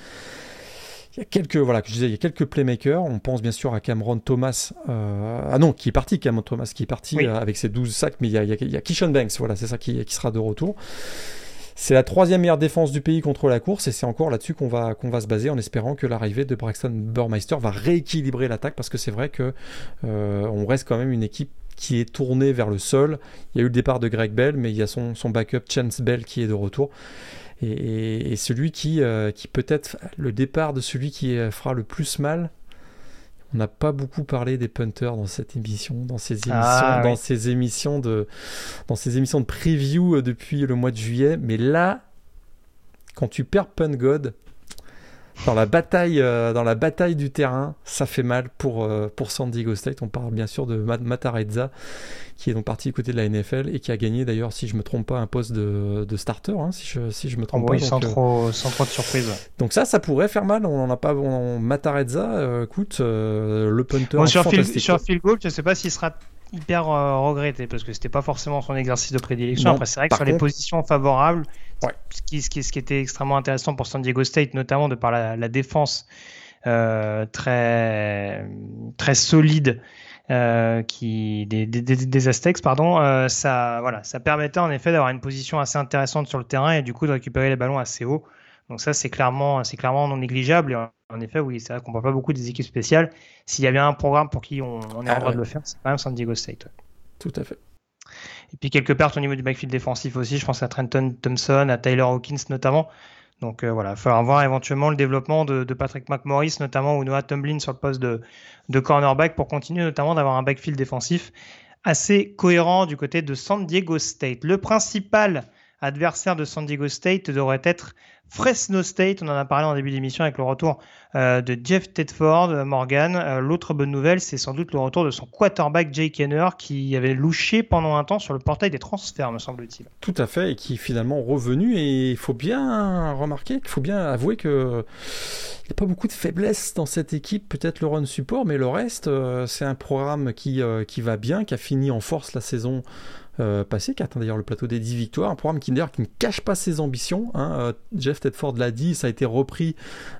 Il 1.14 1.20
y 1.20 1.22
a 1.22 1.26
quelques, 1.26 1.58
voilà, 1.58 1.82
je 1.84 1.92
disais, 1.92 2.06
il 2.06 2.12
y 2.12 2.14
a 2.14 2.18
quelques 2.18 2.46
playmakers. 2.46 3.02
On 3.02 3.18
pense 3.18 3.42
bien 3.42 3.52
sûr 3.52 3.74
à 3.74 3.80
Cameron 3.80 4.18
Thomas. 4.18 4.72
ah 4.88 5.58
non, 5.58 5.74
qui 5.74 5.90
est 5.90 5.92
parti, 5.92 6.18
Cameron 6.18 6.42
Thomas, 6.42 6.72
qui 6.74 6.84
est 6.84 6.86
parti 6.86 7.26
avec 7.26 7.58
ses 7.58 7.68
12 7.68 7.94
sacs, 7.94 8.14
mais 8.20 8.28
il 8.28 8.32
y 8.32 8.38
a, 8.38 8.44
il 8.44 8.70
y 8.70 8.76
a, 8.76 8.80
Kishon 8.80 9.08
Banks, 9.08 9.32
voilà, 9.38 9.54
c'est 9.56 9.66
ça 9.66 9.76
qui, 9.76 10.02
qui, 10.06 10.14
sera 10.14 10.30
de 10.30 10.38
retour. 10.38 10.74
C'est 11.74 11.94
la 11.94 12.02
troisième 12.02 12.42
meilleure 12.42 12.58
défense 12.58 12.92
du 12.92 13.00
pays 13.00 13.20
contre 13.20 13.48
la 13.48 13.60
course 13.60 13.86
et 13.88 13.92
c'est 13.92 14.06
encore 14.06 14.30
là-dessus 14.30 14.54
qu'on 14.54 14.68
va, 14.68 14.94
se 15.20 15.26
baser 15.26 15.50
en 15.50 15.58
espérant 15.58 15.94
que 15.94 16.06
l'arrivée 16.06 16.44
de 16.44 16.54
Braxton 16.54 16.92
Burmeister 16.92 17.56
va 17.58 17.70
rééquilibrer 17.70 18.48
l'attaque 18.48 18.74
parce 18.74 18.88
que 18.88 18.98
c'est 18.98 19.10
vrai 19.10 19.28
que 19.28 19.54
euh, 20.04 20.64
reste 20.66 20.86
quand 20.86 20.98
même 20.98 21.12
une 21.12 21.22
équipe 21.22 21.50
qui 21.76 21.98
est 21.98 22.12
tournée 22.12 22.52
vers 22.52 22.68
le 22.68 22.78
sol. 22.78 23.18
Il 23.54 23.58
y 23.58 23.60
a 23.60 23.62
eu 23.62 23.68
le 23.68 23.70
départ 23.70 23.98
de 23.98 24.08
Greg 24.08 24.32
Bell, 24.32 24.56
mais 24.56 24.70
il 24.70 24.76
y 24.76 24.82
a 24.82 24.86
son, 24.86 25.14
backup 25.30 25.62
Chance 25.68 26.00
Bell 26.00 26.24
qui 26.24 26.42
est 26.42 26.46
de 26.46 26.52
retour. 26.52 26.90
Et, 27.62 28.34
celui 28.36 28.72
qui, 28.72 29.02
euh, 29.02 29.30
qui 29.30 29.48
peut-être 29.48 29.96
le 30.16 30.32
départ 30.32 30.72
de 30.72 30.80
celui 30.80 31.10
qui 31.10 31.36
fera 31.50 31.74
le 31.74 31.84
plus 31.84 32.18
mal, 32.18 32.50
On 33.54 33.58
n'a 33.58 33.68
pas 33.68 33.92
beaucoup 33.92 34.24
parlé 34.24 34.56
des 34.56 34.68
punters 34.68 35.16
dans 35.16 35.26
cette 35.26 35.56
émission, 35.56 36.04
dans 36.04 36.18
ces 36.18 36.38
ah, 36.50 37.00
émissions, 37.02 37.10
dans 37.10 37.16
ces 37.16 37.48
émissions 37.50 37.98
de, 37.98 38.26
dans 38.88 38.96
ces 38.96 39.18
émissions 39.18 39.40
de 39.40 39.44
preview 39.44 40.16
euh, 40.16 40.22
depuis 40.22 40.60
le 40.60 40.74
mois 40.74 40.90
de 40.90 40.96
juillet. 40.96 41.36
Mais 41.36 41.56
là, 41.56 42.04
quand 43.14 43.28
tu 43.28 43.44
perds 43.44 43.68
Punt 43.68 43.90
God, 43.90 44.34
dans 45.46 45.54
la 45.54 45.66
bataille, 45.66 46.20
euh, 46.20 46.52
dans 46.52 46.62
la 46.62 46.74
bataille 46.74 47.16
du 47.16 47.30
terrain, 47.30 47.74
ça 47.84 48.06
fait 48.06 48.22
mal 48.22 48.48
pour, 48.58 48.84
euh, 48.84 49.08
pour 49.14 49.30
San 49.30 49.50
Diego 49.50 49.74
State. 49.74 50.02
On 50.02 50.08
parle 50.08 50.32
bien 50.32 50.46
sûr 50.46 50.66
de 50.66 50.76
Matarezza, 50.76 51.70
qui 52.36 52.50
est 52.50 52.54
donc 52.54 52.64
parti 52.64 52.88
du 52.88 52.92
côté 52.92 53.12
de 53.12 53.16
la 53.16 53.28
NFL 53.28 53.68
et 53.74 53.80
qui 53.80 53.90
a 53.90 53.96
gagné 53.96 54.24
d'ailleurs, 54.24 54.52
si 54.52 54.68
je 54.68 54.76
me 54.76 54.82
trompe 54.82 55.06
pas, 55.06 55.18
un 55.18 55.26
poste 55.26 55.52
de, 55.52 56.04
de 56.08 56.16
starter, 56.16 56.52
hein, 56.52 56.70
si, 56.72 56.86
je, 56.86 57.10
si 57.10 57.28
je 57.28 57.38
me 57.38 57.46
trompe 57.46 57.64
oh, 57.64 57.72
pas. 57.72 57.78
sans, 57.78 57.98
euh, 57.98 58.00
trop, 58.00 58.52
sans 58.52 58.70
trop 58.70 58.84
de 58.84 58.90
surprise. 58.90 59.32
Donc 59.58 59.72
ça, 59.72 59.84
ça 59.84 59.98
pourrait 60.00 60.28
faire 60.28 60.44
mal. 60.44 60.64
On 60.66 60.86
n'en 60.86 60.92
a 60.92 60.96
pas. 60.96 61.14
On, 61.14 61.58
Matarezza, 61.58 62.62
écoute, 62.64 63.00
le 63.00 63.82
punter. 63.82 64.16
Bon, 64.16 64.26
sur, 64.26 64.48
field, 64.48 64.64
sur 64.78 65.00
field 65.00 65.22
goal, 65.22 65.38
je 65.40 65.48
ne 65.48 65.52
sais 65.52 65.62
pas 65.62 65.74
s'il 65.74 65.90
sera 65.90 66.14
hyper 66.52 66.84
regretté 66.86 67.66
parce 67.66 67.82
que 67.82 67.92
c'était 67.92 68.08
pas 68.08 68.22
forcément 68.22 68.60
son 68.60 68.76
exercice 68.76 69.12
de 69.12 69.18
prédilection. 69.18 69.70
Après, 69.70 69.86
c'est 69.86 70.00
vrai 70.00 70.08
que 70.08 70.16
sur 70.16 70.24
les 70.24 70.36
positions 70.36 70.82
favorables, 70.82 71.44
ce, 72.10 72.22
qui, 72.22 72.42
ce, 72.42 72.50
qui, 72.50 72.62
ce, 72.62 72.72
qui, 72.72 72.78
était 72.78 73.00
extrêmement 73.00 73.36
intéressant 73.36 73.74
pour 73.74 73.86
San 73.86 74.02
Diego 74.02 74.22
State, 74.24 74.54
notamment 74.54 74.88
de 74.88 74.94
par 74.94 75.10
la, 75.10 75.36
la 75.36 75.48
défense 75.48 76.06
euh, 76.66 77.26
très, 77.26 78.46
très 78.96 79.14
solide 79.16 79.82
euh, 80.30 80.82
qui, 80.82 81.44
des, 81.46 81.66
des, 81.66 81.82
des, 81.82 82.28
Aztecs, 82.28 82.62
pardon, 82.62 83.00
euh, 83.00 83.26
ça, 83.26 83.78
voilà, 83.80 84.04
ça 84.04 84.20
permettait 84.20 84.60
en 84.60 84.70
effet 84.70 84.92
d'avoir 84.92 85.10
une 85.10 85.20
position 85.20 85.58
assez 85.58 85.76
intéressante 85.76 86.28
sur 86.28 86.38
le 86.38 86.44
terrain 86.44 86.74
et 86.74 86.82
du 86.82 86.94
coup 86.94 87.08
de 87.08 87.12
récupérer 87.12 87.48
les 87.48 87.56
ballons 87.56 87.78
assez 87.78 88.04
haut. 88.04 88.24
Donc 88.70 88.80
ça, 88.80 88.92
c'est 88.92 89.10
clairement, 89.10 89.64
c'est 89.64 89.76
clairement 89.76 90.06
non 90.06 90.18
négligeable. 90.18 90.72
Et 90.72 90.76
en 91.12 91.20
effet, 91.20 91.40
oui, 91.40 91.60
c'est 91.60 91.72
vrai 91.72 91.82
qu'on 91.82 91.92
parle 91.92 92.04
pas 92.04 92.12
beaucoup 92.12 92.32
des 92.32 92.48
équipes 92.48 92.66
spéciales. 92.66 93.10
S'il 93.46 93.64
y 93.64 93.68
avait 93.68 93.78
un 93.78 93.92
programme 93.92 94.28
pour 94.28 94.40
qui 94.40 94.62
on, 94.62 94.80
on 94.96 95.06
est 95.06 95.10
en 95.10 95.14
ah 95.14 95.20
droit 95.20 95.32
de 95.32 95.38
le 95.38 95.44
faire, 95.44 95.60
c'est 95.64 95.76
quand 95.82 95.90
même 95.90 95.98
San 95.98 96.14
Diego 96.14 96.34
State. 96.34 96.68
Tout 97.18 97.32
à 97.36 97.44
fait. 97.44 97.58
Et 98.52 98.56
puis 98.56 98.70
quelques 98.70 98.94
pertes 98.94 99.16
au 99.16 99.20
niveau 99.20 99.34
du 99.34 99.42
backfield 99.42 99.70
défensif 99.70 100.16
aussi. 100.16 100.38
Je 100.38 100.44
pense 100.44 100.62
à 100.62 100.68
Trenton 100.68 101.14
Thompson, 101.20 101.68
à 101.68 101.78
Tyler 101.78 102.02
Hawkins 102.02 102.44
notamment. 102.50 102.88
Donc 103.40 103.64
euh, 103.64 103.72
voilà, 103.72 103.92
il 103.92 103.96
faudra 103.96 104.22
voir 104.22 104.42
éventuellement 104.44 104.90
le 104.90 104.96
développement 104.96 105.44
de, 105.44 105.64
Patrick 105.74 106.08
McMorris 106.08 106.56
notamment 106.60 106.96
ou 106.96 107.04
Noah 107.04 107.22
Tumblin 107.22 107.58
sur 107.58 107.72
le 107.72 107.78
poste 107.78 108.00
de, 108.00 108.20
de 108.68 108.80
cornerback 108.80 109.34
pour 109.34 109.48
continuer 109.48 109.82
notamment 109.82 110.14
d'avoir 110.14 110.36
un 110.36 110.42
backfield 110.42 110.78
défensif 110.78 111.32
assez 111.82 112.34
cohérent 112.34 112.86
du 112.86 112.96
côté 112.96 113.20
de 113.22 113.34
San 113.34 113.66
Diego 113.66 113.98
State. 113.98 114.44
Le 114.44 114.58
principal 114.58 115.48
adversaire 115.80 116.36
de 116.36 116.44
San 116.44 116.66
Diego 116.66 116.86
State 116.86 117.30
devrait 117.30 117.60
être 117.64 117.94
Fresno 118.28 118.82
State, 118.82 119.22
on 119.22 119.28
en 119.28 119.36
a 119.36 119.44
parlé 119.44 119.66
en 119.66 119.74
début 119.74 119.90
d'émission 119.90 120.24
avec 120.24 120.38
le 120.38 120.44
retour 120.44 120.78
euh, 121.14 121.42
de 121.42 121.58
Jeff 121.62 121.92
Tedford, 121.92 122.48
euh, 122.48 122.64
Morgan. 122.64 123.14
Euh, 123.14 123.40
l'autre 123.40 123.74
bonne 123.74 123.90
nouvelle, 123.90 124.22
c'est 124.22 124.38
sans 124.38 124.54
doute 124.54 124.72
le 124.72 124.78
retour 124.78 125.04
de 125.04 125.10
son 125.10 125.26
quarterback 125.26 125.92
Jake 125.92 126.18
Henner 126.18 126.48
qui 126.56 126.96
avait 126.96 127.12
louché 127.12 127.62
pendant 127.62 127.96
un 127.96 128.04
temps 128.04 128.18
sur 128.18 128.32
le 128.32 128.40
portail 128.40 128.70
des 128.70 128.78
transferts, 128.78 129.32
me 129.32 129.38
semble-t-il. 129.38 129.84
Tout 130.00 130.14
à 130.16 130.26
fait, 130.26 130.52
et 130.52 130.56
qui 130.56 130.74
est 130.74 130.78
finalement 130.78 131.22
revenu. 131.22 131.76
Et 131.76 132.12
il 132.12 132.16
faut 132.16 132.32
bien 132.32 133.12
remarquer, 133.12 133.60
il 133.62 133.68
faut 133.68 133.82
bien 133.82 133.98
avouer 133.98 134.36
que 134.36 134.82
il 135.64 135.68
n'y 135.68 135.72
a 135.72 135.74
pas 135.76 135.84
beaucoup 135.84 136.06
de 136.08 136.12
faiblesses 136.12 136.72
dans 136.72 136.86
cette 136.86 137.12
équipe. 137.12 137.50
Peut-être 137.50 137.80
le 137.80 137.86
run 137.86 138.06
support, 138.06 138.46
mais 138.46 138.56
le 138.56 138.66
reste, 138.66 139.10
c'est 139.46 139.66
un 139.66 139.74
programme 139.74 140.32
qui, 140.32 140.62
qui 140.88 141.00
va 141.02 141.18
bien, 141.18 141.44
qui 141.44 141.52
a 141.52 141.58
fini 141.58 141.90
en 141.90 142.00
force 142.00 142.32
la 142.32 142.40
saison 142.40 142.82
euh, 143.40 143.64
passé, 143.64 143.94
qui 143.94 144.02
d'ailleurs 144.16 144.36
le 144.36 144.42
plateau 144.42 144.66
des 144.66 144.78
10 144.78 144.94
victoires. 144.94 145.30
Un 145.30 145.36
programme 145.36 145.58
qui, 145.58 145.72
qui 145.72 146.00
ne 146.02 146.06
cache 146.18 146.42
pas 146.42 146.54
ses 146.54 146.80
ambitions. 146.80 147.30
Hein. 147.34 147.52
Euh, 147.58 147.72
Jeff 147.96 148.20
Tedford 148.20 148.56
l'a 148.58 148.70
dit, 148.70 148.94
ça 148.94 149.06
a 149.06 149.10
été 149.10 149.24
repris 149.24 149.74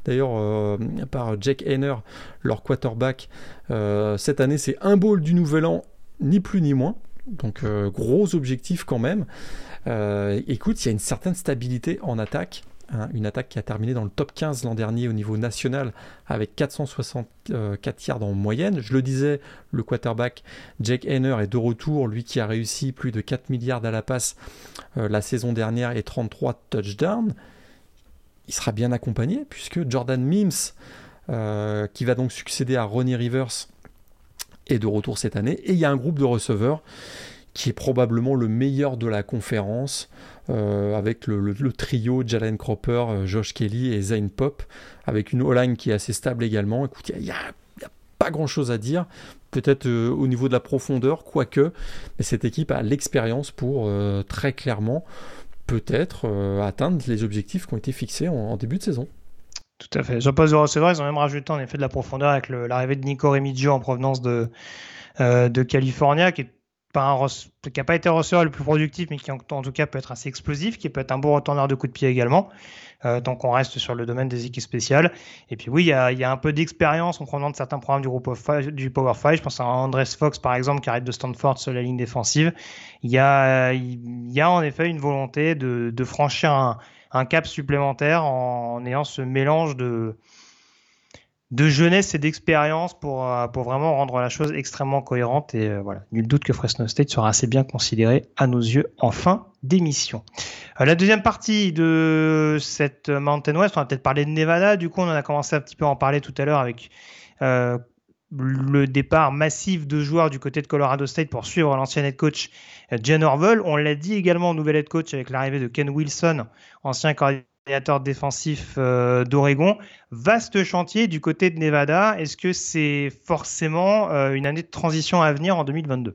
d'ailleurs 0.07 0.31
euh, 0.33 0.79
par 1.11 1.41
Jack 1.41 1.63
Hayner, 1.67 1.97
leur 2.41 2.63
quarterback. 2.63 3.29
cette 3.69 4.41
année, 4.41 4.57
c'est 4.57 4.77
un 4.81 4.97
bowl 4.97 5.21
du 5.21 5.35
Nouvel 5.35 5.67
An, 5.67 5.83
ni 6.21 6.41
plus 6.41 6.63
ni 6.63 6.73
moins. 6.73 6.95
Donc 7.27 7.65
gros 7.65 8.35
objectif 8.35 8.85
quand 8.85 8.99
même. 8.99 9.27
écoute, 10.47 10.83
il 10.83 10.87
y 10.87 10.89
a 10.89 10.93
une 10.93 10.99
certaine 10.99 11.35
stabilité 11.35 11.99
en 12.03 12.19
attaque. 12.19 12.65
Hein, 12.95 13.09
une 13.15 13.25
attaque 13.25 13.49
qui 13.49 13.59
a 13.59 13.63
terminé 13.63 13.95
dans 13.95 14.05
le 14.05 14.11
top 14.11 14.33
15 14.35 14.65
l'an 14.65 14.75
dernier 14.75 15.09
au 15.09 15.15
niveau 15.15 15.39
national 15.39 15.95
avec 16.27 16.55
464 16.55 18.07
yards 18.07 18.23
en 18.23 18.35
moyenne. 18.35 18.81
Je 18.81 18.93
le 18.93 19.01
disais, 19.01 19.41
le 19.71 19.83
quarterback 19.83 20.43
Jake 20.81 21.07
Hayner 21.07 21.37
est 21.41 21.47
de 21.47 21.57
retour, 21.57 22.07
lui 22.07 22.23
qui 22.23 22.39
a 22.39 22.47
réussi 22.47 22.93
plus 22.93 23.11
de 23.11 23.23
4 23.23 23.49
milliards 23.49 23.83
à 23.85 23.91
la 23.91 24.03
passe 24.03 24.37
euh, 24.99 25.09
la 25.09 25.23
saison 25.23 25.55
dernière 25.55 25.97
et 25.97 26.03
33 26.03 26.61
touchdowns. 26.69 27.33
Il 28.49 28.53
sera 28.53 28.73
bien 28.73 28.93
accompagné 28.93 29.47
puisque 29.49 29.89
Jordan 29.89 30.23
Mims, 30.23 30.75
euh, 31.31 31.87
qui 31.95 32.05
va 32.05 32.15
donc 32.15 32.31
succéder 32.31 32.77
à 32.77 32.85
Ronnie 32.85 33.17
Rivers, 33.17 33.69
est 34.67 34.79
de 34.79 34.87
retour 34.87 35.17
cette 35.17 35.37
année. 35.37 35.55
Et 35.65 35.73
il 35.73 35.79
y 35.79 35.87
a 35.87 35.91
un 35.91 35.97
groupe 35.97 36.19
de 36.19 36.25
receveurs 36.25 36.83
qui 37.55 37.71
est 37.71 37.75
probablement 37.75 38.35
le 38.35 38.49
meilleur 38.49 38.97
de 38.97 39.07
la 39.07 39.23
conférence. 39.23 40.09
Euh, 40.51 40.97
avec 40.97 41.29
le, 41.29 41.73
trio 41.73 42.25
Jalen 42.27 42.59
Cropper, 42.59 43.05
euh, 43.09 43.27
Josh 43.27 43.55
Kelly 43.55 43.95
et 43.95 44.03
Zane 44.03 44.29
Pop, 44.29 44.65
avec 45.07 45.33
une 45.33 45.41
O-line 45.41 45.77
qui 45.77 45.91
est 45.91 45.95
assez 45.95 46.13
stable 46.13 46.43
également. 46.43 46.85
Écoute, 46.85 47.13
il 47.15 47.23
n'y 47.23 47.31
a, 47.31 47.37
pas 48.19 48.31
grand-chose 48.31 48.73
à 48.73 48.79
dire, 48.79 49.07
peut-être 49.53 49.87
euh, 49.87 50.11
au 50.11 50.27
niveau 50.27 50.49
de 50.49 50.53
la 50.53 50.59
profondeur, 50.59 51.23
quoique, 51.23 51.73
mais 52.19 52.25
cette 52.25 52.45
équipe 52.45 52.73
a 52.73 52.83
l'expérience 52.83 53.53
pour 53.53 53.89
très 54.29 54.53
clairement 54.53 55.05
peut-être 55.69 56.29
atteindre 56.61 57.03
les 57.07 57.23
objectifs 57.23 57.67
qui 57.67 57.75
ont 57.75 57.79
été 57.79 57.93
fixés 57.93 58.29
en, 58.29 58.57
début 58.57 58.79
de 58.79 58.83
saison. 58.83 59.07
Tout 59.79 59.99
à 59.99 60.03
fait. 60.03 60.21
Sur 60.21 60.35
poste 60.35 60.53
de 60.53 60.59
receveur, 60.59 60.91
ils 60.91 61.01
ont 61.01 61.05
même 61.05 61.19
rajouté 61.19 61.53
en 61.53 61.61
effet 61.61 61.77
de 61.77 61.83
la 61.83 61.89
profondeur 61.89 62.31
avec 62.31 62.49
l'arrivée 62.49 62.97
de 62.97 63.05
Nico 63.05 63.31
Remigio 63.31 63.73
en 63.73 63.81
provenance 63.81 64.21
de, 64.23 64.51
de 65.19 65.63
California, 65.63 66.33
qui 66.33 66.43
est 66.43 66.51
qui 66.93 67.81
n'a 67.81 67.85
pas 67.85 67.95
été 67.95 68.09
receveur 68.09 68.45
le 68.45 68.51
plus 68.51 68.65
productif, 68.65 69.09
mais 69.11 69.17
qui 69.17 69.31
en, 69.31 69.39
tout 69.39 69.73
cas 69.73 69.87
peut 69.87 69.99
être 69.99 70.13
assez 70.13 70.29
explosif, 70.29 70.79
qui 70.79 70.89
peut 70.91 71.01
être 71.01 71.13
un 71.13 71.19
bon 71.19 71.35
retourneur 71.35 71.69
de 71.69 71.75
coup 71.75 71.87
de 71.87 71.93
pied 71.93 72.09
également. 72.09 72.49
Euh, 73.05 73.21
donc 73.21 73.45
on 73.45 73.51
reste 73.51 73.79
sur 73.79 73.95
le 73.95 74.07
domaine 74.07 74.29
des 74.29 74.47
équipes 74.47 74.63
spéciales. 74.63 75.13
Et 75.51 75.57
puis 75.57 75.71
oui, 75.71 75.85
il 75.85 75.89
y 75.89 76.25
a, 76.25 76.31
un 76.31 76.37
peu 76.37 76.53
d'expérience 76.53 77.21
en 77.21 77.25
prenant 77.25 77.51
de 77.51 77.57
certains 77.57 77.79
programmes 77.79 78.03
du 78.03 78.09
groupe 78.09 78.29
du 78.71 78.91
Power 78.91 79.15
5. 79.15 79.37
Je 79.37 79.43
pense 79.43 79.59
à 79.61 79.65
Andres 79.65 80.07
Fox 80.07 80.39
par 80.39 80.55
exemple 80.55 80.81
qui 80.81 80.91
arrête 80.91 81.05
de 81.05 81.13
Stanford 81.13 81.59
sur 81.59 81.73
la 81.73 81.83
ligne 81.83 81.97
défensive. 81.97 82.53
Il 83.03 83.11
y 83.11 83.19
a, 83.19 83.73
en 84.47 84.63
effet 84.63 84.89
une 84.89 84.99
volonté 84.99 85.55
de, 85.55 86.05
franchir 86.05 86.53
un, 86.53 86.79
un, 87.11 87.25
cap 87.25 87.47
supplémentaire 87.47 88.25
en 88.25 88.85
ayant 88.85 89.05
ce 89.05 89.23
mélange 89.23 89.77
de 89.77 90.17
de 91.53 91.69
jeunesse 91.69 92.15
et 92.15 92.19
d'expérience 92.19 92.99
pour, 92.99 93.29
euh, 93.29 93.47
pour 93.47 93.65
vraiment 93.65 93.95
rendre 93.95 94.19
la 94.19 94.31
chose 94.31 94.53
extrêmement 94.53 95.03
cohérente. 95.03 95.55
Et 95.55 95.69
euh, 95.69 95.83
voilà, 95.83 96.01
nul 96.11 96.27
doute 96.27 96.45
que 96.45 96.55
Fresno 96.55 96.89
State 96.89 97.11
sera 97.11 97.29
assez 97.29 97.47
bien 97.47 97.63
considéré 97.63 98.25
à 98.39 98.47
nos 98.47 98.59
yeux 98.59 98.87
en 98.99 99.11
fin 99.11 99.47
d'émission. 99.63 100.25
Euh, 100.81 100.87
la 100.87 100.95
deuxième 100.95 101.23
partie 101.23 101.73
de 101.73 102.57
cette 102.59 103.11
Mountain 103.11 103.55
West, 103.55 103.77
on 103.77 103.81
va 103.81 103.87
peut-être 103.87 104.03
parler 104.03 104.25
de 104.25 104.31
Nevada. 104.31 104.79
Du 104.79 104.89
coup, 104.89 105.03
on 105.03 105.09
en 105.09 105.11
a 105.11 105.23
commencé 105.23 105.55
un 105.55 105.61
petit 105.61 105.77
peu 105.77 105.85
à 105.85 105.89
en 105.89 105.97
parler 105.97 106.23
tout 106.23 106.35
à 106.39 106.45
l'heure 106.47 106.59
avec 106.59 106.91
le 107.41 108.87
départ 108.87 109.33
massif 109.33 109.87
de 109.87 110.01
joueurs 110.01 110.31
du 110.31 110.39
côté 110.39 110.63
de 110.63 110.67
Colorado 110.67 111.07
State 111.07 111.29
pour 111.29 111.45
suivre 111.45 111.77
l'ancien 111.77 112.05
head 112.05 112.17
coach 112.17 112.51
Jen 113.03 113.23
Orwell. 113.25 113.61
On 113.63 113.77
l'a 113.77 113.95
dit 113.95 114.15
également, 114.15 114.55
nouvel 114.55 114.77
head 114.77 114.89
coach 114.89 115.13
avec 115.13 115.29
l'arrivée 115.29 115.59
de 115.59 115.67
Ken 115.67 115.91
Wilson, 115.91 116.47
ancien 116.83 117.13
coordinateur 117.15 117.52
défensif 118.03 118.75
euh, 118.79 119.25
d'Oregon. 119.25 119.79
Vaste 120.11 120.65
chantier 120.65 121.07
du 121.07 121.21
côté 121.21 121.51
de 121.51 121.59
Nevada. 121.59 122.17
Est-ce 122.19 122.37
que 122.37 122.53
c'est 122.53 123.11
forcément 123.25 124.11
euh, 124.11 124.33
une 124.33 124.47
année 124.47 124.63
de 124.63 124.71
transition 124.71 125.23
à 125.23 125.33
venir 125.33 125.57
en 125.57 125.65
2022 125.65 126.15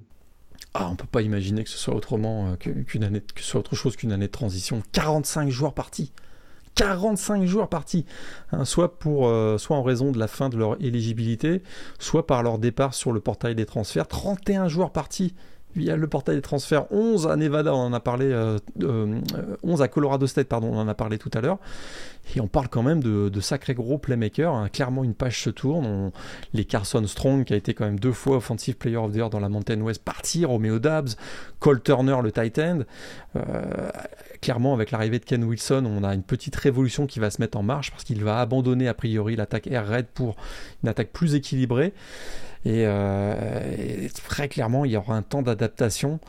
ah, 0.74 0.90
on 0.92 0.96
peut 0.96 1.08
pas 1.08 1.24
imaginer 1.24 1.64
que 1.64 1.72
ce 1.72 1.78
soit 1.78 1.96
autrement 1.96 2.52
euh, 2.52 2.56
qu'une 2.56 3.04
année, 3.04 3.20
que 3.20 3.42
ce 3.42 3.48
soit 3.48 3.60
autre 3.60 3.76
chose 3.76 3.96
qu'une 3.96 4.12
année 4.12 4.28
de 4.28 4.32
transition. 4.32 4.84
45 4.92 5.50
joueurs 5.50 5.74
partis. 5.74 6.12
45 6.76 7.46
joueurs 7.46 7.70
partis, 7.70 8.06
hein, 8.52 8.64
soit, 8.64 9.00
pour, 9.00 9.34
soit 9.58 9.76
en 9.76 9.82
raison 9.82 10.12
de 10.12 10.20
la 10.20 10.28
fin 10.28 10.50
de 10.50 10.58
leur 10.58 10.80
éligibilité, 10.80 11.64
soit 11.98 12.28
par 12.28 12.44
leur 12.44 12.60
départ 12.60 12.94
sur 12.94 13.12
le 13.12 13.20
portail 13.20 13.56
des 13.56 13.66
transferts. 13.66 14.08
31 14.08 14.68
joueurs 14.68 14.92
partis 14.92 15.34
via 15.78 15.96
le 15.96 16.08
portail 16.08 16.36
des 16.36 16.42
transferts, 16.42 16.92
11 16.92 17.28
à 17.28 17.36
Nevada, 17.36 17.74
on 17.74 17.78
en 17.78 17.94
a 17.94 18.00
parlé, 18.00 18.28
11 18.28 18.62
euh, 18.84 19.20
euh, 19.64 19.80
à 19.80 19.88
Colorado 19.88 20.28
State, 20.28 20.48
pardon, 20.48 20.70
on 20.74 20.80
en 20.80 20.88
a 20.88 20.94
parlé 20.94 21.18
tout 21.18 21.32
à 21.34 21.42
l'heure. 21.42 21.60
Et 22.36 22.42
on 22.42 22.48
parle 22.48 22.68
quand 22.68 22.84
même 22.84 23.02
de, 23.02 23.40
sacrés 23.40 23.74
gros 23.74 23.98
playmakers. 23.98 24.54
Hein. 24.54 24.70
Clairement, 24.70 25.04
une 25.04 25.14
page 25.14 25.42
se 25.42 25.50
tourne. 25.50 26.12
les 26.54 26.66
Carson 26.66 27.06
Strong, 27.06 27.46
qui 27.46 27.54
a 27.54 27.56
été 27.56 27.74
quand 27.74 27.86
même 27.86 28.00
deux 28.00 28.12
fois 28.12 28.38
Offensive 28.38 28.76
Player 28.76 28.98
of 28.98 29.14
the 29.14 29.16
Year 29.16 29.30
dans 29.30 29.40
la 29.40 29.50
Mountain 29.50 29.80
West, 29.82 30.04
parti. 30.04 30.44
Romeo 30.44 30.80
Dabbs, 30.80 31.16
Cole 31.60 31.82
Turner, 31.82 32.18
le 32.22 32.32
tight 32.32 32.60
end. 32.60 32.80
Euh, 33.36 33.90
clairement, 34.42 34.74
avec 34.74 34.92
l'arrivée 34.92 35.20
de 35.20 35.26
Ken 35.26 35.44
Wilson, 35.44 35.86
on 35.86 36.04
a 36.04 36.14
une 36.14 36.24
petite 36.24 36.56
révolution 36.56 37.08
qui 37.08 37.20
va 37.20 37.30
se 37.30 37.42
mettre 37.42 37.58
en 37.58 37.64
marche 37.64 37.92
parce 37.92 38.04
qu'il 38.04 38.24
va 38.24 38.40
abandonner 38.40 38.88
a 38.88 38.94
priori 38.94 39.36
l'attaque 39.36 39.68
air 39.68 39.88
raid 39.88 40.08
pour 40.14 40.36
une 40.84 40.90
attaque 40.90 41.12
plus 41.12 41.36
équilibrée. 41.36 41.94
Euh, 42.66 44.06
et, 44.06 44.10
très 44.10 44.48
clairement, 44.48 44.86
il 44.86 44.92
y 44.92 44.98
aura 44.98 45.16
un 45.16 45.22
temps 45.22 45.42
d'adaptation. 45.42 46.20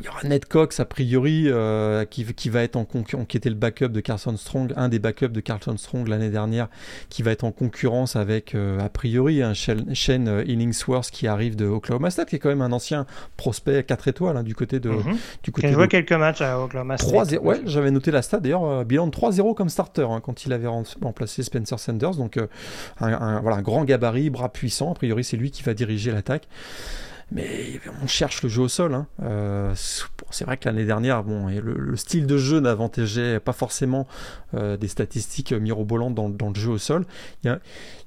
Il 0.00 0.06
y 0.06 0.08
aura 0.08 0.22
Ned 0.22 0.44
Cox 0.44 0.80
a 0.80 0.84
priori 0.84 1.44
euh, 1.46 2.04
qui, 2.04 2.24
qui, 2.24 2.50
va 2.50 2.62
être 2.62 2.76
en 2.76 2.84
concurrence, 2.84 3.26
qui 3.26 3.36
était 3.36 3.48
le 3.48 3.56
backup 3.56 3.88
de 3.88 4.00
Carlson 4.00 4.36
Strong, 4.36 4.72
un 4.76 4.88
des 4.88 4.98
backups 4.98 5.32
de 5.32 5.40
Carlson 5.40 5.76
Strong 5.76 6.08
l'année 6.08 6.30
dernière, 6.30 6.68
qui 7.08 7.22
va 7.22 7.32
être 7.32 7.44
en 7.44 7.52
concurrence 7.52 8.16
avec 8.16 8.54
euh, 8.54 8.78
a 8.80 8.88
priori 8.88 9.42
un 9.42 9.54
Shane, 9.54 10.44
Illingsworth 10.46 11.10
qui 11.10 11.26
arrive 11.26 11.56
de 11.56 11.66
Oklahoma 11.66 12.10
State, 12.10 12.28
qui 12.28 12.36
est 12.36 12.38
quand 12.38 12.48
même 12.48 12.62
un 12.62 12.72
ancien 12.72 13.06
prospect 13.36 13.82
4 13.82 14.08
étoiles 14.08 14.36
hein, 14.36 14.42
du 14.42 14.54
côté 14.54 14.80
de. 14.80 14.90
Mhm. 14.90 15.18
du 15.42 15.52
côté 15.52 15.72
joué 15.72 15.88
quelques 15.88 16.12
matchs 16.12 16.40
à 16.42 16.60
Oklahoma 16.60 16.96
State. 16.96 17.40
ouais, 17.42 17.60
j'avais 17.64 17.90
noté 17.90 18.10
la 18.10 18.22
stat 18.22 18.40
d'ailleurs, 18.40 18.84
bilan 18.84 19.06
de 19.06 19.12
3-0 19.12 19.54
comme 19.54 19.68
starter 19.68 20.06
hein, 20.08 20.20
quand 20.22 20.44
il 20.44 20.52
avait 20.52 20.68
remplacé 20.68 21.42
Spencer 21.42 21.78
Sanders, 21.78 22.14
donc 22.14 22.38
un, 23.00 23.40
voilà, 23.40 23.56
un 23.56 23.62
grand 23.62 23.84
gabarit, 23.84 24.30
bras 24.30 24.48
puissant. 24.52 24.92
A 24.92 24.94
priori, 24.94 25.24
c'est 25.24 25.36
lui 25.36 25.50
qui 25.50 25.62
va 25.62 25.74
diriger 25.74 26.10
l'attaque. 26.10 26.48
Mais 27.30 27.78
on 28.02 28.06
cherche 28.06 28.42
le 28.42 28.48
jeu 28.48 28.62
au 28.62 28.68
sol. 28.68 28.94
Hein. 28.94 29.06
Euh, 29.22 29.74
c'est 30.30 30.44
vrai 30.44 30.56
que 30.56 30.66
l'année 30.66 30.86
dernière, 30.86 31.24
bon, 31.24 31.48
le, 31.48 31.96
style 31.96 32.26
de 32.26 32.38
jeu 32.38 32.60
n'avantageait 32.60 33.38
pas 33.38 33.52
forcément 33.52 34.06
euh, 34.54 34.76
des 34.78 34.88
statistiques 34.88 35.52
mirobolantes 35.52 36.14
dans, 36.14 36.48
le 36.48 36.54
jeu 36.54 36.70
au 36.70 36.78
sol. 36.78 37.04
Il 37.44 37.58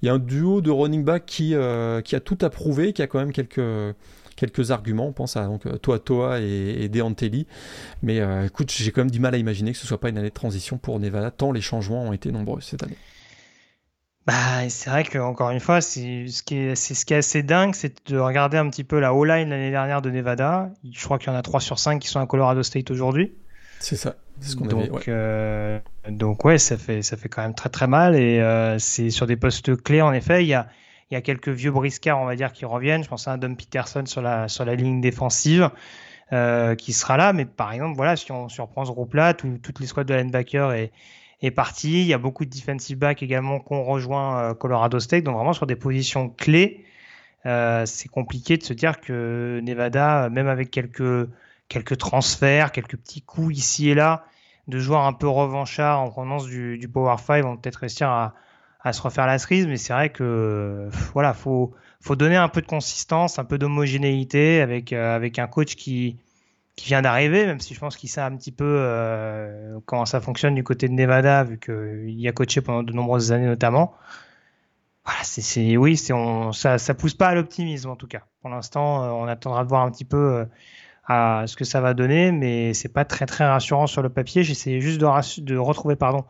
y 0.01 0.09
a, 0.09 0.13
un 0.13 0.19
duo 0.19 0.61
de 0.61 0.71
running 0.71 1.03
back 1.03 1.25
qui, 1.25 1.53
euh, 1.53 2.01
qui 2.01 2.15
a 2.15 2.19
tout 2.19 2.37
approuvé, 2.41 2.93
qui 2.93 3.01
a 3.01 3.07
quand 3.07 3.19
même 3.19 3.31
quelques 3.31 3.61
quelques 4.37 4.71
arguments. 4.71 5.05
On 5.05 5.13
pense 5.13 5.37
à 5.37 5.45
donc, 5.45 5.67
Toa 5.81 5.99
Toa 5.99 6.39
et, 6.41 6.83
et 6.83 6.89
Deantelli. 6.89 7.45
Mais 8.01 8.21
écoute, 8.45 8.71
j'ai 8.75 8.91
quand 8.91 9.01
même 9.01 9.11
du 9.11 9.19
mal 9.19 9.35
à 9.35 9.37
imaginer 9.37 9.71
que 9.71 9.77
ce 9.77 9.85
soit 9.85 9.99
pas 9.99 10.09
une 10.09 10.17
année 10.17 10.29
de 10.29 10.33
transition 10.33 10.79
pour 10.79 10.99
Nevada, 10.99 11.29
tant 11.29 11.51
les 11.51 11.61
changements 11.61 12.03
ont 12.03 12.13
été 12.13 12.31
nombreux 12.31 12.59
cette 12.61 12.81
année. 12.81 12.97
Bah, 14.31 14.69
c'est 14.69 14.89
vrai 14.89 15.03
qu'encore 15.03 15.49
une 15.49 15.59
fois, 15.59 15.81
c'est 15.81 16.25
ce, 16.27 16.41
qui 16.41 16.55
est, 16.55 16.75
ce 16.75 17.03
qui 17.03 17.13
est 17.13 17.17
assez 17.17 17.43
dingue, 17.43 17.75
c'est 17.75 18.09
de 18.09 18.17
regarder 18.17 18.57
un 18.57 18.69
petit 18.69 18.85
peu 18.85 18.97
la 18.97 19.13
O-line 19.13 19.49
l'année 19.49 19.71
dernière 19.71 20.01
de 20.01 20.09
Nevada. 20.09 20.69
Je 20.89 21.03
crois 21.03 21.17
qu'il 21.17 21.27
y 21.27 21.35
en 21.35 21.37
a 21.37 21.41
3 21.41 21.59
sur 21.59 21.79
5 21.79 21.99
qui 21.99 22.07
sont 22.07 22.21
à 22.21 22.25
Colorado 22.25 22.63
State 22.63 22.91
aujourd'hui. 22.91 23.33
C'est 23.81 23.97
ça. 23.97 24.15
Ce 24.39 24.55
qu'on 24.55 24.67
donc, 24.67 24.83
avait, 24.83 24.89
ouais. 24.89 25.03
Euh, 25.09 25.79
donc 26.07 26.45
ouais, 26.45 26.57
ça 26.57 26.77
fait, 26.77 27.01
ça 27.01 27.17
fait 27.17 27.27
quand 27.27 27.41
même 27.41 27.55
très 27.55 27.67
très 27.67 27.87
mal. 27.87 28.15
Et 28.15 28.39
euh, 28.39 28.79
c'est 28.79 29.09
sur 29.09 29.27
des 29.27 29.35
postes 29.35 29.75
clés, 29.83 30.01
en 30.01 30.13
effet. 30.13 30.45
Il 30.45 30.47
y 30.47 30.53
a, 30.53 30.69
il 31.09 31.15
y 31.15 31.17
a 31.17 31.21
quelques 31.21 31.49
vieux 31.49 31.71
briscards, 31.71 32.21
on 32.21 32.25
va 32.25 32.37
dire, 32.37 32.53
qui 32.53 32.63
reviennent. 32.63 33.03
Je 33.03 33.09
pense 33.09 33.27
à 33.27 33.33
un 33.33 33.37
Dom 33.37 33.57
Peterson 33.57 34.05
sur 34.05 34.21
la, 34.21 34.47
sur 34.47 34.63
la 34.63 34.75
ligne 34.75 35.01
défensive. 35.01 35.69
Euh, 36.31 36.75
qui 36.75 36.93
sera 36.93 37.17
là, 37.17 37.33
mais 37.33 37.43
par 37.43 37.73
exemple, 37.73 37.97
voilà, 37.97 38.15
si 38.15 38.31
on, 38.31 38.47
si 38.47 38.61
on 38.61 38.67
prend 38.67 38.85
ce 38.85 38.91
groupe-là, 38.91 39.33
toutes 39.33 39.81
les 39.81 39.85
squads 39.85 40.05
de 40.05 40.13
linebacker 40.13 40.71
et, 40.71 40.93
est 41.41 41.51
parti. 41.51 42.01
Il 42.01 42.07
y 42.07 42.13
a 42.13 42.17
beaucoup 42.17 42.45
de 42.45 42.49
defensive 42.49 42.97
back 42.97 43.23
également 43.23 43.59
qu'on 43.59 43.83
rejoint 43.83 44.39
euh, 44.39 44.53
Colorado 44.53 44.99
State. 44.99 45.23
Donc 45.23 45.35
vraiment 45.35 45.53
sur 45.53 45.65
des 45.65 45.75
positions 45.75 46.29
clés, 46.29 46.85
euh, 47.45 47.85
c'est 47.85 48.09
compliqué 48.09 48.57
de 48.57 48.63
se 48.63 48.73
dire 48.73 49.01
que 49.01 49.59
Nevada, 49.63 50.29
même 50.29 50.47
avec 50.47 50.71
quelques, 50.71 51.27
quelques 51.67 51.97
transferts, 51.97 52.71
quelques 52.71 52.97
petits 52.97 53.21
coups 53.21 53.57
ici 53.57 53.89
et 53.89 53.95
là, 53.95 54.25
de 54.67 54.77
joueurs 54.79 55.05
un 55.05 55.13
peu 55.13 55.27
revanchards 55.27 55.99
en 55.99 56.09
provenance 56.09 56.45
du, 56.45 56.77
du 56.77 56.87
Power 56.87 57.15
5 57.17 57.43
vont 57.43 57.57
peut-être 57.57 57.77
réussir 57.77 58.09
à, 58.09 58.35
à, 58.81 58.93
se 58.93 59.01
refaire 59.01 59.25
la 59.25 59.39
cerise. 59.39 59.65
Mais 59.67 59.77
c'est 59.77 59.93
vrai 59.93 60.09
que 60.09 60.89
voilà, 61.13 61.33
faut, 61.33 61.73
faut 61.99 62.15
donner 62.15 62.35
un 62.35 62.49
peu 62.49 62.61
de 62.61 62.67
consistance, 62.67 63.39
un 63.39 63.45
peu 63.45 63.57
d'homogénéité 63.57 64.61
avec, 64.61 64.93
euh, 64.93 65.15
avec 65.15 65.39
un 65.39 65.47
coach 65.47 65.75
qui, 65.75 66.17
qui 66.81 66.87
vient 66.87 67.03
d'arriver, 67.03 67.45
même 67.45 67.59
si 67.59 67.75
je 67.75 67.79
pense 67.79 67.95
qu'il 67.95 68.09
sait 68.09 68.21
un 68.21 68.35
petit 68.35 68.51
peu 68.51 68.65
euh, 68.65 69.79
comment 69.85 70.05
ça 70.05 70.19
fonctionne 70.19 70.55
du 70.55 70.63
côté 70.63 70.87
de 70.87 70.93
Nevada, 70.93 71.43
vu 71.43 71.59
qu'il 71.59 72.19
y 72.19 72.27
a 72.27 72.31
coaché 72.31 72.61
pendant 72.61 72.81
de 72.81 72.91
nombreuses 72.91 73.31
années 73.31 73.45
notamment. 73.45 73.93
C'est, 75.23 75.77
oui, 75.77 75.99
on, 76.11 76.51
ça, 76.51 76.77
ça 76.79 76.93
pousse 76.93 77.13
pas 77.13 77.27
à 77.27 77.35
l'optimisme 77.35 77.89
en 77.89 77.95
tout 77.95 78.07
cas. 78.07 78.23
Pour 78.41 78.49
l'instant, 78.49 79.03
euh, 79.03 79.09
on 79.09 79.27
attendra 79.27 79.63
de 79.63 79.69
voir 79.69 79.83
un 79.83 79.91
petit 79.91 80.05
peu 80.05 80.17
euh, 80.17 80.45
à 81.05 81.43
ce 81.45 81.55
que 81.55 81.65
ça 81.65 81.81
va 81.81 81.93
donner, 81.93 82.31
mais 82.31 82.73
c'est 82.73 82.89
pas 82.89 83.05
très 83.05 83.27
très 83.27 83.45
rassurant 83.45 83.85
sur 83.85 84.01
le 84.01 84.09
papier. 84.09 84.43
J'essayais 84.43 84.81
juste 84.81 84.99
de, 84.99 85.57
retrouver 85.57 85.95
pardon 85.95 86.25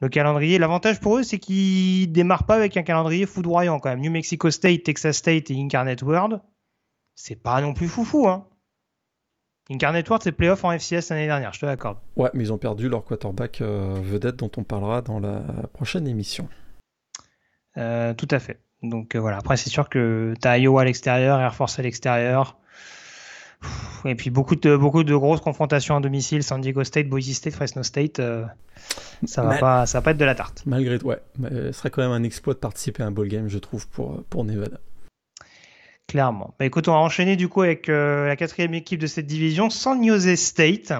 le 0.00 0.08
calendrier. 0.08 0.58
L'avantage 0.58 1.00
pour 1.00 1.18
eux, 1.18 1.24
c'est 1.24 1.38
qu'ils 1.38 2.12
démarrent 2.12 2.46
pas 2.46 2.56
avec 2.56 2.76
un 2.76 2.82
calendrier 2.82 3.26
foudroyant 3.26 3.80
quand 3.80 3.88
même. 3.88 4.00
New 4.00 4.12
Mexico 4.12 4.50
State, 4.50 4.84
Texas 4.84 5.16
State 5.16 5.50
et 5.50 5.60
Incarnate 5.60 6.02
World, 6.02 6.40
c'est 7.16 7.42
pas 7.42 7.60
non 7.60 7.74
plus 7.74 7.88
foufou, 7.88 8.28
hein. 8.28 8.46
Incarnate 9.70 10.08
World, 10.08 10.22
c'est 10.22 10.32
playoff 10.32 10.62
en 10.64 10.72
FCS 10.72 11.08
l'année 11.10 11.26
dernière, 11.26 11.52
je 11.54 11.60
te 11.60 11.66
l'accorde. 11.66 11.96
Ouais, 12.16 12.30
mais 12.34 12.44
ils 12.44 12.52
ont 12.52 12.58
perdu 12.58 12.88
leur 12.88 13.02
quarterback 13.04 13.62
euh, 13.62 13.94
vedette 14.02 14.36
dont 14.36 14.50
on 14.58 14.62
parlera 14.62 15.00
dans 15.00 15.20
la 15.20 15.42
prochaine 15.72 16.06
émission. 16.06 16.48
Euh, 17.78 18.12
tout 18.12 18.28
à 18.30 18.38
fait. 18.38 18.60
Donc 18.82 19.14
euh, 19.14 19.20
voilà, 19.20 19.38
après 19.38 19.56
c'est 19.56 19.70
sûr 19.70 19.88
que 19.88 20.34
tu 20.40 20.46
as 20.46 20.58
Iowa 20.58 20.82
à 20.82 20.84
l'extérieur, 20.84 21.40
Air 21.40 21.54
Force 21.54 21.78
à 21.78 21.82
l'extérieur. 21.82 22.58
Et 24.04 24.14
puis 24.14 24.28
beaucoup 24.28 24.56
de, 24.56 24.76
beaucoup 24.76 25.02
de 25.02 25.14
grosses 25.16 25.40
confrontations 25.40 25.96
à 25.96 26.00
domicile, 26.00 26.42
San 26.42 26.60
Diego 26.60 26.84
State, 26.84 27.08
Boise 27.08 27.32
State, 27.32 27.54
Fresno 27.54 27.82
State. 27.82 28.20
ça 29.24 29.42
va 29.42 29.56
pas, 29.56 29.86
ça 29.86 29.98
va 29.98 30.02
pas 30.02 30.10
être 30.10 30.18
de 30.18 30.24
la 30.26 30.34
tarte. 30.34 30.64
Malgré 30.66 30.98
tout, 30.98 31.06
ouais. 31.06 31.22
ce 31.42 31.72
serait 31.72 31.88
quand 31.88 32.02
même 32.02 32.10
un 32.10 32.22
exploit 32.22 32.52
de 32.52 32.58
participer 32.58 33.02
à 33.02 33.06
un 33.06 33.10
bowl 33.10 33.28
game, 33.28 33.48
je 33.48 33.56
trouve, 33.56 33.88
pour, 33.88 34.22
pour 34.24 34.44
Nevada. 34.44 34.78
Clairement. 36.08 36.54
Bah, 36.58 36.66
écoute, 36.66 36.88
on 36.88 36.92
va 36.92 36.98
enchaîner 36.98 37.36
du 37.36 37.48
coup 37.48 37.62
avec 37.62 37.88
euh, 37.88 38.26
la 38.28 38.36
quatrième 38.36 38.74
équipe 38.74 39.00
de 39.00 39.06
cette 39.06 39.26
division, 39.26 39.70
San 39.70 40.06
Jose 40.06 40.34
State, 40.34 40.92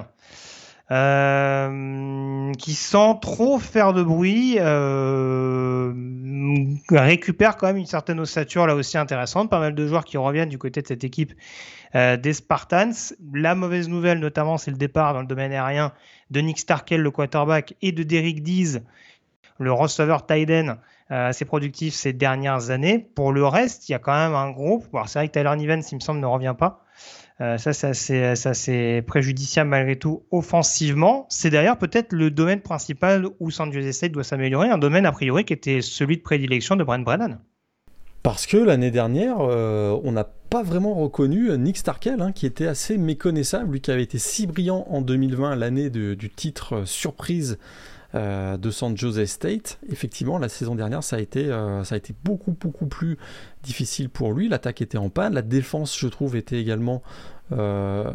euh, 0.91 2.51
qui 2.53 2.73
sans 2.73 3.15
trop 3.15 3.59
faire 3.59 3.93
de 3.93 4.03
bruit 4.03 4.57
euh, 4.59 5.93
récupère 6.89 7.57
quand 7.57 7.67
même 7.67 7.77
une 7.77 7.85
certaine 7.85 8.19
ossature 8.19 8.67
là 8.67 8.75
aussi 8.75 8.97
intéressante. 8.97 9.49
Pas 9.49 9.59
mal 9.59 9.75
de 9.75 9.87
joueurs 9.87 10.05
qui 10.05 10.17
reviennent 10.17 10.49
du 10.49 10.57
côté 10.57 10.81
de 10.81 10.87
cette 10.87 11.03
équipe 11.03 11.33
des 11.93 12.33
Spartans. 12.33 13.13
La 13.33 13.55
mauvaise 13.55 13.87
nouvelle 13.87 14.19
notamment, 14.19 14.57
c'est 14.57 14.71
le 14.71 14.75
départ 14.75 15.13
dans 15.13 15.21
le 15.21 15.27
domaine 15.27 15.53
aérien 15.53 15.93
de 16.29 16.41
Nick 16.41 16.59
Starkel, 16.59 16.99
le 16.99 17.09
quarterback, 17.09 17.73
et 17.81 17.93
de 17.93 18.03
Derek 18.03 18.43
Dees, 18.43 18.81
le 19.59 19.71
receveur 19.71 20.25
Tyden 20.25 20.77
assez 21.09 21.45
productif 21.45 21.93
ces 21.93 22.13
dernières 22.13 22.71
années. 22.71 22.99
Pour 22.99 23.31
le 23.31 23.45
reste, 23.45 23.89
il 23.89 23.91
y 23.91 23.95
a 23.95 23.99
quand 23.99 24.15
même 24.15 24.33
un 24.33 24.51
groupe. 24.51 24.85
C'est 25.05 25.19
vrai 25.19 25.27
que 25.27 25.33
Tyler 25.33 25.55
Nivens, 25.55 25.81
il 25.91 25.95
me 25.95 25.99
semble, 25.99 26.19
ne 26.19 26.25
revient 26.25 26.55
pas. 26.57 26.85
Euh, 27.41 27.57
ça, 27.57 27.73
c'est 27.73 28.23
assez, 28.23 29.01
préjudiciable 29.01 29.69
malgré 29.69 29.97
tout 29.97 30.23
offensivement. 30.31 31.25
C'est 31.29 31.49
d'ailleurs 31.49 31.77
peut-être 31.77 32.13
le 32.13 32.31
domaine 32.31 32.61
principal 32.61 33.27
où 33.39 33.51
San 33.51 33.71
Jose 33.73 33.91
State 33.91 34.13
doit 34.13 34.23
s'améliorer, 34.23 34.69
un 34.69 34.77
domaine 34.77 35.05
a 35.05 35.11
priori 35.11 35.43
qui 35.43 35.53
était 35.53 35.81
celui 35.81 36.17
de 36.17 36.21
prédilection 36.21 36.75
de 36.75 36.83
Brent 36.83 37.03
Brennan. 37.03 37.39
Parce 38.23 38.47
que 38.47 38.57
l'année 38.57 38.89
dernière, 38.89 39.37
euh, 39.39 39.99
on 40.03 40.13
n'a 40.13 40.23
pas 40.23 40.63
vraiment 40.63 40.95
reconnu 40.95 41.55
Nick 41.57 41.77
Starkel, 41.77 42.21
hein, 42.21 42.31
qui 42.31 42.45
était 42.45 42.67
assez 42.67 42.97
méconnaissable, 42.97 43.73
lui 43.73 43.81
qui 43.81 43.91
avait 43.91 44.03
été 44.03 44.17
si 44.17 44.47
brillant 44.47 44.87
en 44.89 45.01
2020, 45.01 45.57
l'année 45.57 45.89
du 45.89 46.29
titre 46.29 46.85
surprise 46.85 47.59
euh, 48.15 48.55
de 48.55 48.71
San 48.71 48.95
Jose 48.95 49.25
State. 49.25 49.77
Effectivement, 49.89 50.37
la 50.37 50.47
saison 50.47 50.75
dernière, 50.75 51.03
ça 51.03 51.17
a 51.17 51.19
été, 51.19 51.51
euh, 51.51 51.83
ça 51.83 51.95
a 51.95 51.97
été 51.97 52.13
beaucoup, 52.23 52.55
beaucoup 52.57 52.85
plus 52.85 53.17
difficile 53.61 54.09
pour 54.09 54.31
lui. 54.31 54.47
L'attaque 54.47 54.81
était 54.81 54.97
en 54.97 55.09
panne. 55.09 55.33
La 55.33 55.41
défense, 55.41 55.99
je 55.99 56.07
trouve, 56.07 56.37
était 56.37 56.59
également 56.59 57.03
euh, 57.51 58.09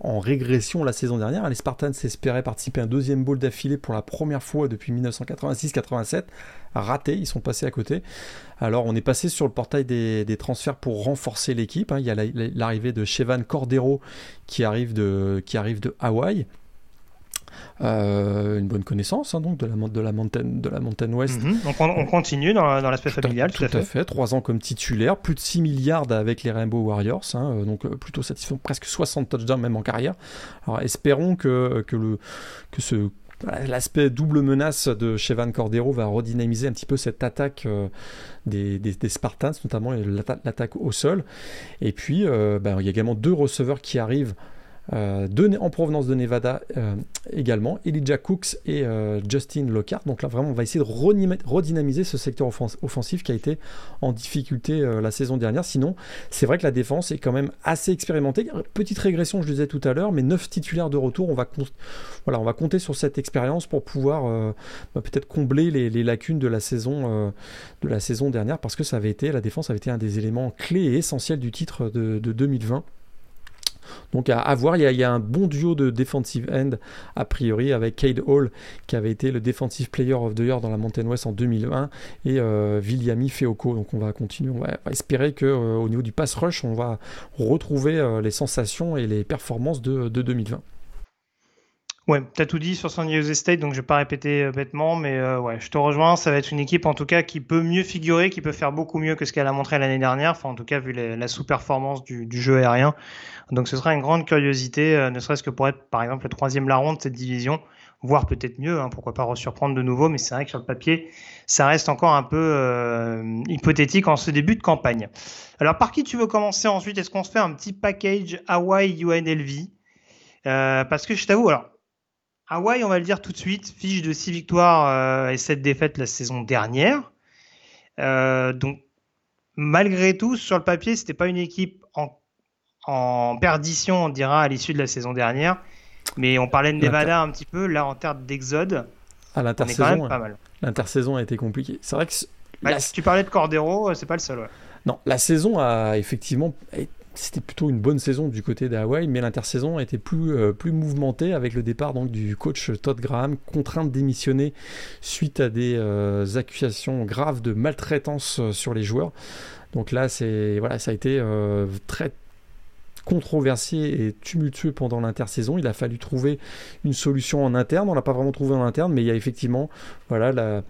en 0.00 0.20
régression 0.20 0.84
la 0.84 0.92
saison 0.92 1.18
dernière. 1.18 1.48
Les 1.48 1.56
Spartans 1.56 1.90
espéraient 1.90 2.42
participer 2.42 2.80
à 2.80 2.84
un 2.84 2.86
deuxième 2.86 3.24
bowl 3.24 3.38
d'affilée 3.38 3.78
pour 3.78 3.94
la 3.94 4.02
première 4.02 4.42
fois 4.42 4.68
depuis 4.68 4.92
1986-87. 4.92 6.24
Raté, 6.74 7.14
ils 7.14 7.26
sont 7.26 7.40
passés 7.40 7.66
à 7.66 7.70
côté. 7.70 8.02
Alors 8.60 8.86
on 8.86 8.94
est 8.94 9.02
passé 9.02 9.28
sur 9.28 9.44
le 9.44 9.52
portail 9.52 9.84
des, 9.84 10.36
transferts 10.38 10.76
pour 10.76 11.04
renforcer 11.04 11.52
l'équipe. 11.52 11.90
Hein. 11.92 11.98
Il 11.98 12.06
y 12.06 12.10
a 12.10 12.14
l'arrivée 12.54 12.92
de 12.92 13.04
Chevan 13.04 13.42
Cordero 13.42 14.00
qui 14.46 14.64
arrive 14.64 14.94
de, 14.94 15.42
qui 15.44 15.58
arrive 15.58 15.80
de 15.80 15.94
Hawaï. 15.98 16.46
Euh, 17.80 18.58
une 18.58 18.68
bonne 18.68 18.84
connaissance 18.84 19.34
hein, 19.34 19.40
donc 19.40 19.58
de 19.58 19.66
la, 19.66 19.74
de 19.74 20.00
la 20.00 20.12
montagne 20.12 20.60
de 20.60 20.68
la 20.68 20.80
montagne 20.80 21.14
ouest. 21.14 21.42
Mhm. 21.42 21.58
Donc 21.64 21.76
on, 21.80 22.06
continue 22.06 22.52
dans, 22.52 22.80
l'aspect 22.80 23.10
familial, 23.10 23.50
tout, 23.52 23.64
à, 23.64 23.82
fait. 23.82 24.04
Trois 24.04 24.34
ans 24.34 24.40
comme 24.40 24.58
titulaire, 24.58 25.16
plus 25.16 25.34
de 25.34 25.40
6 25.40 25.62
milliards 25.62 26.10
avec 26.12 26.42
les 26.42 26.50
Rainbow 26.50 26.80
Warriors, 26.80 27.24
hein, 27.34 27.56
euh, 27.56 27.64
donc 27.64 27.84
euh, 27.84 27.96
plutôt 27.96 28.22
satisfaisant, 28.22 28.60
presque 28.62 28.84
60 28.84 29.28
touchdowns 29.28 29.60
même 29.60 29.76
en 29.76 29.82
carrière. 29.82 30.14
Alors 30.66 30.80
espérons 30.80 31.34
que, 31.34 31.84
que, 31.86 31.96
le, 31.96 32.18
que 32.70 32.82
ce 32.82 33.08
L'aspect 33.66 34.08
double 34.08 34.40
menace 34.40 34.86
de 34.86 35.16
Chevan 35.16 35.50
Cordero 35.50 35.90
va 35.90 36.06
redynamiser 36.06 36.68
un 36.68 36.72
petit 36.72 36.86
peu 36.86 36.96
cette 36.96 37.24
attaque 37.24 37.66
des, 38.46 38.78
des, 38.78 39.08
Spartans, 39.08 39.50
notamment 39.64 39.90
l'attaque 39.90 40.76
au 40.76 40.92
sol. 40.92 41.24
Et 41.80 41.90
puis, 41.90 42.24
ben, 42.24 42.76
il 42.78 42.84
y 42.84 42.86
a 42.86 42.90
également 42.90 43.16
deux 43.16 43.32
receveurs 43.32 43.80
qui 43.80 43.98
arrivent 43.98 44.36
euh, 44.92 45.28
en 45.60 45.70
provenance 45.70 46.06
de 46.06 46.14
Nevada 46.14 46.60
euh, 46.76 46.96
également, 47.30 47.78
Elijah 47.84 48.18
Cooks 48.18 48.56
et 48.66 48.84
euh, 48.84 49.20
Justin 49.28 49.66
Lockhart. 49.66 50.02
Donc 50.06 50.22
là, 50.22 50.28
vraiment, 50.28 50.50
on 50.50 50.54
va 50.54 50.62
essayer 50.64 50.84
de 50.84 51.46
redynamiser 51.46 52.04
ce 52.04 52.18
secteur 52.18 52.48
offensif 52.82 53.22
qui 53.22 53.32
a 53.32 53.34
été 53.34 53.58
en 54.00 54.12
difficulté 54.12 54.80
la 54.80 55.10
saison 55.10 55.36
dernière. 55.36 55.64
Sinon, 55.64 55.94
c'est 56.30 56.46
vrai 56.46 56.58
que 56.58 56.64
la 56.64 56.70
défense 56.70 57.10
est 57.10 57.18
quand 57.18 57.32
même 57.32 57.50
assez 57.64 57.92
expérimentée. 57.92 58.48
Petite 58.74 58.98
régression, 58.98 59.42
je 59.42 59.46
le 59.46 59.52
disais 59.52 59.66
tout 59.66 59.80
à 59.84 59.92
l'heure, 59.92 60.12
mais 60.12 60.22
9 60.22 60.50
titulaires 60.50 60.90
de 60.90 60.96
retour. 60.96 61.28
On 61.28 61.34
va, 61.34 62.52
compter 62.52 62.78
sur 62.78 62.96
cette 62.96 63.18
expérience 63.18 63.66
pour 63.66 63.84
pouvoir 63.84 64.54
bah, 64.94 65.00
peut-être 65.00 65.26
combler 65.26 65.70
les, 65.70 66.02
lacunes 66.02 66.38
de 66.38 66.48
la, 66.48 66.60
saison, 66.60 67.22
dernière 68.30 68.58
parce 68.58 68.76
que 68.76 68.84
ça 68.84 68.96
avait 68.96 69.10
été, 69.10 69.32
la 69.32 69.40
défense 69.40 69.70
avait 69.70 69.78
été 69.78 69.90
un 69.90 69.98
des 69.98 70.18
éléments 70.18 70.50
clés 70.50 70.84
et 70.84 70.98
essentiels 70.98 71.38
du 71.38 71.52
titre 71.52 71.88
de 71.88 72.18
2020 72.18 72.84
Donc 74.12 74.28
à, 74.28 74.54
voir, 74.54 74.76
il 74.76 74.82
y, 74.82 75.04
a, 75.04 75.12
un 75.12 75.18
bon 75.18 75.46
duo 75.46 75.74
de 75.74 75.90
defensive 75.90 76.48
end 76.52 76.70
a 77.16 77.24
priori 77.24 77.72
avec 77.72 77.96
Cade 77.96 78.22
Hall 78.26 78.50
qui 78.86 78.96
avait 78.96 79.10
été 79.10 79.30
le 79.30 79.40
defensive 79.40 79.90
player 79.90 80.14
of 80.14 80.34
the 80.34 80.40
year 80.40 80.60
dans 80.60 80.70
la 80.70 80.76
Mountain 80.76 81.06
West 81.06 81.26
en 81.26 81.32
2001 81.32 81.90
et 82.24 82.38
euh, 82.38 82.80
Viliami 82.82 83.28
Feoko. 83.28 83.74
Donc 83.74 83.94
on 83.94 83.98
va 83.98 84.12
continuer, 84.12 84.50
on 84.50 84.60
va, 84.60 84.78
espérer 84.90 85.32
que 85.32 85.46
euh, 85.46 85.76
au 85.76 85.88
niveau 85.88 86.02
du 86.02 86.12
pass 86.12 86.34
rush, 86.34 86.64
on 86.64 86.74
va 86.74 86.98
retrouver 87.38 87.98
euh, 87.98 88.20
les 88.20 88.30
sensations 88.30 88.96
et 88.96 89.06
les 89.06 89.24
performances 89.24 89.82
de 89.82 90.08
2020. 90.08 90.60
Ouais, 92.08 92.20
t'as 92.34 92.46
tout 92.46 92.58
dit 92.58 92.74
sur 92.74 92.90
San 92.90 93.06
Diego 93.06 93.32
State, 93.32 93.60
donc 93.60 93.74
je 93.74 93.80
vais 93.80 93.86
pas 93.86 93.96
répéter 93.98 94.42
euh, 94.42 94.50
bêtement, 94.50 94.96
mais 94.96 95.16
euh, 95.18 95.38
ouais, 95.38 95.60
je 95.60 95.70
te 95.70 95.78
rejoins. 95.78 96.16
Ça 96.16 96.32
va 96.32 96.38
être 96.38 96.50
une 96.50 96.58
équipe 96.58 96.84
en 96.84 96.94
tout 96.94 97.06
cas 97.06 97.22
qui 97.22 97.40
peut 97.40 97.62
mieux 97.62 97.84
figurer, 97.84 98.28
qui 98.28 98.40
peut 98.40 98.50
faire 98.50 98.72
beaucoup 98.72 98.98
mieux 98.98 99.14
que 99.14 99.24
ce 99.24 99.32
qu'elle 99.32 99.46
a 99.46 99.52
montré 99.52 99.78
l'année 99.78 100.00
dernière. 100.00 100.32
Enfin, 100.32 100.48
en 100.48 100.56
tout 100.56 100.64
cas, 100.64 100.80
vu 100.80 100.92
la 100.92 101.28
sous-performance 101.28 102.02
du, 102.02 102.26
jeu 102.32 102.58
aérien. 102.58 102.96
Donc, 103.52 103.68
ce 103.68 103.76
sera 103.76 103.94
une 103.94 104.00
grande 104.00 104.26
curiosité, 104.26 104.96
euh, 104.96 105.10
ne 105.10 105.20
serait-ce 105.20 105.44
que 105.44 105.50
pour 105.50 105.68
être, 105.68 105.88
par 105.90 106.02
exemple, 106.02 106.24
le 106.24 106.30
troisième 106.30 106.68
larron 106.68 106.94
de 106.94 107.00
cette 107.00 107.12
division, 107.12 107.60
voire 108.02 108.26
peut-être 108.26 108.58
mieux. 108.58 108.80
Hein, 108.80 108.88
pourquoi 108.88 109.14
pas 109.14 109.32
surprendre 109.36 109.76
de 109.76 109.82
nouveau, 109.82 110.08
mais 110.08 110.18
c'est 110.18 110.34
vrai 110.34 110.42
que 110.42 110.50
sur 110.50 110.58
le 110.58 110.64
papier, 110.64 111.08
ça 111.46 111.68
reste 111.68 111.88
encore 111.88 112.14
un 112.14 112.24
peu 112.24 113.22
hypothétique 113.48 114.08
en 114.08 114.16
ce 114.16 114.32
début 114.32 114.56
de 114.56 114.62
campagne. 114.62 115.08
Alors, 115.60 115.78
par 115.78 115.92
qui 115.92 116.02
tu 116.02 116.16
veux 116.16 116.26
commencer 116.26 116.66
ensuite? 116.66 116.98
Est-ce 116.98 117.10
qu'on 117.10 117.22
se 117.22 117.30
fait 117.30 117.38
un 117.38 117.52
petit 117.52 117.72
package 117.72 118.40
Hawaii 118.48 119.04
UNLV 119.04 119.68
Parce 120.42 121.06
que 121.06 121.14
je 121.14 121.28
t'avoue, 121.28 121.48
alors 121.48 121.71
Hawaii, 122.52 122.84
on 122.84 122.88
va 122.88 122.98
le 122.98 123.04
dire 123.04 123.22
tout 123.22 123.32
de 123.32 123.36
suite, 123.38 123.72
fiche 123.74 124.02
de 124.02 124.12
6 124.12 124.30
victoires 124.30 124.86
euh, 124.86 125.30
et 125.30 125.38
7 125.38 125.62
défaites 125.62 125.96
la 125.96 126.04
saison 126.04 126.42
dernière. 126.42 127.10
Euh, 127.98 128.52
donc, 128.52 128.80
malgré 129.56 130.18
tout, 130.18 130.36
sur 130.36 130.58
le 130.58 130.62
papier, 130.64 130.94
c'était 130.94 131.14
pas 131.14 131.28
une 131.28 131.38
équipe 131.38 131.82
en, 132.84 133.38
perdition, 133.40 134.04
on 134.04 134.08
dira, 134.10 134.42
à 134.42 134.48
l'issue 134.48 134.74
de 134.74 134.78
la 134.78 134.86
saison 134.86 135.14
dernière. 135.14 135.56
Mais 136.18 136.38
on 136.38 136.46
parlait 136.46 136.74
de 136.74 136.78
Nevada 136.78 137.22
un 137.22 137.30
petit 137.30 137.46
peu, 137.46 137.66
là, 137.66 137.86
en 137.86 137.94
termes 137.94 138.26
d'exode. 138.26 138.86
À 139.34 139.42
l'intersaison, 139.42 140.08
l'intersaison 140.60 141.16
a 141.16 141.22
été 141.22 141.38
compliquée. 141.38 141.78
C'est 141.80 141.96
vrai 141.96 142.04
que. 142.04 142.12
Bah, 142.60 142.78
si 142.80 142.92
tu 142.92 143.00
parlais 143.00 143.24
de 143.24 143.30
Cordero, 143.30 143.88
euh, 143.88 143.94
c'est 143.94 144.04
pas 144.04 144.16
le 144.16 144.20
seul. 144.20 144.46
Non, 144.84 144.98
la 145.06 145.16
saison 145.16 145.58
a 145.58 145.96
effectivement 145.96 146.54
c'était 147.14 147.40
plutôt 147.40 147.70
une 147.70 147.80
bonne 147.80 147.98
saison 147.98 148.28
du 148.28 148.42
côté 148.42 148.68
d'Hawaï, 148.68 149.06
mais 149.06 149.20
l'intersaison 149.20 149.78
a 149.78 149.82
été 149.82 149.98
plus, 149.98 150.34
euh, 150.34 150.52
plus 150.52 150.72
mouvementée 150.72 151.32
avec 151.32 151.54
le 151.54 151.62
départ 151.62 151.92
donc, 151.92 152.10
du 152.10 152.36
coach 152.36 152.70
Todd 152.80 153.00
Graham, 153.00 153.36
contraint 153.36 153.84
de 153.84 153.90
démissionner 153.90 154.52
suite 155.00 155.40
à 155.40 155.48
des 155.48 155.74
euh, 155.76 156.26
accusations 156.36 157.04
graves 157.04 157.42
de 157.42 157.52
maltraitance 157.52 158.38
euh, 158.40 158.52
sur 158.52 158.74
les 158.74 158.82
joueurs. 158.82 159.12
Donc 159.72 159.90
là, 159.90 160.06
voilà, 160.58 160.78
ça 160.78 160.90
a 160.90 160.94
été 160.94 161.18
très 161.86 162.12
controversé 163.06 163.78
et 163.78 164.14
tumultueux 164.20 164.72
pendant 164.72 165.00
l'intersaison. 165.00 165.56
Il 165.56 165.66
a 165.66 165.72
fallu 165.72 165.98
trouver 165.98 166.38
une 166.84 166.92
solution 166.92 167.42
en 167.42 167.54
interne. 167.54 167.88
On 167.88 167.94
l'a 167.94 168.02
pas 168.02 168.12
vraiment 168.12 168.32
trouvé 168.32 168.54
en 168.54 168.62
interne, 168.62 168.92
mais 168.92 169.02
il 169.02 169.06
y 169.06 169.10
a 169.10 169.14
effectivement 169.14 169.70
voilà 170.10 170.30
la 170.30 170.62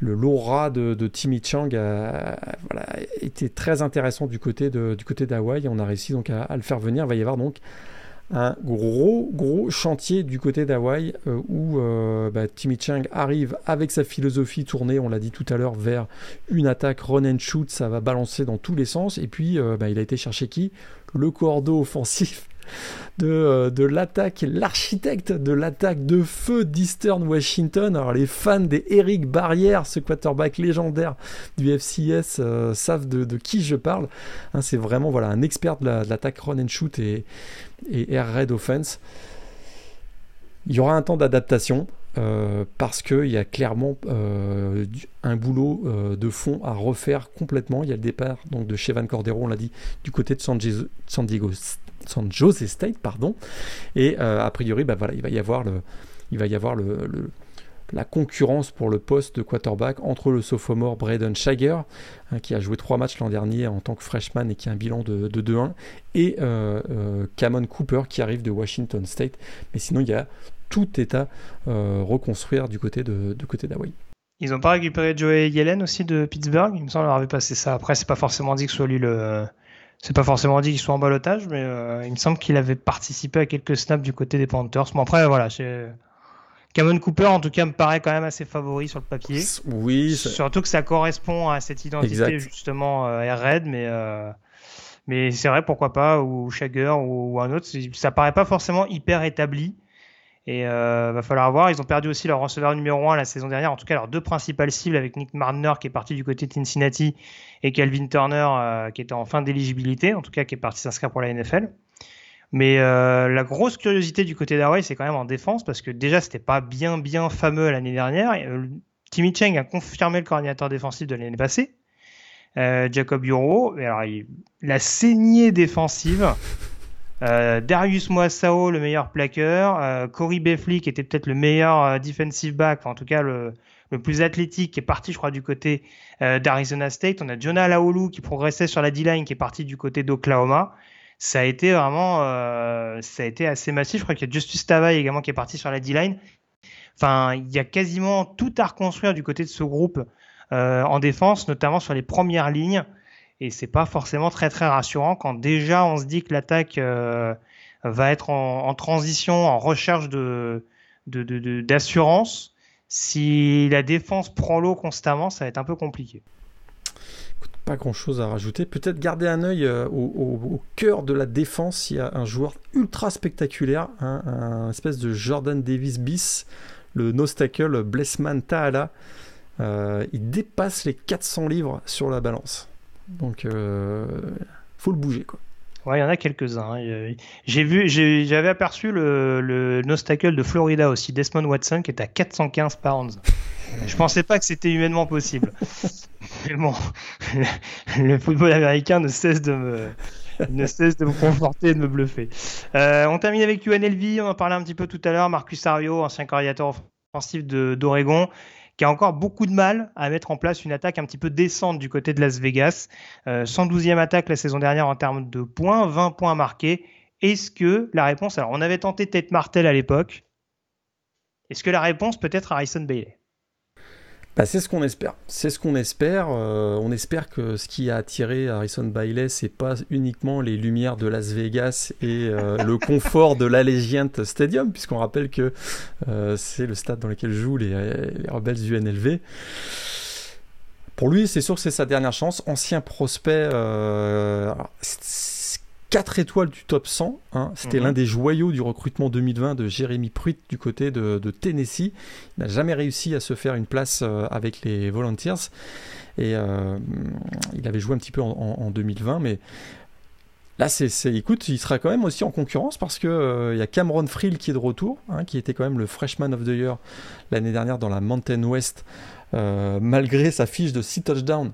le 0.00 0.14
l'aura 0.14 0.70
de, 0.70 1.06
Timmy 1.06 1.40
Chang 1.44 1.68
a, 1.74 2.36
été 3.20 3.48
très 3.48 3.82
intéressant 3.82 4.26
du 4.26 4.38
côté 4.38 4.70
de, 4.70 4.94
du 4.94 5.04
côté 5.04 5.26
d'Hawaï. 5.26 5.68
On 5.68 5.78
a 5.78 5.84
réussi 5.84 6.12
donc 6.12 6.30
à, 6.30 6.56
le 6.56 6.62
faire 6.62 6.80
venir. 6.80 7.04
Il 7.04 7.08
va 7.08 7.14
y 7.14 7.20
avoir 7.20 7.36
donc 7.36 7.58
un 8.32 8.56
gros 8.64 9.28
gros 9.32 9.70
chantier 9.70 10.22
du 10.22 10.38
côté 10.38 10.64
d'Hawaï 10.64 11.14
euh, 11.26 11.40
où 11.48 11.80
euh, 11.80 12.30
bah, 12.30 12.46
Timmy 12.48 12.78
Chang 12.80 13.02
arrive 13.10 13.56
avec 13.66 13.90
sa 13.90 14.04
philosophie 14.04 14.64
tournée, 14.64 15.00
on 15.00 15.08
l'a 15.08 15.18
dit 15.18 15.32
tout 15.32 15.46
à 15.48 15.56
l'heure, 15.56 15.74
vers 15.74 16.06
une 16.48 16.66
attaque 16.66 17.00
run 17.00 17.24
and 17.24 17.38
shoot. 17.38 17.68
Ça 17.70 17.88
va 17.88 18.00
balancer 18.00 18.44
dans 18.44 18.58
tous 18.58 18.74
les 18.74 18.84
sens. 18.84 19.18
Et 19.18 19.26
puis 19.26 19.58
euh, 19.58 19.76
bah, 19.76 19.90
il 19.90 19.98
a 19.98 20.02
été 20.02 20.16
chercher 20.16 20.48
qui? 20.48 20.72
Le 21.12 21.30
cordeau 21.30 21.80
offensif 21.80 22.46
de, 23.20 23.28
euh, 23.28 23.70
de 23.70 23.84
l'attaque, 23.84 24.44
l'architecte 24.46 25.30
de 25.30 25.52
l'attaque 25.52 26.06
de 26.06 26.22
feu 26.22 26.64
d'Eastern 26.64 27.22
Washington. 27.26 27.94
Alors 27.94 28.12
les 28.12 28.26
fans 28.26 28.60
des 28.60 28.84
Eric 28.88 29.26
Barrière, 29.26 29.86
ce 29.86 30.00
quarterback 30.00 30.58
légendaire 30.58 31.14
du 31.58 31.70
FCS, 31.70 32.38
euh, 32.40 32.74
savent 32.74 33.06
de, 33.08 33.36
qui 33.36 33.62
je 33.62 33.76
parle. 33.76 34.08
Hein, 34.54 34.62
c'est 34.62 34.78
vraiment 34.78 35.10
voilà, 35.10 35.28
un 35.28 35.42
expert 35.42 35.76
de 35.76 35.86
l'attaque 36.08 36.38
run 36.38 36.58
and 36.58 36.68
shoot 36.68 36.98
et, 36.98 37.24
et 37.90 38.12
air 38.12 38.32
raid 38.32 38.50
offense. 38.50 39.00
Il 40.66 40.74
y 40.74 40.80
aura 40.80 40.94
un 40.94 41.02
temps 41.02 41.16
d'adaptation. 41.16 41.86
Euh, 42.18 42.64
parce 42.76 43.02
qu'il 43.02 43.26
y 43.26 43.36
a 43.36 43.44
clairement 43.44 43.96
un 45.22 45.36
boulot 45.36 46.16
de 46.18 46.28
fond 46.28 46.60
à 46.64 46.72
refaire 46.72 47.30
complètement. 47.30 47.84
Il 47.84 47.90
y 47.90 47.92
a 47.92 47.96
le 47.96 48.02
départ 48.02 48.38
donc, 48.50 48.66
de 48.66 48.74
Chevan 48.74 49.06
Cordero, 49.06 49.44
on 49.44 49.46
l'a 49.46 49.54
dit, 49.54 49.70
du 50.02 50.10
côté 50.10 50.34
de 50.34 50.40
San 50.40 50.58
Diego, 50.58 51.50
Jose 52.30 52.66
State, 52.66 52.98
pardon. 52.98 53.34
Et 53.96 54.16
euh, 54.18 54.44
a 54.44 54.50
priori, 54.50 54.84
bah, 54.84 54.94
voilà, 54.96 55.14
il 55.14 55.22
va 55.22 55.28
y 55.28 55.38
avoir, 55.38 55.64
le, 55.64 55.82
il 56.30 56.38
va 56.38 56.46
y 56.46 56.54
avoir 56.54 56.74
le, 56.74 57.30
la 57.92 58.04
concurrence 58.04 58.70
pour 58.70 58.90
le 58.90 58.98
poste 58.98 59.36
de 59.36 59.42
quarterback 59.42 60.00
entre 60.00 60.30
le 60.30 60.42
sophomore 60.42 60.96
Braden 60.96 61.34
Shager, 61.34 61.78
hein, 62.32 62.38
qui 62.40 62.54
a 62.54 62.60
joué 62.60 62.76
trois 62.76 62.98
matchs 62.98 63.18
l'an 63.18 63.30
dernier 63.30 63.66
en 63.66 63.80
tant 63.80 63.94
que 63.94 64.02
freshman 64.02 64.48
et 64.50 64.54
qui 64.54 64.68
a 64.68 64.72
un 64.72 64.76
bilan 64.76 65.02
de, 65.02 65.28
2-1, 65.28 65.72
et 66.14 66.36
euh, 66.40 66.80
euh, 66.90 67.26
Camon 67.36 67.66
Cooper 67.66 68.02
qui 68.08 68.22
arrive 68.22 68.42
de 68.42 68.50
Washington 68.50 69.04
State. 69.06 69.38
Mais 69.72 69.80
sinon, 69.80 70.00
il 70.00 70.08
y 70.08 70.14
a 70.14 70.26
tout 70.68 71.00
est 71.00 71.14
à 71.16 71.28
reconstruire 71.66 72.68
du 72.68 72.78
côté 72.78 73.02
de, 73.02 73.34
de 73.34 73.46
côté 73.46 73.66
d'Hawaii. 73.66 73.92
Ils 74.42 74.50
n'ont 74.50 74.60
pas 74.60 74.70
récupéré 74.70 75.14
Joey 75.14 75.50
Yellen 75.50 75.82
aussi 75.82 76.04
de 76.04 76.24
Pittsburgh? 76.24 76.72
Il 76.74 76.84
me 76.84 76.88
semble 76.88 77.06
leur 77.06 77.16
avait 77.16 77.26
passé 77.26 77.54
ça. 77.54 77.74
Après, 77.74 77.94
c'est 77.94 78.08
pas 78.08 78.16
forcément 78.16 78.54
dit 78.54 78.64
que 78.64 78.70
ce 78.70 78.78
soit 78.78 78.86
lui 78.86 78.98
le, 78.98 79.44
c'est 80.02 80.16
pas 80.16 80.24
forcément 80.24 80.60
dit 80.60 80.70
qu'il 80.70 80.80
soit 80.80 80.94
en 80.94 80.98
balotage, 80.98 81.46
mais 81.48 81.62
euh, 81.62 82.02
il 82.06 82.12
me 82.12 82.16
semble 82.16 82.38
qu'il 82.38 82.56
avait 82.56 82.74
participé 82.74 83.40
à 83.40 83.46
quelques 83.46 83.76
snaps 83.76 84.02
du 84.02 84.12
côté 84.12 84.38
des 84.38 84.46
Panthers. 84.46 84.86
Mais 84.94 85.02
après, 85.02 85.26
voilà, 85.26 85.48
Cameron 86.72 86.98
Cooper, 86.98 87.26
en 87.26 87.40
tout 87.40 87.50
cas, 87.50 87.66
me 87.66 87.72
paraît 87.72 88.00
quand 88.00 88.12
même 88.12 88.24
assez 88.24 88.44
favori 88.44 88.88
sur 88.88 89.00
le 89.00 89.04
papier. 89.04 89.42
Oui. 89.66 90.16
Surtout 90.16 90.62
que 90.62 90.68
ça 90.68 90.82
correspond 90.82 91.50
à 91.50 91.60
cette 91.60 91.84
identité, 91.84 92.38
justement, 92.38 93.08
euh, 93.08 93.34
Red, 93.34 93.66
mais, 93.66 93.86
euh, 93.88 94.30
mais 95.06 95.32
c'est 95.32 95.48
vrai, 95.48 95.64
pourquoi 95.64 95.92
pas, 95.92 96.20
ou 96.20 96.50
Shagger 96.50 96.90
ou, 96.90 97.34
ou, 97.34 97.40
un 97.40 97.52
autre. 97.52 97.66
Ça 97.92 98.10
paraît 98.10 98.32
pas 98.32 98.44
forcément 98.46 98.86
hyper 98.86 99.22
établi. 99.24 99.74
Et 100.46 100.66
euh, 100.66 101.12
va 101.12 101.22
falloir 101.22 101.52
voir. 101.52 101.70
Ils 101.70 101.80
ont 101.80 101.84
perdu 101.84 102.08
aussi 102.08 102.26
leur 102.26 102.40
receveur 102.40 102.74
numéro 102.74 103.10
1 103.10 103.16
la 103.16 103.24
saison 103.24 103.48
dernière. 103.48 103.72
En 103.72 103.76
tout 103.76 103.84
cas, 103.84 103.94
leurs 103.94 104.08
deux 104.08 104.22
principales 104.22 104.72
cibles 104.72 104.96
avec 104.96 105.16
Nick 105.16 105.34
Marner 105.34 105.72
qui 105.80 105.86
est 105.86 105.90
parti 105.90 106.14
du 106.14 106.24
côté 106.24 106.46
de 106.46 106.52
Cincinnati 106.52 107.14
et 107.62 107.72
Calvin 107.72 108.06
Turner 108.06 108.46
euh, 108.50 108.90
qui 108.90 109.02
était 109.02 109.12
en 109.12 109.26
fin 109.26 109.42
d'éligibilité, 109.42 110.14
en 110.14 110.22
tout 110.22 110.30
cas 110.30 110.44
qui 110.44 110.54
est 110.54 110.58
parti 110.58 110.80
s'inscrire 110.80 111.10
pour 111.10 111.20
la 111.20 111.32
NFL. 111.32 111.70
Mais 112.52 112.78
euh, 112.78 113.28
la 113.28 113.44
grosse 113.44 113.76
curiosité 113.76 114.24
du 114.24 114.34
côté 114.34 114.58
d'Hawaii, 114.58 114.82
c'est 114.82 114.96
quand 114.96 115.04
même 115.04 115.14
en 115.14 115.24
défense 115.24 115.62
parce 115.62 115.82
que 115.82 115.90
déjà, 115.90 116.20
c'était 116.20 116.40
pas 116.40 116.60
bien 116.60 116.98
bien 116.98 117.28
fameux 117.28 117.70
l'année 117.70 117.92
dernière. 117.92 118.32
Euh, 118.32 118.66
Timmy 119.10 119.34
Cheng 119.34 119.58
a 119.58 119.64
confirmé 119.64 120.20
le 120.20 120.24
coordinateur 120.24 120.68
défensif 120.68 121.06
de 121.06 121.14
l'année 121.14 121.36
passée. 121.36 121.74
Jacob 122.56 123.24
Euro, 123.26 123.74
alors 123.74 124.02
la 124.60 124.78
saignée 124.80 125.52
défensive 125.52 126.34
euh, 127.22 127.60
Darius 127.60 128.08
Moissao, 128.08 128.70
le 128.70 128.80
meilleur 128.80 129.10
plaqueur. 129.10 129.78
Euh, 129.80 130.08
Corey 130.08 130.40
Beffley, 130.40 130.80
qui 130.80 130.88
était 130.88 131.02
peut-être 131.02 131.26
le 131.26 131.34
meilleur 131.34 131.82
euh, 131.82 131.98
defensive 131.98 132.56
back, 132.56 132.86
en 132.86 132.94
tout 132.94 133.04
cas 133.04 133.22
le, 133.22 133.54
plus 134.02 134.22
athlétique, 134.22 134.72
qui 134.74 134.80
est 134.80 134.84
parti, 134.84 135.12
je 135.12 135.18
crois, 135.18 135.30
du 135.30 135.42
côté 135.42 135.82
d'Arizona 136.20 136.90
State. 136.90 137.22
On 137.22 137.28
a 137.28 137.38
Jonah 137.38 137.66
Laolu 137.66 138.10
qui 138.10 138.20
progressait 138.20 138.68
sur 138.68 138.82
la 138.82 138.92
D-line, 138.92 139.24
qui 139.24 139.32
est 139.32 139.36
parti 139.36 139.64
du 139.64 139.76
côté 139.76 140.04
d'Oklahoma. 140.04 140.76
Ça 141.18 141.40
a 141.40 141.44
été 141.44 141.72
vraiment, 141.72 142.18
ça 143.02 143.22
a 143.24 143.26
été 143.26 143.48
assez 143.48 143.72
massif. 143.72 143.98
Je 143.98 144.04
crois 144.04 144.14
qu'il 144.14 144.28
y 144.28 144.30
a 144.30 144.32
Justus 144.32 144.64
Tavai 144.64 144.96
également 144.96 145.22
qui 145.22 145.30
est 145.30 145.34
parti 145.34 145.58
sur 145.58 145.72
la 145.72 145.80
D-line. 145.80 146.18
Enfin, 146.96 147.34
il 147.34 147.50
y 147.50 147.58
a 147.58 147.64
quasiment 147.64 148.24
tout 148.24 148.54
à 148.58 148.66
reconstruire 148.66 149.12
du 149.12 149.24
côté 149.24 149.42
de 149.42 149.48
ce 149.48 149.64
groupe 149.64 150.00
en 150.52 150.98
défense, 151.00 151.48
notamment 151.48 151.80
sur 151.80 151.92
les 151.92 152.02
premières 152.02 152.52
lignes 152.52 152.84
et 153.40 153.50
c'est 153.50 153.66
pas 153.66 153.86
forcément 153.86 154.30
très 154.30 154.50
très 154.50 154.68
rassurant 154.68 155.16
quand 155.16 155.34
déjà 155.34 155.84
on 155.84 155.96
se 155.96 156.04
dit 156.04 156.22
que 156.22 156.32
l'attaque 156.32 156.78
euh, 156.78 157.34
va 157.82 158.10
être 158.12 158.30
en, 158.30 158.74
transition, 158.74 159.46
en 159.46 159.58
recherche 159.58 160.08
d'assurance. 161.06 162.54
si 162.88 163.68
la 163.70 163.82
défense 163.82 164.34
prend 164.34 164.60
l'eau 164.60 164.74
constamment, 164.74 165.30
ça 165.30 165.44
va 165.44 165.48
être 165.48 165.58
un 165.58 165.64
peu 165.64 165.76
compliqué. 165.76 166.22
Pas 167.64 167.76
grand 167.76 167.92
chose 167.92 168.20
à 168.20 168.26
rajouter. 168.26 168.66
Peut-être 168.66 168.98
garder 168.98 169.26
un 169.28 169.42
œil 169.44 169.64
euh, 169.64 169.86
au, 169.86 170.60
cœur 170.76 171.02
de 171.02 171.14
la 171.14 171.24
défense. 171.24 171.90
Il 171.90 171.98
y 171.98 172.00
a 172.00 172.10
un 172.14 172.24
joueur 172.24 172.54
ultra 172.74 173.10
spectaculaire, 173.10 173.88
hein, 174.00 174.22
un 174.26 174.70
espèce 174.70 174.98
de 174.98 175.12
Jordan 175.12 175.62
Davis 175.62 175.98
bis, 175.98 176.46
le 176.94 177.12
no-stackle 177.12 177.82
Blessman 177.82 178.42
Tahala. 178.42 178.90
Euh, 179.60 180.06
il 180.12 180.30
dépasse 180.30 180.84
les 180.84 180.94
400 180.94 181.48
livres 181.48 181.80
sur 181.86 182.10
la 182.10 182.20
balance. 182.20 182.69
Donc, 183.18 183.44
euh, 183.44 184.06
faut 184.78 184.92
le 184.92 184.98
bouger, 184.98 185.24
quoi. 185.24 185.38
Ouais, 185.86 185.98
il 185.98 186.00
y 186.00 186.04
en 186.04 186.08
a 186.08 186.16
quelques-uns. 186.16 186.74
Hein. 186.74 187.14
J'ai 187.46 187.64
vu, 187.64 187.88
j'avais 187.88 188.48
aperçu 188.48 188.92
le, 188.92 189.40
le 189.40 189.80
Nostacle 189.82 190.36
de 190.36 190.42
Florida 190.42 190.90
aussi, 190.90 191.12
Desmond 191.12 191.44
Watson, 191.44 191.80
qui 191.80 191.90
est 191.90 192.00
à 192.02 192.06
415 192.06 192.76
pounds. 192.76 193.18
Je 193.86 193.96
pensais 193.96 194.22
pas 194.22 194.38
que 194.38 194.44
c'était 194.44 194.70
humainement 194.70 195.06
possible. 195.06 195.52
Mais 196.48 196.54
bon, 196.54 196.74
le 197.98 198.18
football 198.18 198.52
américain 198.52 199.00
ne 199.00 199.08
cesse 199.08 199.40
de 199.40 199.52
me, 199.52 199.88
ne 200.50 200.66
cesse 200.66 200.96
de 200.96 201.06
me 201.06 201.12
conforter 201.12 201.68
et 201.68 201.74
de 201.74 201.78
me 201.78 201.88
bluffer. 201.88 202.28
Euh, 202.74 203.06
on 203.06 203.18
termine 203.18 203.42
avec 203.42 203.66
UNLV, 203.66 204.20
on 204.20 204.28
en 204.28 204.34
parlait 204.34 204.54
un 204.54 204.62
petit 204.62 204.74
peu 204.74 204.86
tout 204.86 205.00
à 205.04 205.12
l'heure. 205.12 205.30
Marcus 205.30 205.64
Ario, 205.66 206.02
ancien 206.02 206.26
coordinateur 206.26 206.74
offensif 207.12 207.44
d'Oregon, 207.44 208.28
qui 208.80 208.86
a 208.86 208.90
encore 208.90 209.12
beaucoup 209.12 209.44
de 209.44 209.52
mal 209.52 209.92
à 209.94 210.08
mettre 210.08 210.30
en 210.30 210.38
place 210.38 210.64
une 210.64 210.72
attaque 210.72 210.98
un 210.98 211.04
petit 211.04 211.18
peu 211.18 211.28
décente 211.28 211.78
du 211.78 211.90
côté 211.90 212.14
de 212.14 212.20
Las 212.22 212.38
Vegas. 212.38 212.88
112e 213.26 213.98
attaque 213.98 214.30
la 214.30 214.36
saison 214.36 214.58
dernière 214.58 214.88
en 214.88 214.96
termes 214.96 215.28
de 215.28 215.42
points, 215.42 215.86
20 215.86 216.12
points 216.12 216.34
marqués. 216.34 216.86
Est-ce 217.20 217.50
que 217.50 217.90
la 217.92 218.06
réponse, 218.06 218.38
alors 218.38 218.48
on 218.54 218.62
avait 218.62 218.78
tenté 218.78 219.06
Ted 219.06 219.28
Martel 219.32 219.66
à 219.66 219.74
l'époque, 219.74 220.24
est-ce 221.50 221.62
que 221.62 221.68
la 221.68 221.82
réponse 221.82 222.18
peut 222.18 222.30
être 222.32 222.52
Harrison 222.52 222.80
Bailey 222.80 223.19
bah, 224.36 224.46
c'est 224.46 224.60
ce 224.60 224.68
qu'on 224.68 224.82
espère. 224.82 225.14
C'est 225.26 225.50
ce 225.50 225.58
qu'on 225.58 225.74
espère. 225.74 226.28
Euh, 226.30 226.78
on 226.80 226.92
espère 226.92 227.28
que 227.28 227.56
ce 227.56 227.66
qui 227.66 227.90
a 227.90 227.96
attiré 227.96 228.48
Harrison 228.48 228.84
Bailey, 228.84 229.28
c'est 229.28 229.48
pas 229.48 229.74
uniquement 229.90 230.40
les 230.40 230.56
lumières 230.56 230.96
de 230.96 231.08
Las 231.08 231.32
Vegas 231.32 231.92
et 232.00 232.28
euh, 232.30 232.56
le 232.58 232.78
confort 232.78 233.36
de 233.36 233.44
l'Allegiant 233.44 234.08
Stadium, 234.22 234.72
puisqu'on 234.72 234.98
rappelle 234.98 235.30
que 235.30 235.52
euh, 236.08 236.36
c'est 236.36 236.66
le 236.66 236.74
stade 236.74 237.00
dans 237.00 237.08
lequel 237.08 237.32
jouent 237.32 237.56
les, 237.56 237.70
les 237.70 238.30
rebelles 238.30 238.60
du. 238.60 239.20
Pour 240.94 241.08
lui, 241.08 241.26
c'est 241.26 241.40
sûr 241.40 241.56
que 241.56 241.60
c'est 241.60 241.70
sa 241.70 241.86
dernière 241.86 242.12
chance. 242.12 242.42
Ancien 242.46 242.80
prospect. 242.80 243.48
4 245.90 246.20
étoiles 246.20 246.48
du 246.48 246.64
top 246.64 246.86
100. 246.86 247.20
Hein. 247.32 247.52
C'était 247.56 247.78
mhm. 247.78 247.84
l'un 247.84 247.92
des 247.92 248.06
joyaux 248.06 248.52
du 248.52 248.60
recrutement 248.60 249.10
2020 249.10 249.56
de 249.56 249.66
Jérémy 249.66 250.08
Pruitt 250.08 250.38
du 250.48 250.56
côté 250.56 250.90
de, 250.90 251.18
Tennessee. 251.30 251.92
Il 252.38 252.44
n'a 252.44 252.48
jamais 252.48 252.74
réussi 252.74 253.14
à 253.14 253.20
se 253.20 253.34
faire 253.34 253.54
une 253.54 253.66
place 253.66 254.02
euh, 254.02 254.26
avec 254.30 254.62
les 254.62 254.90
Volunteers. 254.90 255.50
Et 256.16 256.34
euh, 256.36 256.78
il 257.54 257.66
avait 257.66 257.80
joué 257.80 257.94
un 257.94 257.98
petit 257.98 258.12
peu 258.12 258.22
en, 258.22 258.70
2020, 258.70 259.18
mais 259.18 259.38
Là, 260.58 260.68
c'est, 260.68 260.90
écoute, 261.14 261.48
il 261.48 261.58
sera 261.58 261.78
quand 261.78 261.88
même 261.88 262.04
aussi 262.04 262.22
en 262.22 262.30
concurrence 262.30 262.76
parce 262.76 262.98
que 262.98 263.08
euh, 263.08 263.54
il 263.54 263.58
y 263.58 263.62
a 263.62 263.66
Cameron 263.66 264.06
Frill 264.06 264.36
qui 264.36 264.50
est 264.50 264.52
de 264.52 264.58
retour, 264.58 264.98
hein, 265.08 265.24
qui 265.24 265.38
était 265.38 265.54
quand 265.54 265.64
même 265.64 265.78
le 265.78 265.86
freshman 265.86 266.34
of 266.34 266.44
the 266.44 266.48
year 266.48 266.76
l'année 267.30 267.50
dernière 267.50 267.78
dans 267.78 267.88
la 267.88 268.02
Mountain 268.02 268.42
West, 268.42 268.84
malgré 269.32 270.30
sa 270.30 270.44
fiche 270.44 270.74
de 270.74 270.82
6 270.82 271.02
touchdowns. 271.02 271.52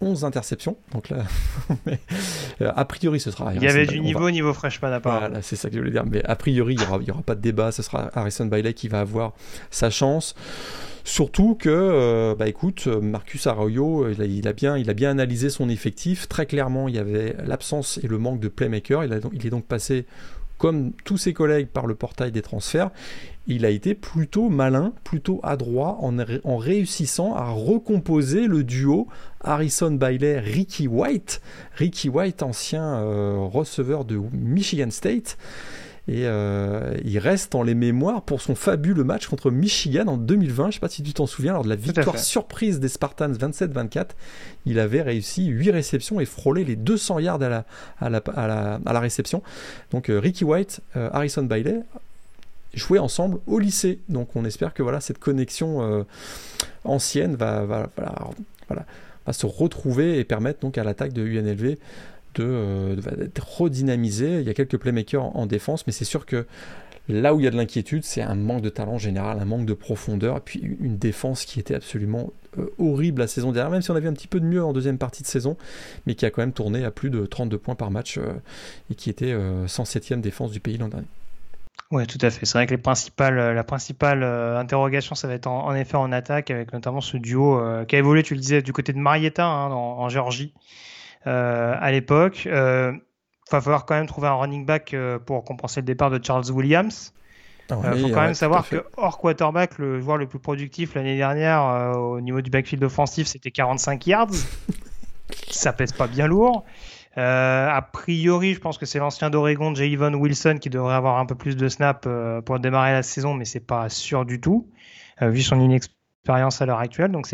11 0.00 0.24
interceptions. 0.24 0.76
Donc 0.92 1.08
là, 1.08 1.24
euh, 2.60 2.72
a 2.74 2.84
priori, 2.84 3.20
ce 3.20 3.30
sera. 3.30 3.54
Il 3.54 3.62
y 3.62 3.66
avait 3.66 3.86
du 3.86 4.00
niveau, 4.00 4.30
niveau 4.30 4.54
freshman 4.54 4.92
à 4.92 5.00
part. 5.00 5.20
Voilà, 5.20 5.42
c'est 5.42 5.56
ça 5.56 5.68
que 5.68 5.74
je 5.74 5.80
voulais 5.80 5.90
dire. 5.90 6.04
Mais 6.06 6.24
a 6.24 6.36
priori, 6.36 6.74
il 6.74 6.78
n'y 6.78 6.84
aura, 6.86 6.98
aura, 6.98 7.22
pas 7.22 7.34
de 7.34 7.40
débat. 7.40 7.72
Ce 7.72 7.82
sera 7.82 8.10
Harrison 8.14 8.46
Bailey 8.46 8.74
qui 8.74 8.88
va 8.88 9.00
avoir 9.00 9.32
sa 9.70 9.90
chance. 9.90 10.34
Surtout 11.04 11.54
que, 11.54 11.70
euh, 11.70 12.34
bah 12.38 12.48
écoute, 12.48 12.86
Marcus 12.86 13.46
Arroyo, 13.46 14.08
il 14.10 14.46
a, 14.46 14.52
bien, 14.52 14.76
il 14.76 14.90
a 14.90 14.94
bien 14.94 15.10
analysé 15.10 15.48
son 15.48 15.68
effectif. 15.68 16.28
Très 16.28 16.44
clairement, 16.46 16.86
il 16.86 16.94
y 16.94 16.98
avait 16.98 17.34
l'absence 17.46 17.98
et 18.02 18.06
le 18.06 18.18
manque 18.18 18.40
de 18.40 18.48
playmaker. 18.48 19.04
Il, 19.04 19.12
a, 19.14 19.18
il 19.32 19.46
est 19.46 19.50
donc 19.50 19.64
passé 19.64 20.06
comme 20.58 20.92
tous 21.04 21.16
ses 21.16 21.32
collègues 21.32 21.68
par 21.68 21.86
le 21.86 21.94
portail 21.94 22.32
des 22.32 22.42
transferts, 22.42 22.90
il 23.46 23.64
a 23.64 23.70
été 23.70 23.94
plutôt 23.94 24.50
malin, 24.50 24.92
plutôt 25.04 25.40
adroit 25.42 25.98
en, 26.02 26.56
réussissant 26.58 27.34
à 27.34 27.48
recomposer 27.48 28.46
le 28.46 28.62
duo 28.62 29.08
Harrison 29.42 29.90
Bailey-Ricky 29.90 30.86
White. 30.86 31.40
Ricky 31.74 32.10
White, 32.10 32.42
ancien 32.42 32.82
euh, 32.82 33.38
receveur 33.38 34.04
de 34.04 34.20
Michigan 34.32 34.90
State. 34.90 35.38
Et 36.08 36.22
euh, 36.24 36.94
il 37.04 37.18
reste 37.18 37.52
dans 37.52 37.62
les 37.62 37.74
mémoires 37.74 38.22
pour 38.22 38.40
son 38.40 38.54
fabuleux 38.54 39.04
match 39.04 39.26
contre 39.26 39.50
Michigan 39.50 40.06
en 40.06 40.16
2020. 40.16 40.64
Je 40.64 40.66
ne 40.68 40.72
sais 40.72 40.80
pas 40.80 40.88
si 40.88 41.02
tu 41.02 41.12
t'en 41.12 41.26
souviens, 41.26 41.52
lors 41.52 41.64
de 41.64 41.68
la 41.68 41.76
victoire 41.76 42.18
surprise 42.18 42.80
des 42.80 42.88
Spartans 42.88 43.30
27-24, 43.30 44.06
il 44.64 44.78
avait 44.78 45.02
réussi 45.02 45.44
8 45.46 45.70
réceptions 45.70 46.18
et 46.18 46.24
frôlé 46.24 46.64
les 46.64 46.76
200 46.76 47.18
yards 47.18 47.42
à 47.42 47.48
la, 47.50 47.64
à 48.00 48.08
la, 48.08 48.22
à 48.86 48.92
la, 48.94 49.00
réception. 49.00 49.42
Donc 49.90 50.08
euh, 50.08 50.18
Ricky 50.18 50.44
White, 50.44 50.80
euh, 50.96 51.10
Harrison 51.12 51.42
Bailey 51.42 51.82
jouaient 52.72 52.98
ensemble 52.98 53.38
au 53.46 53.58
lycée. 53.58 53.98
Donc 54.08 54.34
on 54.34 54.46
espère 54.46 54.72
que 54.72 54.82
voilà, 54.82 55.02
cette 55.02 55.18
connexion 55.18 56.06
ancienne 56.84 57.36
va, 57.36 57.66
va, 57.66 57.90
voilà, 58.66 58.86
va 59.26 59.32
se 59.34 59.44
retrouver 59.44 60.18
et 60.18 60.24
permettre 60.24 60.60
donc 60.60 60.78
à 60.78 60.84
l'attaque 60.84 61.12
de 61.12 61.22
UNLV 61.22 61.76
euh, 62.40 62.96
d'être 62.96 63.60
redynamisé. 63.60 64.40
Il 64.40 64.46
y 64.46 64.50
a 64.50 64.54
quelques 64.54 64.76
playmakers 64.76 65.36
en, 65.36 65.46
défense, 65.46 65.86
mais 65.86 65.92
c'est 65.92 66.04
sûr 66.04 66.26
que 66.26 66.46
là 67.08 67.34
où 67.34 67.40
il 67.40 67.44
y 67.44 67.46
a 67.46 67.50
de 67.50 67.56
l'inquiétude, 67.56 68.04
c'est 68.04 68.22
un 68.22 68.34
manque 68.34 68.62
de 68.62 68.68
talent 68.68 68.98
général, 68.98 69.38
un 69.40 69.44
manque 69.44 69.66
de 69.66 69.74
profondeur, 69.74 70.36
et 70.36 70.40
puis 70.40 70.60
une 70.60 70.98
défense 70.98 71.44
qui 71.44 71.58
était 71.58 71.74
absolument 71.74 72.32
euh, 72.58 72.66
horrible 72.78 73.20
la 73.20 73.28
saison 73.28 73.52
dernière, 73.52 73.70
même 73.70 73.82
si 73.82 73.90
on 73.90 73.96
avait 73.96 74.08
un 74.08 74.12
petit 74.12 74.28
peu 74.28 74.40
de 74.40 74.44
mieux 74.44 74.62
en 74.62 74.72
deuxième 74.72 74.98
partie 74.98 75.22
de 75.22 75.28
saison, 75.28 75.56
mais 76.06 76.14
qui 76.14 76.26
a 76.26 76.30
quand 76.30 76.42
même 76.42 76.52
tourné 76.52 76.84
à 76.84 76.90
plus 76.90 77.10
de 77.10 77.24
32 77.24 77.58
points 77.58 77.74
par 77.74 77.90
match 77.90 78.18
euh, 78.18 78.32
et 78.90 78.94
qui 78.94 79.10
était 79.10 79.34
107e 79.34 80.20
défense 80.20 80.50
du 80.50 80.60
pays 80.60 80.76
l'an 80.78 80.88
dernier. 80.88 81.06
Oui, 81.90 82.06
tout 82.06 82.18
à 82.20 82.28
fait. 82.28 82.44
C'est 82.44 82.58
vrai 82.58 82.66
que 82.66 82.74
la 82.74 83.64
principale 83.64 84.22
interrogation, 84.22 85.14
ça 85.14 85.26
va 85.26 85.32
être 85.32 85.46
en, 85.46 85.74
effet 85.74 85.96
en 85.96 86.12
attaque, 86.12 86.50
avec 86.50 86.74
notamment 86.74 87.00
ce 87.00 87.16
duo 87.16 87.58
qui 87.86 87.96
a 87.96 87.98
évolué, 87.98 88.22
tu 88.22 88.34
le 88.34 88.40
disais, 88.40 88.60
du 88.60 88.74
côté 88.74 88.92
de 88.92 88.98
Marietta 88.98 89.46
hein, 89.46 89.70
en 89.70 90.06
Géorgie. 90.10 90.52
Euh, 91.26 91.74
à 91.78 91.90
l'époque. 91.90 92.44
Il 92.44 92.52
euh, 92.52 92.92
va 93.50 93.60
falloir 93.60 93.86
quand 93.86 93.94
même 93.94 94.06
trouver 94.06 94.28
un 94.28 94.34
running 94.34 94.64
back 94.64 94.94
euh, 94.94 95.18
pour 95.18 95.44
compenser 95.44 95.80
le 95.80 95.86
départ 95.86 96.10
de 96.10 96.24
Charles 96.24 96.50
Williams. 96.50 97.12
Il 97.70 97.76
ah 97.84 97.92
faut 97.92 98.08
quand 98.08 98.22
même 98.22 98.34
savoir 98.34 98.66
que 98.66 98.82
hors 98.96 99.18
quarterback, 99.18 99.76
le 99.76 100.00
joueur 100.00 100.16
le 100.16 100.26
plus 100.26 100.38
productif 100.38 100.94
l'année 100.94 101.18
dernière 101.18 101.92
au 101.98 102.18
niveau 102.18 102.40
du 102.40 102.48
backfield 102.48 102.82
offensif, 102.82 103.26
c'était 103.26 103.50
45 103.50 104.06
yards. 104.06 104.30
ça 105.50 105.74
pèse 105.74 105.92
pas 105.92 106.06
bien 106.06 106.26
lourd. 106.26 106.64
a 107.14 107.82
priori, 107.92 108.54
je 108.54 108.60
pense 108.60 108.78
que 108.78 108.86
c'est 108.86 108.98
l'ancien 108.98 109.28
d'Oregon, 109.28 109.74
Javon 109.74 110.14
Wilson, 110.14 110.56
qui 110.58 110.70
devrait 110.70 110.94
avoir 110.94 111.18
un 111.18 111.26
peu 111.26 111.34
plus 111.34 111.58
de 111.58 111.68
snap 111.68 112.08
pour 112.46 112.58
démarrer 112.58 112.92
la 112.92 113.02
saison, 113.02 113.34
mais 113.34 113.44
c'est 113.44 113.60
pas 113.60 113.90
sûr 113.90 114.24
du 114.24 114.40
tout, 114.40 114.70
vu 115.20 115.42
son 115.42 115.60
inexpérience 115.60 116.62
à 116.62 116.64
l'heure 116.64 116.78
actuelle. 116.78 117.10
Donc 117.10 117.28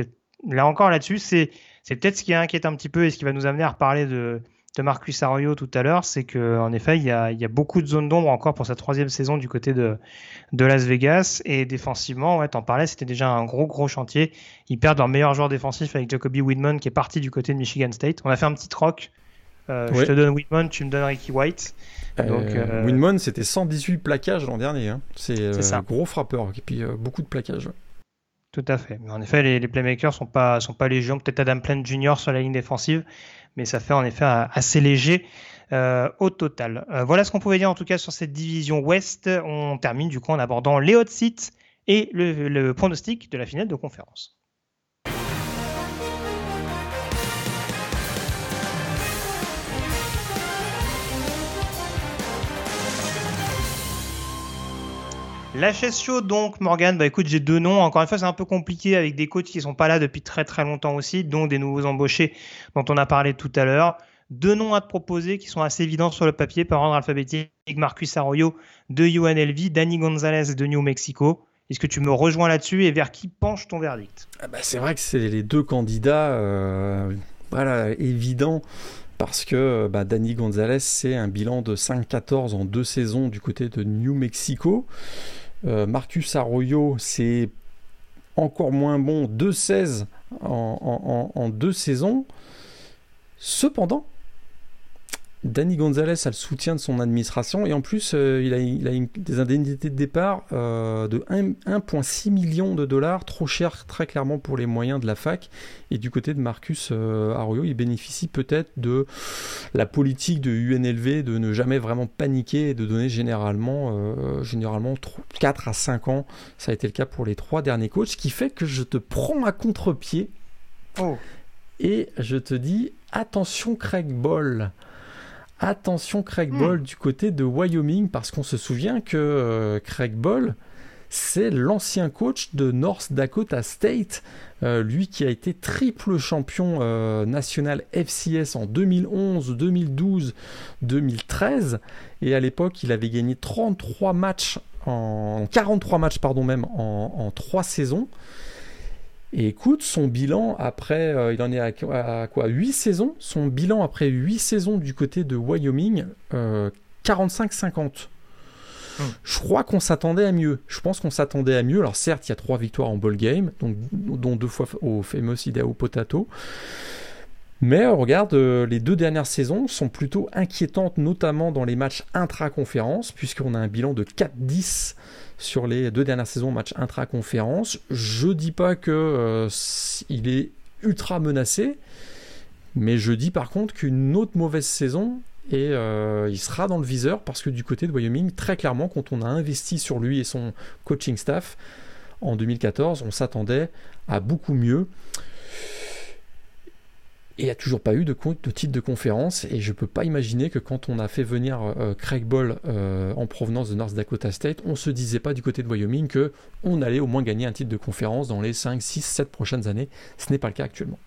là 0.49 0.66
encore 0.66 0.91
là-dessus, 0.91 1.18
c'est 1.18 1.53
c'est 1.85 1.97
peut-être 1.97 2.16
ce 2.16 2.24
qui 2.24 2.35
inquiète 2.35 2.66
un 2.66 2.74
petit 2.74 2.89
peu 2.89 3.05
et 3.05 3.11
ce 3.11 3.18
qui 3.18 3.24
va 3.24 3.32
nous 3.32 3.47
amener 3.47 3.62
à 3.62 3.68
reparler 3.68 4.07
de, 4.07 4.41
de 4.76 4.82
Marcus 4.82 5.22
Arroyo 5.22 5.55
tout 5.55 5.70
à 5.74 5.82
l'heure, 5.82 6.05
c'est 6.05 6.24
qu'en 6.24 6.72
effet, 6.72 6.97
il 6.97 7.05
y, 7.05 7.11
a, 7.11 7.30
il 7.30 7.39
y, 7.39 7.45
a, 7.45 7.49
beaucoup 7.49 7.82
de 7.82 7.87
zones 7.87 8.09
d'ombre 8.09 8.28
encore 8.28 8.55
pour 8.55 8.66
sa 8.66 8.74
troisième 8.74 9.11
saison 9.11 9.37
du 9.37 9.49
côté 9.49 9.74
de, 9.74 9.99
de 10.53 10.64
Las 10.64 10.85
Vegas. 10.85 11.43
Et 11.45 11.66
défensivement, 11.66 12.39
ouais, 12.39 12.49
t'en 12.49 12.62
parlais, 12.62 12.87
c'était 12.87 13.05
déjà 13.05 13.28
un 13.28 13.45
gros, 13.45 13.66
gros 13.66 13.87
chantier. 13.87 14.32
Ils 14.68 14.78
perdent 14.78 14.99
leur 14.99 15.09
meilleur 15.09 15.35
joueur 15.35 15.51
défensif 15.51 15.95
avec 15.95 16.11
Jacoby 16.11 16.41
Whitman 16.41 16.80
qui 16.80 16.89
est 16.89 16.91
parti 16.91 17.20
du 17.20 17.30
côté 17.30 17.53
de 17.53 17.59
Michigan 17.59 17.93
State. 17.93 18.20
On 18.24 18.30
a 18.30 18.37
fait 18.37 18.47
un 18.47 18.55
petit 18.55 18.68
troc. 18.68 19.12
Euh, 19.70 19.89
Je 19.93 20.05
te 20.05 20.12
donne 20.12 20.30
Whitman, 20.30 20.68
tu 20.68 20.85
me 20.85 20.91
donnes 20.91 21.05
Ricky 21.05 21.32
White. 21.32 21.74
Euh, 22.18 22.24
Donc, 22.24 22.47
euh... 22.55 23.18
c'était 23.18 23.45
118 23.45 23.99
plaquages 23.99 24.47
l'an 24.47 24.59
dernier. 24.59 24.89
Hein. 24.89 25.01
C'est 25.16 25.72
un 25.72 25.82
gros 25.82 26.07
frappeur. 26.07 26.49
Et 26.57 26.62
puis 26.62 26.82
beaucoup 26.99 27.20
de 27.22 27.28
plaquages. 27.28 27.68
Tout 28.55 28.65
à 28.69 28.79
fait. 28.79 29.01
En 29.09 29.21
effet, 29.21 29.43
les, 29.43 29.67
playmakers 29.67 30.15
sont 30.15 30.27
pas 30.27 30.61
sont 30.61 30.75
pas 30.75 30.87
légion. 30.87 31.19
Peut-être 31.19 31.41
Adam 31.41 31.59
Plant 31.59 31.85
Jr. 31.85 32.15
sur 32.19 32.31
la 32.31 32.41
ligne 32.41 32.53
défensive, 32.53 33.05
mais 33.57 33.65
ça 33.65 33.81
fait 33.81 33.95
en 33.95 34.05
effet 34.05 34.25
assez 34.25 34.81
léger 34.81 35.27
euh, 35.73 36.09
au 36.21 36.31
total. 36.31 36.87
Euh, 36.93 37.03
voilà 37.03 37.25
ce 37.25 37.33
qu'on 37.33 37.41
pouvait 37.41 37.59
dire 37.59 37.69
en 37.69 37.75
tout 37.75 37.85
cas 37.85 37.99
sur 37.99 38.13
cette 38.13 38.33
division 38.33 38.79
Ouest. 38.79 39.29
On 39.45 39.77
termine 39.77 40.09
du 40.09 40.21
coup 40.21 40.31
en 40.31 40.39
abordant 40.39 40.79
les 40.79 40.95
hot 40.95 41.07
seats 41.09 41.51
et 41.89 42.11
le, 42.13 42.49
le 42.49 42.75
pronostic 42.75 43.29
de 43.33 43.39
la 43.39 43.45
finale 43.45 43.67
de 43.67 43.75
conférence. 43.75 44.39
La 55.57 55.73
chaude, 55.73 56.27
donc, 56.27 56.61
Morgan, 56.61 56.99
bah 56.99 57.07
écoute, 57.07 57.29
j'ai 57.29 57.39
deux 57.39 57.61
noms. 57.61 57.81
Encore 57.81 58.03
une 58.03 58.09
fois, 58.09 58.19
c'est 58.19 58.25
un 58.25 58.33
peu 58.33 58.45
compliqué 58.45 58.97
avec 58.97 59.15
des 59.15 59.29
coachs 59.29 59.45
qui 59.45 59.61
sont 59.61 59.75
pas 59.75 59.87
là 59.87 60.01
depuis 60.01 60.21
très 60.21 60.45
très 60.45 60.65
longtemps 60.65 60.97
aussi, 60.97 61.23
dont 61.23 61.47
des 61.47 61.59
nouveaux 61.59 61.87
embauchés 61.87 62.33
dont 62.75 62.85
on 62.89 62.97
a 62.97 63.07
parlé 63.07 63.35
tout 63.35 63.53
à 63.55 63.65
l'heure. 63.65 63.97
Deux 64.31 64.57
noms 64.57 64.75
à 64.75 64.81
te 64.81 64.89
proposer 64.89 65.39
qui 65.39 65.47
sont 65.47 65.63
assez 65.63 65.85
évidents 65.85 66.11
sur 66.11 66.27
le 66.27 66.33
papier 66.33 66.65
par 66.65 66.83
ordre 66.83 66.97
alphabétique. 66.97 67.51
Marcus 67.77 68.17
Arroyo 68.17 68.57
de 68.91 69.05
UNLV, 69.05 69.71
Danny 69.71 69.99
Gonzalez 69.99 70.57
de 70.57 70.67
New 70.67 70.83
Mexico. 70.83 71.47
Est-ce 71.71 71.79
que 71.79 71.87
tu 71.87 72.01
me 72.01 72.11
rejoins 72.11 72.49
là-dessus 72.49 72.85
et 72.85 72.91
vers 72.91 73.13
qui 73.13 73.29
penche 73.29 73.69
ton 73.69 73.79
verdict? 73.79 74.29
Ah 74.41 74.49
bah, 74.49 74.59
C'est 74.61 74.79
vrai 74.79 74.95
que 74.95 75.01
c'est 75.01 75.19
les 75.19 75.45
deux 75.45 75.63
candidats 75.63 76.33
euh, 76.33 77.15
voilà, 77.53 77.91
évidents 77.93 78.61
parce 79.19 79.45
que 79.45 79.89
bah, 79.89 80.05
Danny 80.05 80.35
Gonzalez, 80.35 80.81
c'est 80.81 81.15
un 81.15 81.29
bilan 81.29 81.63
de 81.63 81.77
5-14 81.77 82.55
en 82.55 82.65
deux 82.65 82.83
saisons 82.85 83.29
du 83.29 83.41
côté 83.41 83.69
de 83.69 83.85
New 83.85 84.15
Mexico. 84.15 84.87
Euh, 85.67 85.87
Marcus 85.87 86.37
Arroyo, 86.37 86.97
c'est 86.99 87.49
encore 88.37 88.73
moins 88.73 88.99
bon, 88.99 89.27
2-16 89.27 90.07
en, 90.41 91.49
deux 91.49 91.73
saisons. 91.73 92.27
Cependant, 93.39 94.07
Danny 95.45 95.76
Gonzalez 95.76 96.26
a 96.26 96.30
le 96.30 96.34
soutien 96.34 96.74
de 96.74 96.80
son 96.80 97.01
administration 97.01 97.66
et 97.66 97.74
en 97.74 97.82
plus 97.82 98.12
euh, 98.14 98.42
il 98.42 98.55
a, 98.55 98.59
il 98.59 98.88
a 98.88 98.92
des 99.18 99.40
indemnités 99.40 99.90
de 99.90 99.95
départ 99.95 100.45
euh, 100.53 101.07
de 101.07 101.18
1,6 101.30 102.30
million 102.30 102.74
de 102.74 102.86
dollars, 102.86 103.26
trop 103.26 103.47
cher 103.47 103.84
très 103.84 104.07
clairement 104.07 104.38
pour 104.38 104.57
les 104.57 104.64
moyens 104.64 105.01
de 105.01 105.07
la 105.07 105.14
fac. 105.14 105.51
Et 105.90 105.99
du 105.99 106.11
côté 106.11 106.32
de 106.32 106.40
Marcus 106.40 106.88
euh, 106.92 107.34
Arroyo, 107.34 107.62
il 107.64 107.74
bénéficie 107.74 108.26
peut-être 108.26 108.72
de 108.78 109.05
la 109.74 109.84
politique 109.84 110.40
de 110.40 110.51
UNLV 110.51 111.22
de 111.22 111.36
ne 111.36 111.53
jamais 111.53 111.78
vraiment 111.78 112.07
paniquer 112.07 112.70
et 112.70 112.74
de 112.74 112.86
donner 112.86 113.11
généralement, 113.11 114.42
généralement 114.42 114.95
4 115.38 115.68
à 115.68 115.72
5 115.74 116.09
ans. 116.09 116.26
Ça 116.57 116.70
a 116.70 116.74
été 116.74 116.86
le 116.86 116.92
cas 116.92 117.07
pour 117.07 117.26
les 117.26 117.34
trois 117.34 117.61
derniers 117.61 117.90
coachs, 117.90 118.09
ce 118.09 118.16
qui 118.16 118.30
fait 118.30 118.51
que 118.51 118.64
je 118.64 118.82
te 118.82 118.97
prends 118.97 119.45
à 119.45 119.53
contre-pied. 119.53 120.30
Oh. 120.99 121.18
Et 121.80 122.09
je 122.18 122.36
te 122.36 122.55
dis, 122.55 122.92
attention 123.12 123.76
Craig 123.76 124.07
Ball. 124.07 124.72
Attention 125.61 126.23
Craig 126.23 126.53
hmm. 126.53 126.59
Ball 126.59 126.83
du 126.83 126.97
côté 126.97 127.31
de 127.31 127.45
Wyoming, 127.45 128.09
parce 128.09 128.31
qu'on 128.31 128.43
se 128.43 128.57
souvient 128.57 129.01
que 129.01 129.17
euh, 129.17 129.81
Craig 129.81 130.15
Ball, 130.15 130.57
c'est 131.09 131.51
l'ancien 131.51 132.11
coach 132.11 132.55
de 132.55 132.73
North 132.73 133.13
Dakota 133.13 133.63
State, 133.63 134.23
euh, 134.65 134.83
lui 134.83 135.07
qui 135.07 135.25
a 135.25 135.31
été 135.31 135.55
triple 135.55 136.19
champion 136.19 136.79
euh, 136.81 137.25
national 137.25 137.85
FCS 137.93 138.57
en 138.57 138.67
2011, 138.67 139.57
2012, 139.57 140.35
2013, 140.83 141.79
et 142.21 142.35
à 142.35 142.41
l'époque 142.41 142.83
il 142.83 142.91
avait 142.91 143.11
gagné 143.11 143.37
33 143.37 144.13
matchs 144.13 144.59
en 144.87 145.47
43 145.51 145.99
matchs 145.99 146.19
pardon 146.19 146.45
même 146.45 146.65
en, 146.65 147.15
en 147.17 147.31
3 147.31 147.63
saisons. 147.63 148.09
Et 149.37 149.49
écoute, 149.49 149.82
son 149.82 150.07
bilan 150.07 150.55
après, 150.61 151.12
euh, 151.12 151.35
il 151.35 151.43
en 151.43 151.51
est 151.51 151.59
à, 151.59 152.28
quoi 152.28 152.47
8 152.47 152.72
saisons? 152.72 153.16
Son 153.18 153.49
bilan 153.49 153.82
après 153.82 154.07
8 154.07 154.39
saisons 154.39 154.78
du 154.78 154.95
côté 154.95 155.24
de 155.24 155.35
Wyoming, 155.35 156.05
45-50. 157.05 157.78
Euh, 157.80 157.89
hmm. 159.01 159.03
Je 159.24 159.39
crois 159.41 159.64
qu'on 159.64 159.80
s'attendait 159.80 160.24
à 160.24 160.30
mieux. 160.30 160.61
Je 160.68 160.78
pense 160.80 161.01
qu'on 161.01 161.11
s'attendait 161.11 161.57
à 161.57 161.64
mieux. 161.64 161.80
Alors 161.80 161.97
certes, 161.97 162.28
il 162.28 162.30
y 162.30 162.32
a 162.32 162.37
3 162.37 162.59
victoires 162.59 162.89
en 162.89 162.97
ball 162.97 163.16
game, 163.16 163.51
donc, 163.59 163.74
dont 163.91 164.37
deux 164.37 164.47
fois 164.47 164.68
au 164.82 165.03
famous 165.03 165.35
Idaho 165.47 165.72
Potato. 165.72 166.28
Mais 167.61 167.82
euh, 167.82 167.93
regarde, 167.93 168.35
les 168.35 168.78
deux 168.78 168.95
dernières 168.95 169.26
saisons 169.26 169.66
sont 169.66 169.89
plutôt 169.89 170.28
inquiétantes, 170.32 170.97
notamment 170.97 171.51
dans 171.51 171.64
les 171.64 171.74
matchs 171.74 172.05
intra-conférence, 172.14 173.11
puisqu'on 173.11 173.55
a 173.55 173.59
un 173.59 173.68
bilan 173.68 173.95
de 173.95 174.05
4-10 174.05 174.95
sur 175.39 175.66
les 175.66 175.91
deux 175.91 176.05
dernières 176.05 176.26
saisons 176.26 176.51
match 176.51 176.72
intra-conférence. 176.76 177.78
Je 177.91 178.28
dis 178.28 178.53
pas 178.53 178.76
que 178.76 178.91
euh, 178.91 179.49
il 180.09 180.28
est 180.28 180.51
ultra 180.82 181.18
menacé, 181.18 181.78
mais 182.74 182.99
je 182.99 183.12
dis 183.12 183.30
par 183.30 183.51
contre 183.51 183.74
qu'une 183.74 184.16
autre 184.16 184.32
mauvaise 184.37 184.66
saison 184.66 185.20
et 185.51 185.68
euh, 185.70 186.28
il 186.30 186.39
sera 186.39 186.66
dans 186.66 186.78
le 186.78 186.87
viseur 186.87 187.20
parce 187.20 187.43
que 187.43 187.51
du 187.51 187.64
côté 187.64 187.87
de 187.87 187.93
Wyoming, 187.93 188.32
très 188.32 188.57
clairement, 188.57 188.89
quand 188.89 189.12
on 189.12 189.22
a 189.22 189.26
investi 189.26 189.78
sur 189.78 189.99
lui 189.99 190.20
et 190.20 190.24
son 190.24 190.53
coaching 190.85 191.16
staff 191.16 191.57
en 192.20 192.37
2014, 192.37 193.03
on 193.07 193.11
s'attendait 193.11 193.70
à 194.09 194.20
beaucoup 194.20 194.55
mieux. 194.55 194.89
Et 197.37 197.43
il 197.43 197.45
n'y 197.47 197.51
a 197.51 197.57
toujours 197.57 197.80
pas 197.80 197.95
eu 197.95 198.05
de, 198.05 198.14
titre 198.55 198.72
de 198.72 198.80
conférence. 198.80 199.45
Et 199.47 199.61
je 199.61 199.70
ne 199.70 199.74
peux 199.74 199.89
pas 199.89 200.05
imaginer 200.05 200.51
que 200.51 200.61
quand 200.61 200.89
on 200.89 201.01
a 201.01 201.09
fait 201.09 201.24
venir 201.24 201.61
euh, 201.62 201.95
Craig 201.95 202.24
Ball 202.24 202.61
euh, 202.66 203.12
en 203.16 203.26
provenance 203.26 203.70
de 203.70 203.74
North 203.74 203.95
Dakota 203.95 204.30
State, 204.30 204.62
on 204.64 204.70
ne 204.70 204.76
se 204.76 204.91
disait 204.91 205.18
pas 205.18 205.35
du 205.35 205.43
côté 205.43 205.62
de 205.64 205.68
Wyoming 205.68 206.09
qu'on 206.09 206.82
allait 206.82 207.01
au 207.01 207.09
moins 207.09 207.22
gagner 207.22 207.47
un 207.47 207.53
titre 207.53 207.70
de 207.70 207.76
conférence 207.76 208.28
dans 208.28 208.41
les 208.41 208.53
5, 208.53 208.80
6, 208.80 209.03
7 209.03 209.30
prochaines 209.32 209.66
années. 209.66 209.89
Ce 210.16 210.30
n'est 210.30 210.39
pas 210.39 210.47
le 210.47 210.55
cas 210.55 210.64
actuellement. 210.64 210.99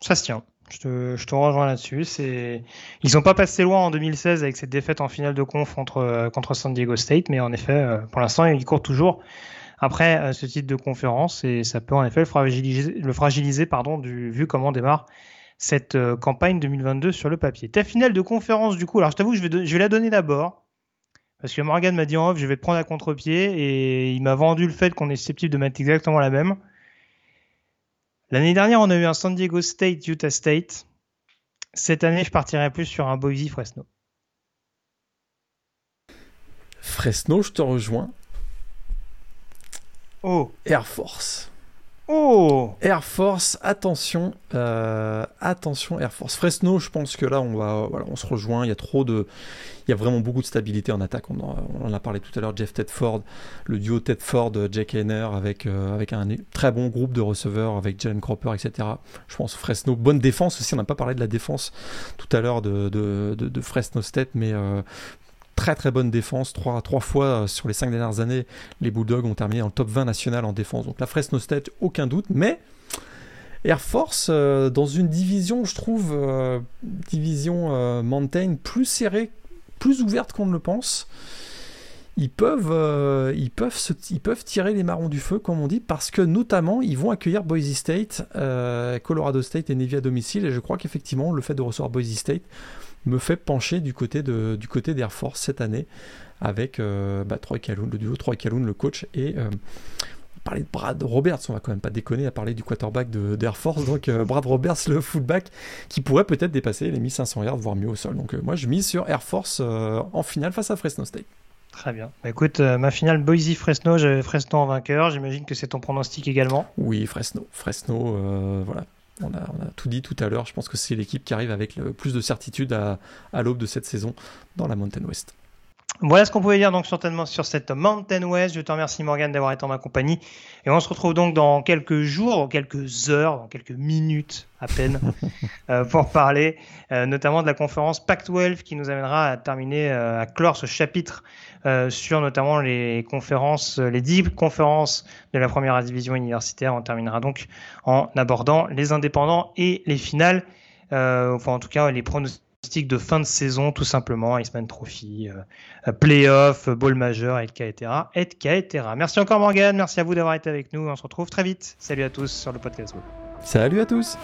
Ça 0.00 0.16
se 0.16 0.24
tient. 0.24 0.42
Je 0.68 0.78
te, 1.26 1.34
rejoins 1.34 1.66
là-dessus. 1.66 2.04
Ils 3.02 3.14
n'ont 3.14 3.22
pas 3.22 3.34
passé 3.34 3.62
loin 3.62 3.80
en 3.80 3.90
2016 3.92 4.42
avec 4.42 4.56
cette 4.56 4.70
défaite 4.70 5.00
en 5.00 5.08
finale 5.08 5.34
de 5.34 5.42
conf 5.42 5.74
contre, 5.74 5.98
euh, 5.98 6.30
contre 6.30 6.54
San 6.54 6.74
Diego 6.74 6.96
State, 6.96 7.28
mais 7.28 7.38
en 7.38 7.52
effet, 7.52 7.98
pour 8.10 8.20
l'instant, 8.20 8.46
ils 8.46 8.64
courent 8.64 8.82
toujours 8.82 9.22
après 9.82 10.32
ce 10.32 10.46
titre 10.46 10.68
de 10.68 10.76
conférence 10.76 11.42
et 11.42 11.64
ça 11.64 11.80
peut 11.80 11.96
en 11.96 12.04
effet 12.04 12.20
le 12.20 12.26
fragiliser, 12.26 12.92
le 12.92 13.12
fragiliser 13.12 13.66
pardon, 13.66 13.98
vu 13.98 14.46
comment 14.46 14.70
démarre 14.70 15.06
cette 15.58 15.96
euh, 15.96 16.16
campagne 16.16 16.60
2022 16.60 17.10
sur 17.10 17.28
le 17.28 17.36
papier. 17.36 17.68
Ta 17.68 17.82
finale 17.82 18.12
de 18.12 18.20
conférence 18.20 18.76
du 18.76 18.86
coup, 18.86 19.00
alors 19.00 19.10
je 19.10 19.16
t'avoue 19.16 19.34
je 19.34 19.42
vais, 19.42 19.66
je 19.66 19.72
vais 19.72 19.80
la 19.80 19.88
donner 19.88 20.08
d'abord 20.08 20.64
parce 21.40 21.52
que 21.52 21.62
Morgan 21.62 21.96
m'a 21.96 22.04
dit 22.04 22.16
en 22.16 22.30
off 22.30 22.38
je 22.38 22.46
vais 22.46 22.56
te 22.56 22.60
prendre 22.60 22.78
à 22.78 22.84
contre-pied 22.84 23.58
et 23.58 24.12
il 24.12 24.22
m'a 24.22 24.36
vendu 24.36 24.66
le 24.66 24.72
fait 24.72 24.94
qu'on 24.94 25.10
est 25.10 25.16
susceptible 25.16 25.52
de 25.52 25.58
mettre 25.58 25.80
exactement 25.80 26.20
la 26.20 26.30
même. 26.30 26.54
L'année 28.30 28.54
dernière 28.54 28.80
on 28.80 28.88
a 28.88 28.96
eu 28.96 29.04
un 29.04 29.14
San 29.14 29.34
Diego 29.34 29.60
State, 29.62 30.06
Utah 30.06 30.30
State. 30.30 30.86
Cette 31.74 32.04
année 32.04 32.22
je 32.22 32.30
partirai 32.30 32.70
plus 32.70 32.86
sur 32.86 33.08
un 33.08 33.16
Boise 33.16 33.48
Fresno. 33.48 33.84
Fresno, 36.80 37.42
je 37.42 37.50
te 37.50 37.62
rejoins. 37.62 38.12
Oh. 40.22 40.52
Air 40.64 40.86
Force. 40.86 41.52
Oh 42.08 42.74
Air 42.80 43.04
Force, 43.04 43.58
attention, 43.62 44.34
euh, 44.54 45.24
attention 45.40 46.00
Air 46.00 46.12
Force. 46.12 46.34
Fresno, 46.34 46.78
je 46.80 46.90
pense 46.90 47.16
que 47.16 47.24
là 47.24 47.40
on 47.40 47.56
va, 47.56 47.86
voilà, 47.88 48.04
on 48.10 48.16
se 48.16 48.26
rejoint. 48.26 48.66
Il 48.66 48.68
y 48.68 48.72
a 48.72 48.76
trop 48.76 49.04
de, 49.04 49.26
il 49.86 49.90
y 49.90 49.94
a 49.94 49.96
vraiment 49.96 50.20
beaucoup 50.20 50.40
de 50.40 50.46
stabilité 50.46 50.90
en 50.90 51.00
attaque. 51.00 51.30
On 51.30 51.38
en, 51.40 51.92
a 51.92 52.00
parlé 52.00 52.18
tout 52.18 52.36
à 52.36 52.42
l'heure. 52.42 52.56
Jeff 52.56 52.74
Tedford, 52.74 53.22
le 53.64 53.78
duo 53.78 54.00
Tedford, 54.00 54.52
Jack 54.70 54.94
Hayner 54.94 55.28
avec 55.32 55.64
euh, 55.66 55.94
avec 55.94 56.12
un 56.12 56.26
très 56.52 56.72
bon 56.72 56.88
groupe 56.88 57.12
de 57.12 57.20
receveurs 57.20 57.76
avec 57.76 58.00
Jalen 58.00 58.20
Cropper, 58.20 58.52
etc. 58.52 58.88
Je 59.28 59.36
pense 59.36 59.54
Fresno, 59.54 59.94
bonne 59.94 60.18
défense 60.18 60.60
aussi. 60.60 60.74
On 60.74 60.78
n'a 60.78 60.84
pas 60.84 60.96
parlé 60.96 61.14
de 61.14 61.20
la 61.20 61.28
défense 61.28 61.72
tout 62.18 62.36
à 62.36 62.40
l'heure 62.40 62.62
de, 62.62 62.88
de, 62.88 63.34
de, 63.36 63.60
Fresno 63.60 64.02
State, 64.02 64.30
mais 64.34 64.52
euh, 64.52 64.82
très 65.62 65.76
très 65.76 65.92
bonne 65.92 66.10
défense. 66.10 66.52
Trois, 66.52 66.82
fois 67.00 67.24
euh, 67.26 67.46
sur 67.46 67.68
les 67.68 67.74
cinq 67.74 67.92
dernières 67.92 68.18
années, 68.18 68.46
les 68.80 68.90
Bulldogs 68.90 69.24
ont 69.24 69.34
terminé 69.34 69.62
en 69.62 69.70
top 69.70 69.88
20 69.88 70.06
national 70.06 70.44
en 70.44 70.52
défense. 70.52 70.86
Donc 70.86 70.98
la 70.98 71.06
Fresno 71.06 71.38
State, 71.38 71.70
aucun 71.80 72.08
doute. 72.08 72.24
Mais 72.30 72.58
Air 73.64 73.80
Force, 73.80 74.26
euh, 74.28 74.70
dans 74.70 74.86
une 74.86 75.06
division, 75.06 75.64
je 75.64 75.76
trouve, 75.76 76.10
euh, 76.12 76.58
division 76.82 78.02
Mountain 78.02 78.56
plus 78.60 78.86
serrée, 78.86 79.30
plus 79.78 80.02
ouverte 80.02 80.32
qu'on 80.32 80.46
ne 80.46 80.52
le 80.52 80.58
pense. 80.58 81.06
Ils 82.16 82.28
peuvent, 82.28 83.32
ils, 83.34 83.50
peuvent 83.50 83.80
ils 84.10 84.20
peuvent 84.20 84.44
tirer 84.44 84.74
les 84.74 84.82
marrons 84.82 85.08
du 85.08 85.20
feu, 85.20 85.38
comme 85.38 85.60
on 85.60 85.68
dit, 85.68 85.80
parce 85.80 86.10
que 86.10 86.22
notamment, 86.22 86.82
ils 86.82 86.98
vont 86.98 87.10
accueillir 87.10 87.44
Boise 87.44 87.72
State, 87.72 88.22
Colorado 89.04 89.40
State 89.42 89.70
et 89.70 89.76
Navy 89.76 89.96
à 89.96 90.00
domicile. 90.00 90.44
Et 90.44 90.50
je 90.50 90.60
crois 90.60 90.76
qu'effectivement, 90.76 91.32
le 91.32 91.40
fait 91.40 91.54
de 91.54 91.62
recevoir 91.62 91.88
Boise 91.88 92.12
State 92.14 92.42
me 93.06 93.18
fait 93.18 93.36
pencher 93.36 93.80
du 93.80 93.94
côté 93.94 94.22
de, 94.22 94.56
du 94.56 94.68
côté 94.68 94.94
d'Air 94.94 95.12
Force 95.12 95.40
cette 95.40 95.60
année 95.60 95.86
avec 96.42 96.80
euh, 96.80 97.24
bah, 97.24 97.38
Troy 97.38 97.58
Calhoun, 97.58 97.88
le 97.90 97.98
duo 97.98 98.16
Troy 98.16 98.36
Calhoun, 98.36 98.66
le 98.66 98.74
coach, 98.74 99.06
et 99.14 99.34
euh, 99.38 99.48
on 99.48 100.40
parler 100.44 100.62
de 100.62 100.68
Brad 100.72 101.00
Roberts, 101.02 101.38
on 101.48 101.52
va 101.52 101.60
quand 101.60 101.70
même 101.70 101.80
pas 101.80 101.90
déconner 101.90 102.26
à 102.26 102.32
parler 102.32 102.52
du 102.52 102.64
quarterback 102.64 103.10
d'Air 103.10 103.56
Force, 103.56 103.84
donc 103.84 104.08
euh, 104.08 104.24
Brad 104.24 104.44
Roberts, 104.44 104.88
le 104.88 105.00
fullback, 105.00 105.46
qui 105.88 106.00
pourrait 106.00 106.24
peut-être 106.24 106.50
dépasser 106.50 106.90
les 106.90 106.98
1500 106.98 107.44
yards, 107.44 107.56
voire 107.56 107.76
mieux 107.76 107.88
au 107.88 107.94
sol. 107.94 108.16
Donc 108.16 108.34
moi 108.34 108.56
je 108.56 108.66
mise 108.66 108.86
sur 108.86 109.08
Air 109.08 109.22
Force 109.22 109.60
en 109.60 110.22
finale 110.24 110.52
face 110.52 110.70
à 110.72 110.76
Fresno 110.76 111.04
State. 111.04 111.26
Très 111.70 111.92
bien. 111.92 112.10
Bah, 112.22 112.28
écoute, 112.28 112.58
ma 112.60 112.90
finale 112.90 113.22
Boise-Fresno, 113.22 113.96
j'avais 113.96 114.22
Fresno 114.22 114.58
en 114.58 114.66
vainqueur. 114.66 115.10
J'imagine 115.10 115.44
que 115.44 115.54
c'est 115.54 115.68
ton 115.68 115.80
pronostic 115.80 116.28
également. 116.28 116.66
Oui, 116.76 117.06
Fresno. 117.06 117.46
Fresno, 117.50 118.64
voilà. 118.66 118.84
On 119.22 119.34
a, 119.34 119.70
tout 119.76 119.88
dit 119.88 120.02
tout 120.02 120.16
à 120.18 120.28
l'heure. 120.28 120.46
Je 120.46 120.52
pense 120.52 120.68
que 120.68 120.76
c'est 120.76 120.94
l'équipe 120.94 121.24
qui 121.24 121.34
arrive 121.34 121.50
avec 121.50 121.76
le 121.76 121.92
plus 121.92 122.12
de 122.12 122.20
certitude 122.20 122.72
à, 122.72 122.98
l'aube 123.42 123.58
de 123.58 123.66
cette 123.66 123.86
saison 123.86 124.14
dans 124.56 124.68
la 124.68 124.76
Mountain 124.76 125.04
West. 125.04 125.34
Voilà 126.00 126.24
ce 126.24 126.32
qu'on 126.32 126.40
pouvait 126.40 126.58
dire 126.58 126.72
donc 126.72 126.86
certainement 126.86 127.26
sur 127.26 127.44
cette 127.44 127.70
Mountain 127.70 128.24
West. 128.24 128.56
Je 128.56 128.60
te 128.60 128.72
remercie 128.72 129.04
Morgan 129.04 129.30
d'avoir 129.30 129.52
été 129.52 129.64
en 129.64 129.68
ma 129.68 129.78
compagnie. 129.78 130.18
Et 130.64 130.70
on 130.70 130.80
se 130.80 130.88
retrouve 130.88 131.14
donc 131.14 131.32
dans 131.32 131.62
quelques 131.62 132.02
jours, 132.02 132.48
quelques 132.48 133.08
heures, 133.08 133.38
dans 133.38 133.46
quelques 133.46 133.70
minutes 133.70 134.48
à 134.60 134.66
peine, 134.66 134.98
euh, 135.70 135.84
pour 135.84 136.10
parler 136.10 136.56
euh, 136.90 137.06
notamment 137.06 137.42
de 137.42 137.46
la 137.46 137.54
conférence 137.54 138.04
Pac-12 138.04 138.62
qui 138.62 138.74
nous 138.74 138.90
amènera 138.90 139.28
à 139.30 139.36
terminer, 139.36 139.92
euh, 139.92 140.20
à 140.20 140.26
clore 140.26 140.56
ce 140.56 140.66
chapitre 140.66 141.22
sur 141.90 142.20
notamment 142.20 142.58
les 142.58 143.06
conférences, 143.08 143.78
les 143.78 144.00
dix 144.00 144.24
conférences 144.24 145.06
de 145.32 145.38
la 145.38 145.48
première 145.48 145.80
division 145.84 146.16
universitaire. 146.16 146.74
On 146.74 146.82
terminera 146.82 147.20
donc 147.20 147.46
en 147.84 148.10
abordant 148.16 148.66
les 148.66 148.90
indépendants 148.90 149.52
et 149.56 149.84
les 149.86 149.96
finales, 149.96 150.42
enfin 150.90 151.52
en 151.52 151.58
tout 151.60 151.68
cas 151.68 151.92
les 151.92 152.02
pronostics 152.02 152.42
de 152.62 152.98
fin 152.98 153.20
de 153.20 153.24
saison 153.24 153.72
tout 153.72 153.84
simplement, 153.84 154.38
Iceman 154.38 154.66
Trophy, 154.66 155.28
euh, 155.28 155.92
playoff, 155.92 156.68
ball 156.68 156.94
majeur, 156.94 157.40
etc., 157.40 157.90
etc. 158.14 158.84
Merci 158.96 159.20
encore 159.20 159.40
Morgan, 159.40 159.76
merci 159.76 160.00
à 160.00 160.04
vous 160.04 160.14
d'avoir 160.14 160.34
été 160.34 160.48
avec 160.48 160.72
nous. 160.72 160.88
On 160.88 160.96
se 160.96 161.02
retrouve 161.02 161.28
très 161.28 161.42
vite. 161.42 161.74
Salut 161.78 162.04
à 162.04 162.10
tous 162.10 162.30
sur 162.30 162.52
le 162.52 162.58
podcast. 162.58 162.94
Salut 163.44 163.80
à 163.80 163.86
tous. 163.86 164.16